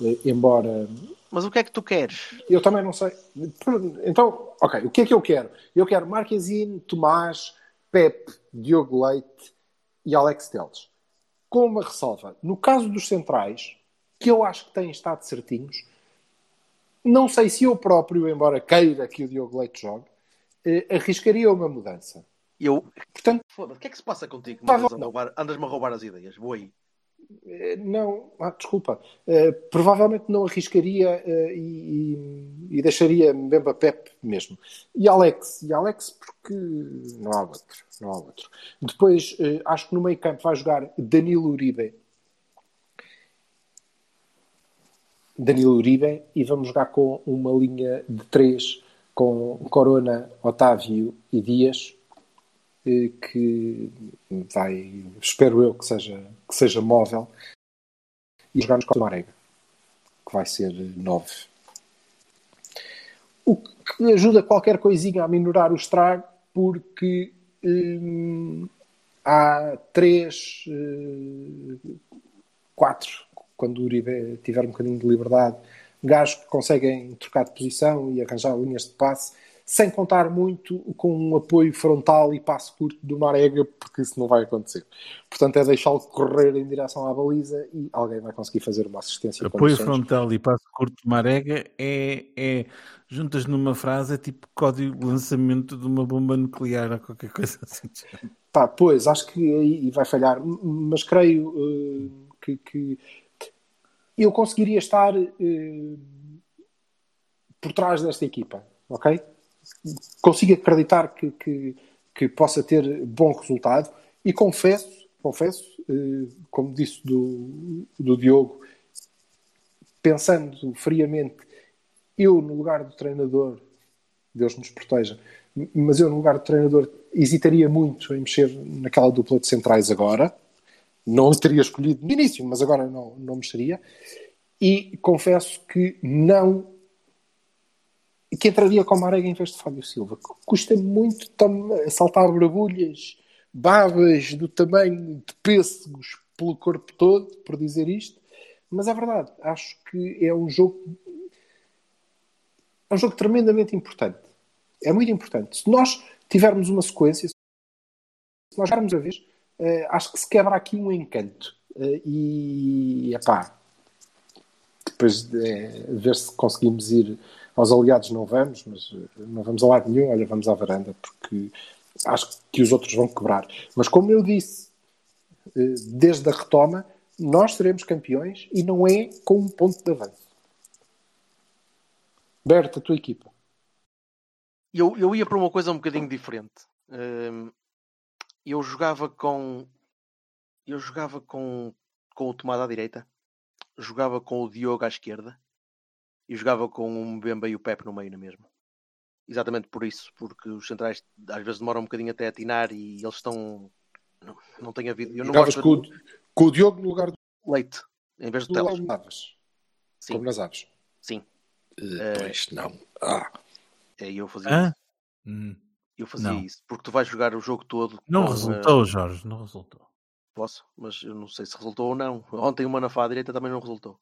Eh, 0.00 0.18
Embora 0.24 0.88
Mas 1.30 1.44
o 1.44 1.50
que 1.50 1.58
é 1.58 1.64
que 1.64 1.72
tu 1.72 1.82
queres? 1.82 2.34
eu 2.48 2.60
também 2.60 2.82
não 2.82 2.92
sei. 2.92 3.12
Então, 4.04 4.52
ok, 4.60 4.80
o 4.84 4.90
que 4.90 5.02
é 5.02 5.06
que 5.06 5.14
eu 5.14 5.20
quero? 5.20 5.50
Eu 5.74 5.86
quero 5.86 6.06
Marquezine, 6.06 6.80
Tomás, 6.80 7.54
Pepe, 7.90 8.32
Diogo 8.52 9.06
Leite 9.06 9.54
e 10.04 10.14
Alex 10.14 10.48
Teles. 10.48 10.88
Com 11.48 11.66
uma 11.66 11.82
ressalva. 11.82 12.36
No 12.42 12.56
caso 12.56 12.88
dos 12.88 13.08
centrais, 13.08 13.76
que 14.18 14.30
eu 14.30 14.44
acho 14.44 14.66
que 14.66 14.74
têm 14.74 14.90
estado 14.90 15.22
certinhos, 15.22 15.84
não 17.04 17.28
sei 17.28 17.48
se 17.48 17.64
eu 17.64 17.76
próprio, 17.76 18.28
embora 18.28 18.60
queira 18.60 19.06
que 19.06 19.24
o 19.24 19.28
Diogo 19.28 19.58
Leite 19.58 19.82
jogue, 19.82 20.06
eh, 20.64 20.86
arriscaria 20.90 21.50
uma 21.50 21.68
mudança. 21.68 22.24
Eu. 22.58 22.84
Portanto, 23.12 23.42
Foda-se, 23.48 23.78
o 23.78 23.80
que 23.80 23.86
é 23.86 23.90
que 23.90 23.96
se 23.96 24.02
passa 24.02 24.26
contigo? 24.26 24.64
Tá 24.66 24.76
Andas-me 24.76 25.00
a 25.00 25.04
roubar, 25.04 25.32
andas-me 25.36 25.64
a 25.64 25.68
roubar 25.68 25.92
as 25.92 26.02
ideias. 26.02 26.36
Vou 26.36 26.52
aí. 26.52 26.72
Eh, 27.46 27.76
Não, 27.76 28.30
ah, 28.40 28.50
desculpa. 28.50 29.00
Eh, 29.26 29.52
provavelmente 29.52 30.24
não 30.28 30.44
arriscaria 30.44 31.22
eh, 31.24 31.54
e, 31.54 32.18
e- 32.70 32.82
deixaria 32.82 33.32
Mbemba 33.34 33.74
Pep 33.74 34.10
mesmo. 34.22 34.58
E 34.94 35.08
Alex, 35.08 35.62
e 35.62 35.72
Alex 35.72 36.10
porque 36.10 36.54
não 37.18 37.32
há 37.32 37.42
outro. 37.42 37.84
Não 38.00 38.10
há 38.10 38.16
outro. 38.16 38.50
Depois, 38.80 39.36
eh, 39.40 39.60
acho 39.64 39.88
que 39.88 39.94
no 39.94 40.00
meio 40.02 40.18
campo 40.18 40.42
vai 40.42 40.54
jogar 40.56 40.90
Danilo 40.98 41.48
Uribe. 41.48 41.94
Danilo 45.38 45.74
Uribe 45.76 46.22
e 46.34 46.44
vamos 46.44 46.68
jogar 46.68 46.86
com 46.86 47.20
uma 47.26 47.52
linha 47.52 48.04
de 48.08 48.24
três 48.24 48.82
com 49.14 49.58
Corona, 49.70 50.30
Otávio 50.42 51.14
e 51.32 51.40
Dias 51.40 51.95
que 53.20 53.92
vai, 54.54 55.04
espero 55.20 55.62
eu 55.62 55.74
que 55.74 55.84
seja, 55.84 56.22
que 56.48 56.54
seja 56.54 56.80
móvel 56.80 57.28
e 58.54 58.62
jogarmos 58.62 58.84
com 58.84 58.98
o 58.98 59.02
Marega 59.02 59.34
que 60.26 60.32
vai 60.32 60.46
ser 60.46 60.72
9 60.72 61.26
o 63.44 63.56
que 63.56 64.12
ajuda 64.12 64.42
qualquer 64.42 64.78
coisinha 64.78 65.24
a 65.24 65.28
minorar 65.28 65.72
o 65.72 65.76
estrago 65.76 66.22
porque 66.54 67.32
hum, 67.64 68.68
há 69.24 69.76
3 69.92 70.64
4 72.74 73.26
quando 73.56 73.78
o 73.78 73.84
Uribe 73.84 74.38
tiver 74.44 74.64
um 74.64 74.70
bocadinho 74.70 74.98
de 74.98 75.06
liberdade 75.06 75.56
gajos 76.04 76.36
que 76.36 76.46
conseguem 76.46 77.14
trocar 77.16 77.44
de 77.44 77.50
posição 77.50 78.12
e 78.12 78.22
arranjar 78.22 78.56
linhas 78.56 78.84
de 78.84 78.90
passe 78.90 79.32
sem 79.68 79.90
contar 79.90 80.30
muito 80.30 80.78
com 80.96 81.12
um 81.12 81.34
apoio 81.34 81.74
frontal 81.74 82.32
e 82.32 82.38
passo 82.38 82.76
curto 82.76 82.96
do 83.02 83.18
Marega, 83.18 83.64
porque 83.64 84.00
isso 84.00 84.18
não 84.18 84.28
vai 84.28 84.44
acontecer. 84.44 84.86
Portanto, 85.28 85.56
é 85.56 85.64
deixá-lo 85.64 85.98
correr 85.98 86.54
em 86.54 86.64
direção 86.68 87.04
à 87.08 87.12
baliza 87.12 87.66
e 87.74 87.90
alguém 87.92 88.20
vai 88.20 88.32
conseguir 88.32 88.60
fazer 88.60 88.86
uma 88.86 89.00
assistência. 89.00 89.44
Apoio 89.44 89.76
frontal 89.76 90.32
e 90.32 90.38
passo 90.38 90.64
curto 90.72 90.94
de 91.02 91.08
Marega 91.08 91.66
é, 91.76 92.26
é 92.36 92.66
juntas 93.08 93.44
numa 93.44 93.74
frase 93.74 94.14
é 94.14 94.18
tipo 94.18 94.46
código 94.54 94.96
de 94.96 95.04
lançamento 95.04 95.76
de 95.76 95.84
uma 95.84 96.06
bomba 96.06 96.36
nuclear 96.36 96.92
ou 96.92 97.00
qualquer 97.00 97.32
coisa 97.32 97.58
assim. 97.64 97.90
Pá, 98.52 98.68
pois, 98.68 99.08
acho 99.08 99.26
que 99.26 99.52
aí 99.52 99.90
vai 99.90 100.04
falhar, 100.04 100.40
mas 100.40 101.02
creio 101.02 101.52
eh, 101.58 102.10
que, 102.40 102.56
que 102.56 102.98
eu 104.16 104.30
conseguiria 104.30 104.78
estar 104.78 105.14
eh, 105.16 105.96
por 107.60 107.72
trás 107.72 108.00
desta 108.00 108.24
equipa, 108.24 108.64
ok? 108.88 109.20
Consigo 110.20 110.54
acreditar 110.54 111.08
que, 111.14 111.30
que, 111.32 111.76
que 112.14 112.28
possa 112.28 112.62
ter 112.62 113.04
bom 113.04 113.32
resultado 113.32 113.90
e 114.24 114.32
confesso, 114.32 115.06
confesso, 115.22 115.64
eh, 115.88 116.28
como 116.50 116.74
disse 116.74 117.00
do, 117.04 117.86
do 117.98 118.16
Diogo, 118.16 118.60
pensando 120.02 120.74
friamente, 120.74 121.36
eu 122.16 122.40
no 122.40 122.54
lugar 122.54 122.84
do 122.84 122.94
treinador, 122.94 123.58
Deus 124.34 124.56
nos 124.56 124.70
proteja, 124.70 125.18
mas 125.74 126.00
eu 126.00 126.10
no 126.10 126.16
lugar 126.16 126.38
do 126.38 126.44
treinador 126.44 126.88
hesitaria 127.14 127.68
muito 127.68 128.14
em 128.14 128.20
mexer 128.20 128.50
naquela 128.50 129.10
dupla 129.10 129.40
de 129.40 129.46
centrais 129.46 129.90
agora. 129.90 130.34
Não 131.06 131.30
teria 131.30 131.62
escolhido 131.62 132.04
no 132.04 132.12
início, 132.12 132.44
mas 132.44 132.60
agora 132.60 132.86
não, 132.86 133.14
não 133.16 133.36
mexeria. 133.36 133.80
E 134.60 134.98
confesso 135.00 135.60
que 135.66 135.96
não. 136.02 136.66
Que 138.36 138.48
entraria 138.48 138.84
com 138.84 138.98
Marega 138.98 139.26
em 139.26 139.34
vez 139.34 139.50
de 139.50 139.58
Fábio 139.58 139.82
Silva. 139.82 140.18
Custa 140.44 140.76
muito 140.76 141.26
saltar 141.90 142.30
bravulhas, 142.32 143.18
babas 143.52 144.34
do 144.34 144.48
tamanho 144.48 145.22
de 145.26 145.34
pêssegos 145.42 146.18
pelo 146.36 146.56
corpo 146.56 146.92
todo, 146.92 147.36
por 147.38 147.56
dizer 147.56 147.88
isto. 147.88 148.20
Mas 148.70 148.88
é 148.88 148.94
verdade, 148.94 149.32
acho 149.42 149.76
que 149.90 150.24
é 150.24 150.34
um 150.34 150.48
jogo. 150.48 150.96
É 152.90 152.94
um 152.94 152.98
jogo 152.98 153.16
tremendamente 153.16 153.74
importante. 153.74 154.18
É 154.84 154.92
muito 154.92 155.10
importante. 155.10 155.58
Se 155.58 155.70
nós 155.70 156.04
tivermos 156.28 156.68
uma 156.68 156.82
sequência, 156.82 157.28
se 157.28 158.58
nós 158.58 158.68
jogarmos 158.68 158.92
a 158.94 158.98
vez, 158.98 159.24
eh, 159.58 159.86
acho 159.90 160.12
que 160.12 160.20
se 160.20 160.28
quebra 160.28 160.54
aqui 160.54 160.76
um 160.76 160.92
encanto. 160.92 161.56
Eh, 161.76 162.02
e, 162.04 163.14
epá, 163.14 163.58
depois 164.84 165.22
de 165.22 165.48
eh, 165.48 165.84
ver 165.88 166.14
se 166.14 166.32
conseguimos 166.34 166.92
ir 166.92 167.18
aos 167.56 167.72
aliados, 167.72 168.10
não 168.10 168.26
vamos, 168.26 168.64
mas 168.66 168.92
eh, 168.92 169.08
não 169.16 169.42
vamos 169.42 169.62
a 169.62 169.66
lado 169.66 169.90
nenhum. 169.90 170.10
Olha, 170.10 170.26
vamos 170.26 170.46
à 170.46 170.54
varanda, 170.54 170.94
porque 171.00 171.50
acho 172.04 172.38
que 172.52 172.62
os 172.62 172.70
outros 172.70 172.94
vão 172.94 173.08
quebrar. 173.08 173.48
Mas 173.74 173.88
como 173.88 174.12
eu 174.12 174.22
disse, 174.22 174.70
eh, 175.56 175.74
desde 175.88 176.28
a 176.28 176.32
retoma, 176.32 176.86
nós 177.18 177.54
seremos 177.54 177.82
campeões 177.82 178.46
e 178.52 178.62
não 178.62 178.86
é 178.86 179.08
com 179.24 179.38
um 179.38 179.48
ponto 179.48 179.82
de 179.82 179.90
avanço. 179.90 180.26
Berta, 182.44 182.78
a 182.78 182.82
tua 182.82 182.94
equipa. 182.94 183.30
Eu, 184.72 184.96
eu 184.98 185.16
ia 185.16 185.24
para 185.24 185.38
uma 185.38 185.50
coisa 185.50 185.72
um 185.72 185.76
bocadinho 185.76 186.06
diferente. 186.06 186.66
Hum, 186.90 187.50
eu 188.44 188.62
jogava 188.62 189.08
com. 189.08 189.66
Eu 190.66 190.78
jogava 190.78 191.20
com, 191.20 191.72
com 192.14 192.28
o 192.28 192.34
Tomada 192.34 192.64
à 192.64 192.66
direita, 192.66 193.06
jogava 193.78 194.20
com 194.20 194.42
o 194.42 194.50
Diogo 194.50 194.84
à 194.84 194.88
esquerda 194.88 195.38
e 196.28 196.36
jogava 196.36 196.68
com 196.68 196.88
o 197.02 197.04
Mbemba 197.06 197.48
e 197.48 197.54
o 197.54 197.60
Pepe 197.60 197.84
no 197.84 197.92
meio 197.92 198.10
na 198.10 198.18
mesma. 198.18 198.46
Exatamente 199.28 199.68
por 199.68 199.82
isso, 199.84 200.12
porque 200.16 200.48
os 200.48 200.66
centrais 200.66 201.02
às 201.28 201.44
vezes 201.44 201.58
demoram 201.58 201.80
um 201.80 201.84
bocadinho 201.84 202.10
até 202.12 202.26
atinar 202.28 202.72
e 202.72 203.00
eles 203.02 203.14
estão. 203.16 203.70
Não, 204.24 204.36
não 204.60 204.72
tem 204.72 204.88
havido. 204.88 205.12
Eu 205.12 205.18
não 205.18 205.26
Jogavas 205.26 205.54
gosto 205.54 205.62
com, 205.62 205.70
o- 205.70 205.82
de 205.82 206.04
com 206.34 206.44
o 206.44 206.50
Diogo 206.50 206.80
no 206.80 206.88
lugar 206.88 207.10
do 207.10 207.16
leite 207.46 207.82
em 208.18 208.30
vez 208.30 208.46
do 208.46 208.54
Teles. 208.54 208.72
Teles. 208.72 208.86
Davas. 208.86 209.36
Sim. 210.00 210.12
como 210.14 210.24
nas 210.24 210.38
aves. 210.38 210.66
Sim. 211.00 211.24
Eh, 211.78 212.14
pois 212.18 212.48
não. 212.52 212.78
Ah, 213.02 213.32
É, 213.98 214.12
eu 214.12 214.28
fazia 214.28 214.50
Hã? 214.50 214.68
isso. 214.68 214.76
Hum. 215.26 215.56
Eu 215.98 216.06
fazia 216.06 216.30
Não. 216.32 216.40
isso. 216.40 216.62
Porque 216.68 216.84
tu 216.84 216.90
vais 216.92 217.08
jogar 217.08 217.34
o 217.34 217.40
jogo 217.40 217.64
todo. 217.64 218.00
Não 218.06 218.24
com, 218.26 218.30
resultou, 218.30 218.84
Jorge, 218.84 219.26
não 219.26 219.40
resultou. 219.40 219.84
Posso, 220.34 220.64
mas 220.76 221.02
eu 221.02 221.14
não 221.14 221.26
sei 221.26 221.46
se 221.46 221.56
resultou 221.56 221.88
ou 221.88 221.94
não. 221.94 222.22
Ontem 222.32 222.66
uma 222.66 222.80
na 222.80 222.88
fada 222.90 223.08
direita 223.08 223.32
também 223.32 223.50
não 223.50 223.58
resultou. 223.58 223.98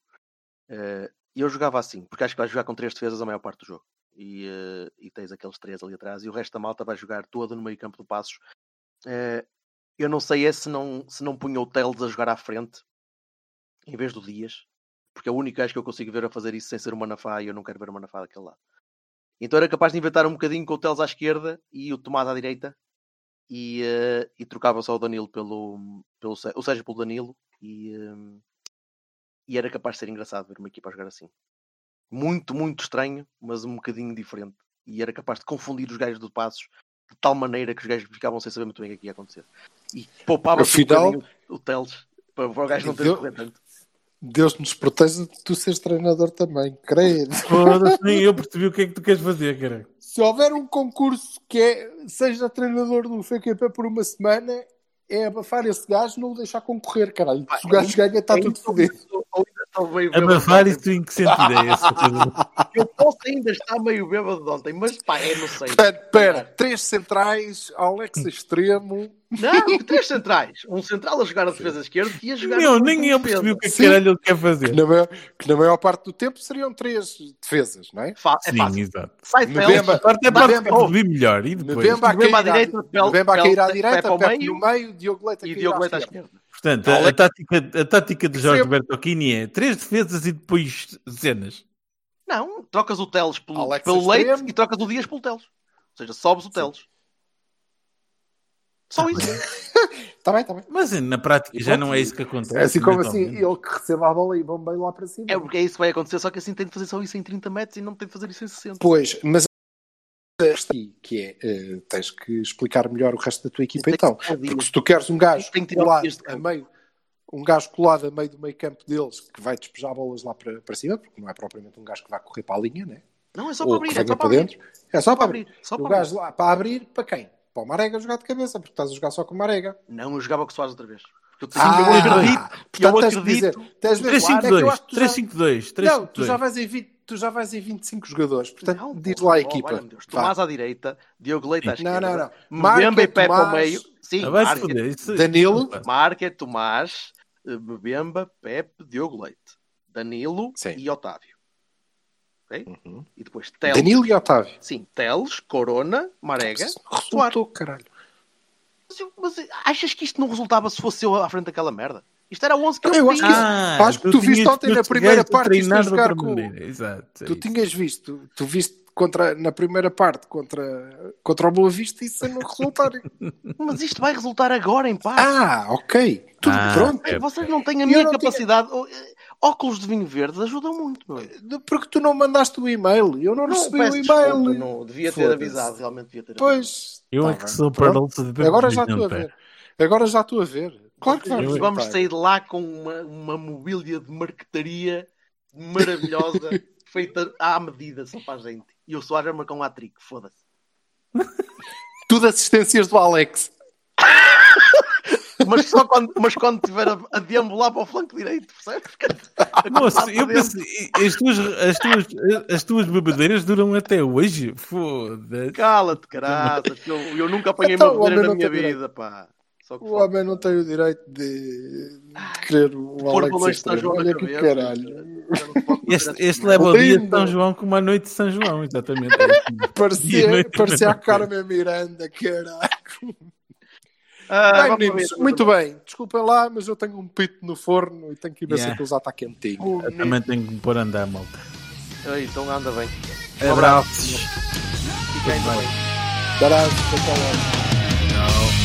Eh, 0.69 1.09
E 1.35 1.41
eu 1.41 1.49
jogava 1.49 1.77
assim, 1.77 2.05
porque 2.05 2.23
acho 2.23 2.33
que 2.33 2.37
vais 2.37 2.49
jogar 2.49 2.63
com 2.63 2.73
três 2.73 2.93
defesas 2.93 3.21
a 3.21 3.25
maior 3.25 3.39
parte 3.39 3.59
do 3.59 3.65
jogo. 3.65 3.85
E, 4.15 4.47
eh, 4.47 4.91
e 4.97 5.11
tens 5.11 5.31
aqueles 5.31 5.59
três 5.59 5.83
ali 5.83 5.93
atrás, 5.93 6.23
e 6.23 6.29
o 6.29 6.31
resto 6.31 6.53
da 6.53 6.59
malta 6.59 6.85
vai 6.85 6.95
jogar 6.95 7.25
toda 7.27 7.55
no 7.55 7.61
meio 7.61 7.77
campo 7.77 7.97
do 7.97 8.05
Passos. 8.05 8.39
Eh, 9.05 9.45
eu 9.97 10.07
não 10.09 10.19
sei 10.21 10.45
é 10.45 10.51
se 10.53 10.69
não, 10.69 11.05
se 11.09 11.23
não 11.23 11.37
punha 11.37 11.59
o 11.59 11.65
Teles 11.65 12.01
a 12.01 12.07
jogar 12.07 12.29
à 12.29 12.37
frente, 12.37 12.81
em 13.85 13.97
vez 13.97 14.13
do 14.13 14.21
Dias, 14.21 14.65
porque 15.13 15.27
é 15.27 15.31
o 15.31 15.35
único 15.35 15.57
gajo 15.57 15.73
que 15.73 15.79
eu 15.79 15.83
consigo 15.83 16.11
ver 16.11 16.25
a 16.25 16.29
fazer 16.29 16.53
isso 16.55 16.69
sem 16.69 16.79
ser 16.79 16.93
o 16.93 16.97
Manafá, 16.97 17.41
e 17.41 17.47
eu 17.47 17.53
não 17.53 17.63
quero 17.63 17.79
ver 17.79 17.89
o 17.89 17.93
Manafá 17.93 18.21
daquele 18.21 18.45
lado. 18.45 18.57
Então 19.41 19.57
era 19.57 19.67
capaz 19.67 19.91
de 19.91 19.99
inventar 19.99 20.25
um 20.25 20.31
bocadinho 20.31 20.65
com 20.65 20.75
o 20.75 20.77
Teles 20.77 21.01
à 21.01 21.05
esquerda 21.05 21.61
e 21.71 21.93
o 21.93 21.97
Tomás 21.97 22.27
à 22.29 22.33
direita, 22.33 22.77
e, 23.49 23.83
eh, 23.83 24.29
e 24.39 24.45
trocava 24.45 24.81
só 24.81 24.95
o 24.95 24.99
Danilo 24.99 25.27
pelo, 25.27 26.03
pelo 26.19 26.33
o 26.33 26.63
Sérgio 26.63 26.85
pelo 26.85 26.97
Danilo 26.97 27.35
e, 27.61 27.93
e 29.47 29.57
era 29.57 29.69
capaz 29.69 29.95
de 29.95 29.99
ser 29.99 30.09
engraçado 30.09 30.47
ver 30.47 30.57
uma 30.59 30.67
equipa 30.67 30.89
a 30.89 30.91
jogar 30.91 31.07
assim. 31.07 31.29
Muito, 32.11 32.53
muito 32.53 32.83
estranho, 32.83 33.25
mas 33.41 33.65
um 33.65 33.75
bocadinho 33.75 34.13
diferente. 34.13 34.55
E 34.85 35.01
era 35.01 35.11
capaz 35.11 35.39
de 35.39 35.45
confundir 35.45 35.89
os 35.89 35.97
gajos 35.97 36.19
do 36.19 36.29
Passos 36.29 36.67
de 37.09 37.15
tal 37.21 37.35
maneira 37.35 37.73
que 37.75 37.81
os 37.81 37.87
gajos 37.87 38.07
ficavam 38.11 38.39
sem 38.39 38.51
saber 38.51 38.65
muito 38.65 38.81
bem 38.81 38.91
o 38.93 38.97
que 38.97 39.05
é 39.05 39.07
ia 39.07 39.11
acontecer. 39.11 39.45
E 39.93 40.07
poupava 40.25 40.61
Afinal- 40.61 41.11
um 41.15 41.21
o 41.55 41.59
Teles 41.59 42.07
para, 42.33 42.49
para 42.49 42.63
o 42.63 42.67
gajo 42.67 42.87
não 42.87 42.95
ter 42.95 43.03
Deu- 43.03 43.13
de 43.13 43.19
correr 43.19 43.31
tanto. 43.31 43.61
Deus 44.21 44.57
nos 44.57 44.73
proteja 44.73 45.25
de 45.25 45.43
tu 45.43 45.53
seres 45.53 45.77
treinador 45.79 46.31
também. 46.31 46.75
Foda-se, 47.47 48.01
nem 48.01 48.21
eu 48.23 48.33
percebi 48.33 48.65
o 48.65 48.71
que 48.71 48.81
é 48.83 48.87
que 48.87 48.93
tu 48.93 49.01
queres 49.01 49.21
fazer, 49.21 49.59
cara. 49.59 49.87
Se 49.99 50.19
houver 50.21 50.51
um 50.53 50.65
concurso 50.65 51.39
que 51.47 51.59
é, 51.59 52.07
seja 52.07 52.49
treinador 52.49 53.03
do 53.07 53.21
FQP 53.21 53.69
por 53.69 53.85
uma 53.85 54.03
semana, 54.03 54.53
é 55.09 55.25
abafar 55.25 55.65
esse 55.65 55.87
gajo 55.87 56.15
e 56.17 56.21
não 56.21 56.31
o 56.31 56.35
deixar 56.35 56.61
concorrer, 56.61 57.13
caralho. 57.13 57.45
Se 57.59 57.67
o 57.67 57.69
gajo 57.69 57.95
ganha, 57.95 58.19
está 58.19 58.35
tudo 58.39 58.59
fodido. 58.59 58.93
Abafar 60.13 60.67
isso 60.67 60.89
em 60.89 61.03
que 61.03 61.13
sentido 61.13 61.53
é 61.53 61.73
esse? 61.73 61.83
Eu 62.75 62.85
posso 62.85 63.17
ainda 63.25 63.51
estar 63.51 63.79
meio 63.79 64.07
bêbado 64.07 64.43
de 64.43 64.49
ontem, 64.49 64.73
mas 64.73 64.97
pá, 65.03 65.17
é 65.19 65.35
não 65.35 65.47
sei. 65.47 65.67
Espera, 65.69 65.89
espera, 66.03 66.53
três 66.57 66.81
centrais, 66.81 67.71
Alex 67.77 68.25
extremo. 68.25 69.11
Não, 69.31 69.77
três 69.79 70.07
centrais. 70.07 70.59
Um 70.69 70.81
central 70.81 71.19
a 71.21 71.25
jogar 71.25 71.47
a 71.47 71.51
defesa 71.51 71.81
esquerda 71.81 72.11
e 72.21 72.31
a 72.31 72.35
jogar 72.35 72.57
Meu, 72.57 72.73
a 72.75 72.79
nem 72.79 73.07
eu 73.07 73.19
percebi 73.19 73.51
o 73.51 73.57
que 73.57 73.67
é 73.67 73.69
que 73.69 73.75
Sim. 73.75 73.83
caralho 73.83 74.09
ele 74.11 74.17
quer 74.17 74.35
Que 74.35 74.41
fazer. 74.41 74.73
na, 74.75 74.85
maior, 74.85 75.07
que 75.37 75.47
na 75.49 75.55
maior 75.57 75.77
parte 75.77 76.05
do 76.05 76.13
tempo 76.13 76.39
seriam 76.39 76.73
três 76.73 77.17
defesas, 77.41 77.89
não 77.93 78.03
é? 78.03 78.13
Fa- 78.15 78.37
É 78.45 78.51
Sim, 78.51 78.57
fácil. 78.57 78.79
exato. 78.83 79.11
Sai 79.23 79.45
Mbemba- 79.45 79.65
Teles, 79.67 79.89
Agora 79.89 80.15
até 80.15 80.31
pode 80.31 80.53
Mbemba- 80.53 80.77
percebi 80.77 81.09
melhor. 81.09 81.45
E 81.45 81.55
depois? 81.55 81.77
Mbemba 81.87 82.09
a 82.09 82.13
Mbemba 82.13 82.43
cair 82.43 82.49
à 82.49 82.53
direita, 82.53 82.77
Mbemba 83.09 83.33
a 83.33 83.41
cair 83.41 83.59
à 83.59 83.71
direita, 83.71 84.17
Pepe 84.17 84.45
no 84.45 84.59
meio, 84.59 84.93
Diogo 84.93 85.27
Leite 85.27 85.45
a 85.45 85.47
e 85.47 85.55
cair 85.55 85.93
à 85.93 85.97
esquerda. 85.97 86.29
Portanto, 86.61 86.89
a, 86.89 87.09
a 87.09 87.13
tática, 87.13 87.81
a 87.81 87.85
tática 87.85 88.29
de 88.29 88.39
Jorge. 88.39 88.63
Bertocchini 88.63 89.33
é 89.33 89.47
três 89.47 89.75
defesas 89.75 90.25
e 90.25 90.31
depois 90.31 90.97
cenas. 91.07 91.65
Não, 92.27 92.63
trocas 92.63 92.99
o 92.99 93.05
Teles 93.05 93.37
pelo, 93.37 93.59
Alex 93.59 93.83
pelo 93.83 94.09
Leite 94.09 94.43
e 94.47 94.53
trocas 94.53 94.77
o 94.79 94.87
Dias 94.87 95.05
pelo 95.05 95.21
Teles. 95.21 95.43
Ou 95.43 95.97
seja, 95.97 96.13
sobes 96.13 96.45
o 96.45 96.49
Teles. 96.49 96.85
Só 98.89 99.09
isso. 99.09 99.19
Está 100.17 100.31
bem, 100.31 100.41
está 100.41 100.53
bem. 100.53 100.63
Mas 100.69 100.91
na 101.01 101.17
prática 101.17 101.57
já 101.59 101.75
não 101.75 101.93
é 101.93 101.99
isso 101.99 102.15
que 102.15 102.23
acontece. 102.23 102.57
É 102.57 102.63
assim 102.63 102.79
como 102.79 103.01
assim, 103.01 103.23
ele 103.23 103.57
que 103.57 103.73
receba 103.73 104.09
a 104.09 104.13
bola 104.13 104.37
e 104.37 104.43
vão 104.43 104.57
bem 104.57 104.77
lá 104.77 104.91
para 104.91 105.07
cima. 105.07 105.27
É 105.29 105.37
porque 105.37 105.57
é 105.57 105.61
isso 105.61 105.73
que 105.73 105.79
vai 105.79 105.89
acontecer, 105.89 106.19
só 106.19 106.29
que 106.29 106.39
assim 106.39 106.53
tem 106.53 106.65
de 106.65 106.71
fazer 106.71 106.85
só 106.85 107.01
isso 107.01 107.17
em 107.17 107.23
30 107.23 107.49
metros 107.49 107.77
e 107.77 107.81
não 107.81 107.93
tem 107.93 108.07
de 108.07 108.13
fazer 108.13 108.29
isso 108.29 108.43
em 108.43 108.47
60. 108.47 108.77
Pois, 108.79 109.19
mas 109.23 109.44
que 111.01 111.21
é, 111.21 111.37
eh, 111.41 111.81
tens 111.87 112.11
que 112.11 112.41
explicar 112.41 112.89
melhor 112.89 113.13
o 113.13 113.17
resto 113.17 113.43
da 113.45 113.49
tua 113.49 113.63
equipa 113.63 113.89
então. 113.89 114.15
Porque 114.15 114.65
se 114.65 114.71
tu 114.71 114.81
queres 114.81 115.09
um 115.09 115.17
gajo 115.17 115.49
colado 115.73 116.07
a 116.27 116.35
meio, 116.35 116.67
um 117.31 117.43
gajo 117.43 117.69
colado 117.69 118.07
a 118.07 118.11
meio 118.11 118.29
do 118.29 118.39
meio 118.39 118.55
campo 118.55 118.83
deles 118.85 119.21
que 119.21 119.41
vai 119.41 119.55
despejar 119.55 119.93
bolas 119.93 120.23
lá 120.23 120.33
para, 120.33 120.59
para 120.61 120.75
cima, 120.75 120.97
porque 120.97 121.21
não 121.21 121.29
é 121.29 121.33
propriamente 121.33 121.79
um 121.79 121.85
gajo 121.85 122.03
que 122.03 122.09
vai 122.09 122.19
correr 122.19 122.43
para 122.43 122.55
a 122.57 122.59
linha, 122.59 122.85
né? 122.85 123.01
Não, 123.35 123.49
é 123.49 123.53
só 123.53 123.65
para 123.65 123.73
Ou 123.73 123.81
que 123.81 123.87
abrir, 123.89 124.01
é 124.01 124.05
só 124.05 124.05
para 124.05 124.15
para 124.15 124.25
abrir. 124.25 124.37
dentro. 124.37 124.59
É 124.91 125.01
só 125.01 125.15
para 125.15 125.25
abrir. 125.25 125.47
Só 125.61 125.75
o 125.75 125.77
para 125.77 125.87
abrir. 125.87 125.97
gajo 125.97 126.15
lá 126.15 126.31
para 126.31 126.51
abrir 126.51 126.85
para 126.85 127.03
quem? 127.03 127.29
Para 127.53 127.63
o 127.63 127.65
Marega 127.65 127.99
jogar 127.99 128.17
de 128.17 128.25
cabeça, 128.25 128.59
porque 128.59 128.73
estás 128.73 128.91
a 128.91 128.93
jogar 128.93 129.11
só 129.11 129.23
com 129.23 129.33
o 129.33 129.37
Marega. 129.37 129.77
Não, 129.87 130.13
eu 130.13 130.21
jogava 130.21 130.45
com 130.45 130.51
o 130.51 130.53
Soares 130.53 130.71
outra 130.73 130.85
vez. 130.85 131.01
Porque 131.39 131.45
eu, 131.45 131.61
tenho- 131.61 131.65
Ah, 131.65 131.81
eu 131.81 132.13
acredito, 132.13 132.49
portanto, 132.71 132.83
eu 132.83 132.97
acredito. 133.19 133.23
dizer, 133.23 133.55
eu 133.55 134.19
já- 134.19 134.77
3-5-2. 134.89 135.71
3-5-2. 135.71 135.73
Não, 135.85 136.07
tu 136.07 136.23
já, 136.23 136.37
vais 136.37 136.55
em 136.57 136.65
20, 136.67 136.89
tu 137.05 137.17
já 137.17 137.29
vais 137.29 137.53
em 137.53 137.59
25 137.59 138.07
jogadores. 138.07 138.51
Portanto, 138.51 138.79
Não, 138.79 138.95
diz 138.95 139.19
lá 139.19 139.33
a 139.33 139.35
oh, 139.35 139.39
equipa. 139.39 139.81
Deus. 139.81 140.05
Tomás 140.05 140.39
à 140.39 140.45
direita, 140.45 140.97
Diogo 141.19 141.49
Leite 141.49 141.67
à 141.67 141.71
Não, 141.71 141.75
esquerda. 141.75 141.99
não, 142.09 142.17
não. 142.17 142.31
Marca, 142.49 143.01
e 143.01 143.07
Pepe 143.07 143.31
ao 143.31 143.51
meio. 143.51 143.81
Sim, 144.01 144.23
Ah, 144.25 144.29
Marca, 144.31 144.67
Danilo. 145.17 145.69
Marca, 145.85 146.31
Tomás, 146.31 147.11
eh, 147.45 147.57
Mbemba, 147.57 148.31
Pepe, 148.41 148.83
Diogo 148.85 149.21
Leite, 149.23 149.37
Danilo 149.89 150.53
Sim. 150.55 150.75
e 150.77 150.89
Otávio. 150.89 151.35
Ok? 152.49 152.63
Uhum. 152.85 153.03
E 153.17 153.23
depois 153.23 153.51
Teles. 153.59 153.75
Danilo 153.77 154.05
e 154.05 154.13
Otávio. 154.13 154.53
Sim, 154.61 154.85
Teles, 154.93 155.39
Corona, 155.41 156.09
Marega, 156.21 156.67
Soares. 156.67 157.09
Resultou, 157.11 157.47
caralho. 157.47 157.83
Mas, 159.17 159.35
mas 159.37 159.47
achas 159.65 159.93
que 159.93 160.05
isto 160.05 160.19
não 160.21 160.27
resultava 160.29 160.69
se 160.69 160.81
fosse 160.81 161.05
eu 161.05 161.15
à 161.15 161.29
frente 161.29 161.45
daquela 161.45 161.71
merda? 161.71 162.03
Isto 162.29 162.45
era 162.45 162.55
11 162.55 162.79
que 162.81 162.87
Eu 162.87 162.93
eu 162.93 163.11
acho 163.11 163.21
que 163.21 163.27
tinha. 163.27 163.39
isso- 163.75 163.83
Acho 163.83 163.99
que 164.01 164.11
tu 164.11 164.19
viste 164.19 164.33
tinhas 164.41 164.47
ontem 164.53 164.73
na 164.73 164.83
primeira 164.83 165.23
parte 165.23 165.57
isto 165.59 165.73
a 165.73 165.81
de 165.81 165.89
jogar 165.89 166.15
com-. 166.15 166.39
Exato. 166.39 167.23
é 167.23 167.25
Tu 167.25 167.33
isso. 167.33 167.35
tinhas 167.41 167.73
visto, 167.73 168.21
tu 168.35 168.45
viste 168.45 168.83
contra, 168.95 169.35
na 169.35 169.51
primeira 169.51 169.91
parte 169.91 170.25
contra, 170.27 171.13
contra 171.21 171.47
o 171.47 171.51
Boa 171.51 171.69
Vista 171.69 172.03
e 172.03 172.09
sem 172.09 172.29
não 172.29 172.39
resultar. 172.41 172.89
Mas 173.59 173.81
isto 173.81 174.01
vai 174.01 174.13
resultar 174.13 174.51
agora 174.51 174.89
em 174.89 174.95
paz. 174.95 175.17
ah, 175.19 175.65
ok. 175.69 176.25
Tudo 176.41 176.55
Ah, 176.55 176.71
pronto. 176.73 177.05
é. 177.05 177.19
Vocês 177.19 177.47
não 177.49 177.63
têm 177.63 177.81
a 177.83 177.85
minha 177.85 178.03
não 178.03 178.09
tinha- 178.11 178.19
capacidade. 178.19 178.69
Eh, 178.71 179.14
Óculos 179.41 179.79
de 179.79 179.87
vinho 179.87 180.05
verde 180.05 180.41
ajudam 180.41 180.73
muito, 180.73 181.05
meu. 181.07 181.59
Porque 181.61 181.87
tu 181.89 181.99
não 181.99 182.13
mandaste 182.13 182.59
o 182.59 182.67
e-mail. 182.67 183.21
Eu 183.21 183.35
não, 183.35 183.47
Não, 183.47 183.53
recebi 183.55 183.79
o 183.79 183.87
e-mail. 183.87 184.01
desculpa, 184.01 184.53
não, 184.53 184.85
devia 184.85 185.11
ter 185.11 185.31
avisado, 185.31 185.77
realmente 185.77 186.05
devia 186.07 186.23
ter 186.23 186.31
avisado. 186.31 186.55
Pois. 186.55 187.03
Eu 187.11 187.23
tá 187.23 187.31
é 187.31 187.33
que 187.35 187.49
sou 187.49 187.71
para 187.71 187.91
de 187.91 188.43
Agora 188.43 188.69
já 188.69 188.83
estou 188.83 189.05
a 189.05 189.09
não, 189.09 189.09
ver. 189.09 189.33
Agora 189.77 190.05
já 190.07 190.21
estou 190.21 190.41
a 190.41 190.45
ver. 190.45 190.81
Claro 190.99 191.19
que 191.19 191.29
Vamos, 191.29 191.57
vamos 191.57 191.83
sair 191.85 192.07
de 192.07 192.15
lá 192.15 192.39
com 192.39 192.61
uma, 192.63 193.01
uma 193.01 193.37
mobília 193.37 193.99
de 193.99 194.11
marquetaria 194.11 195.07
maravilhosa, 195.53 196.49
feita 196.87 197.33
à 197.39 197.59
medida 197.59 198.05
só 198.05 198.19
para 198.21 198.35
a 198.35 198.37
gente. 198.37 198.65
E 198.87 198.95
o 198.95 199.01
Soares 199.01 199.25
vai 199.25 199.33
marcar 199.33 199.53
um 199.53 199.63
hat-trick, 199.63 199.95
foda-se. 199.99 200.43
Tudo 202.07 202.27
assistências 202.27 202.87
do 202.87 202.97
Alex. 202.97 203.51
Mas 205.47 205.65
só 205.67 205.85
quando, 205.85 206.11
mas 206.19 206.35
quando 206.35 206.59
tiver 206.61 206.87
a, 206.87 206.97
a 207.13 207.19
deambular 207.19 207.71
para 207.71 207.81
o 207.81 207.85
flanco 207.85 208.15
direito, 208.15 208.47
percebes? 208.53 208.91
Moço, 209.71 210.09
eu 210.09 210.27
penso, 210.27 210.57
as 210.93 211.15
tuas, 211.15 211.39
as, 211.39 211.77
tuas, 211.79 212.05
as 212.51 212.63
tuas 212.63 212.85
bebedeiras 212.87 213.43
duram 213.45 213.73
até 213.75 214.03
hoje. 214.03 214.53
Foda-se. 214.55 215.51
Cala-te, 215.51 216.07
caraças, 216.07 216.79
eu, 216.85 216.97
eu 217.17 217.29
nunca 217.29 217.51
apanhei 217.51 217.75
Então, 217.75 217.95
uma 217.95 218.09
bebedeira 218.09 218.27
na 218.29 218.35
minha 218.35 218.49
tem 218.49 218.57
direito. 218.57 218.75
vida, 218.77 218.89
pá. 218.89 219.27
Só 219.63 219.79
que 219.79 219.83
O 219.83 219.87
foda. 219.87 220.05
homem 220.05 220.23
não 220.23 220.37
tem 220.37 220.55
o 220.57 220.63
direito 220.63 221.01
de, 221.07 221.99
de 221.99 222.13
querer 222.47 222.75
o 222.75 222.97
Pôr 222.97 223.23
Alex 223.23 223.63
na 223.65 223.73
Olha 223.73 224.13
que 224.13 224.27
cabeça. 224.27 224.41
caralho. 224.41 225.05
Este, 225.87 226.13
este 226.17 226.43
leva 226.45 226.69
o 226.69 226.77
dia 226.77 226.97
de. 226.99 227.09
São 227.09 227.27
João 227.27 227.53
como 227.53 227.75
a 227.75 227.81
noite 227.81 228.03
de 228.03 228.09
São 228.09 228.29
João, 228.31 228.63
exatamente. 228.63 229.15
Parecia, 229.75 230.43
parecia 230.55 230.89
a. 230.89 230.95
Carmen 230.95 231.43
Miranda, 231.43 232.09
caralho. 232.09 232.59
Ah, 234.29 234.63
Bem, 234.63 234.77
meninos, 234.77 235.09
ver. 235.11 235.17
muito 235.17 235.45
bem. 235.45 235.75
Desculpem 235.85 236.21
lá, 236.23 236.49
mas 236.49 236.67
eu 236.67 236.75
tenho 236.75 236.97
um 236.97 237.07
pito 237.07 237.45
no 237.45 237.55
forno 237.55 238.11
e 238.11 238.15
tenho 238.15 238.33
que 238.33 238.45
ir 238.45 238.47
ver 238.47 238.55
se 238.55 238.61
Yeah. 238.61 238.73
aquilo 238.73 238.87
já 238.87 238.97
está 238.97 239.11
quentinho. 239.11 239.81
Eu 239.83 239.95
também 239.97 240.21
tenho 240.21 240.43
que 240.43 240.51
me 240.53 240.59
pôr 240.59 240.77
a 240.77 240.81
andar, 240.81 241.05
malta. 241.07 241.39
Ai, 242.07 242.23
Então 242.25 242.49
anda 242.49 242.71
bem. 242.71 242.89
Abraços. 243.51 244.17
Fica 245.13 245.33
ainda 245.33 245.51
bem. 245.51 245.67
Até 246.37 246.47
lá. 246.49 246.63
Tchau. 248.09 248.64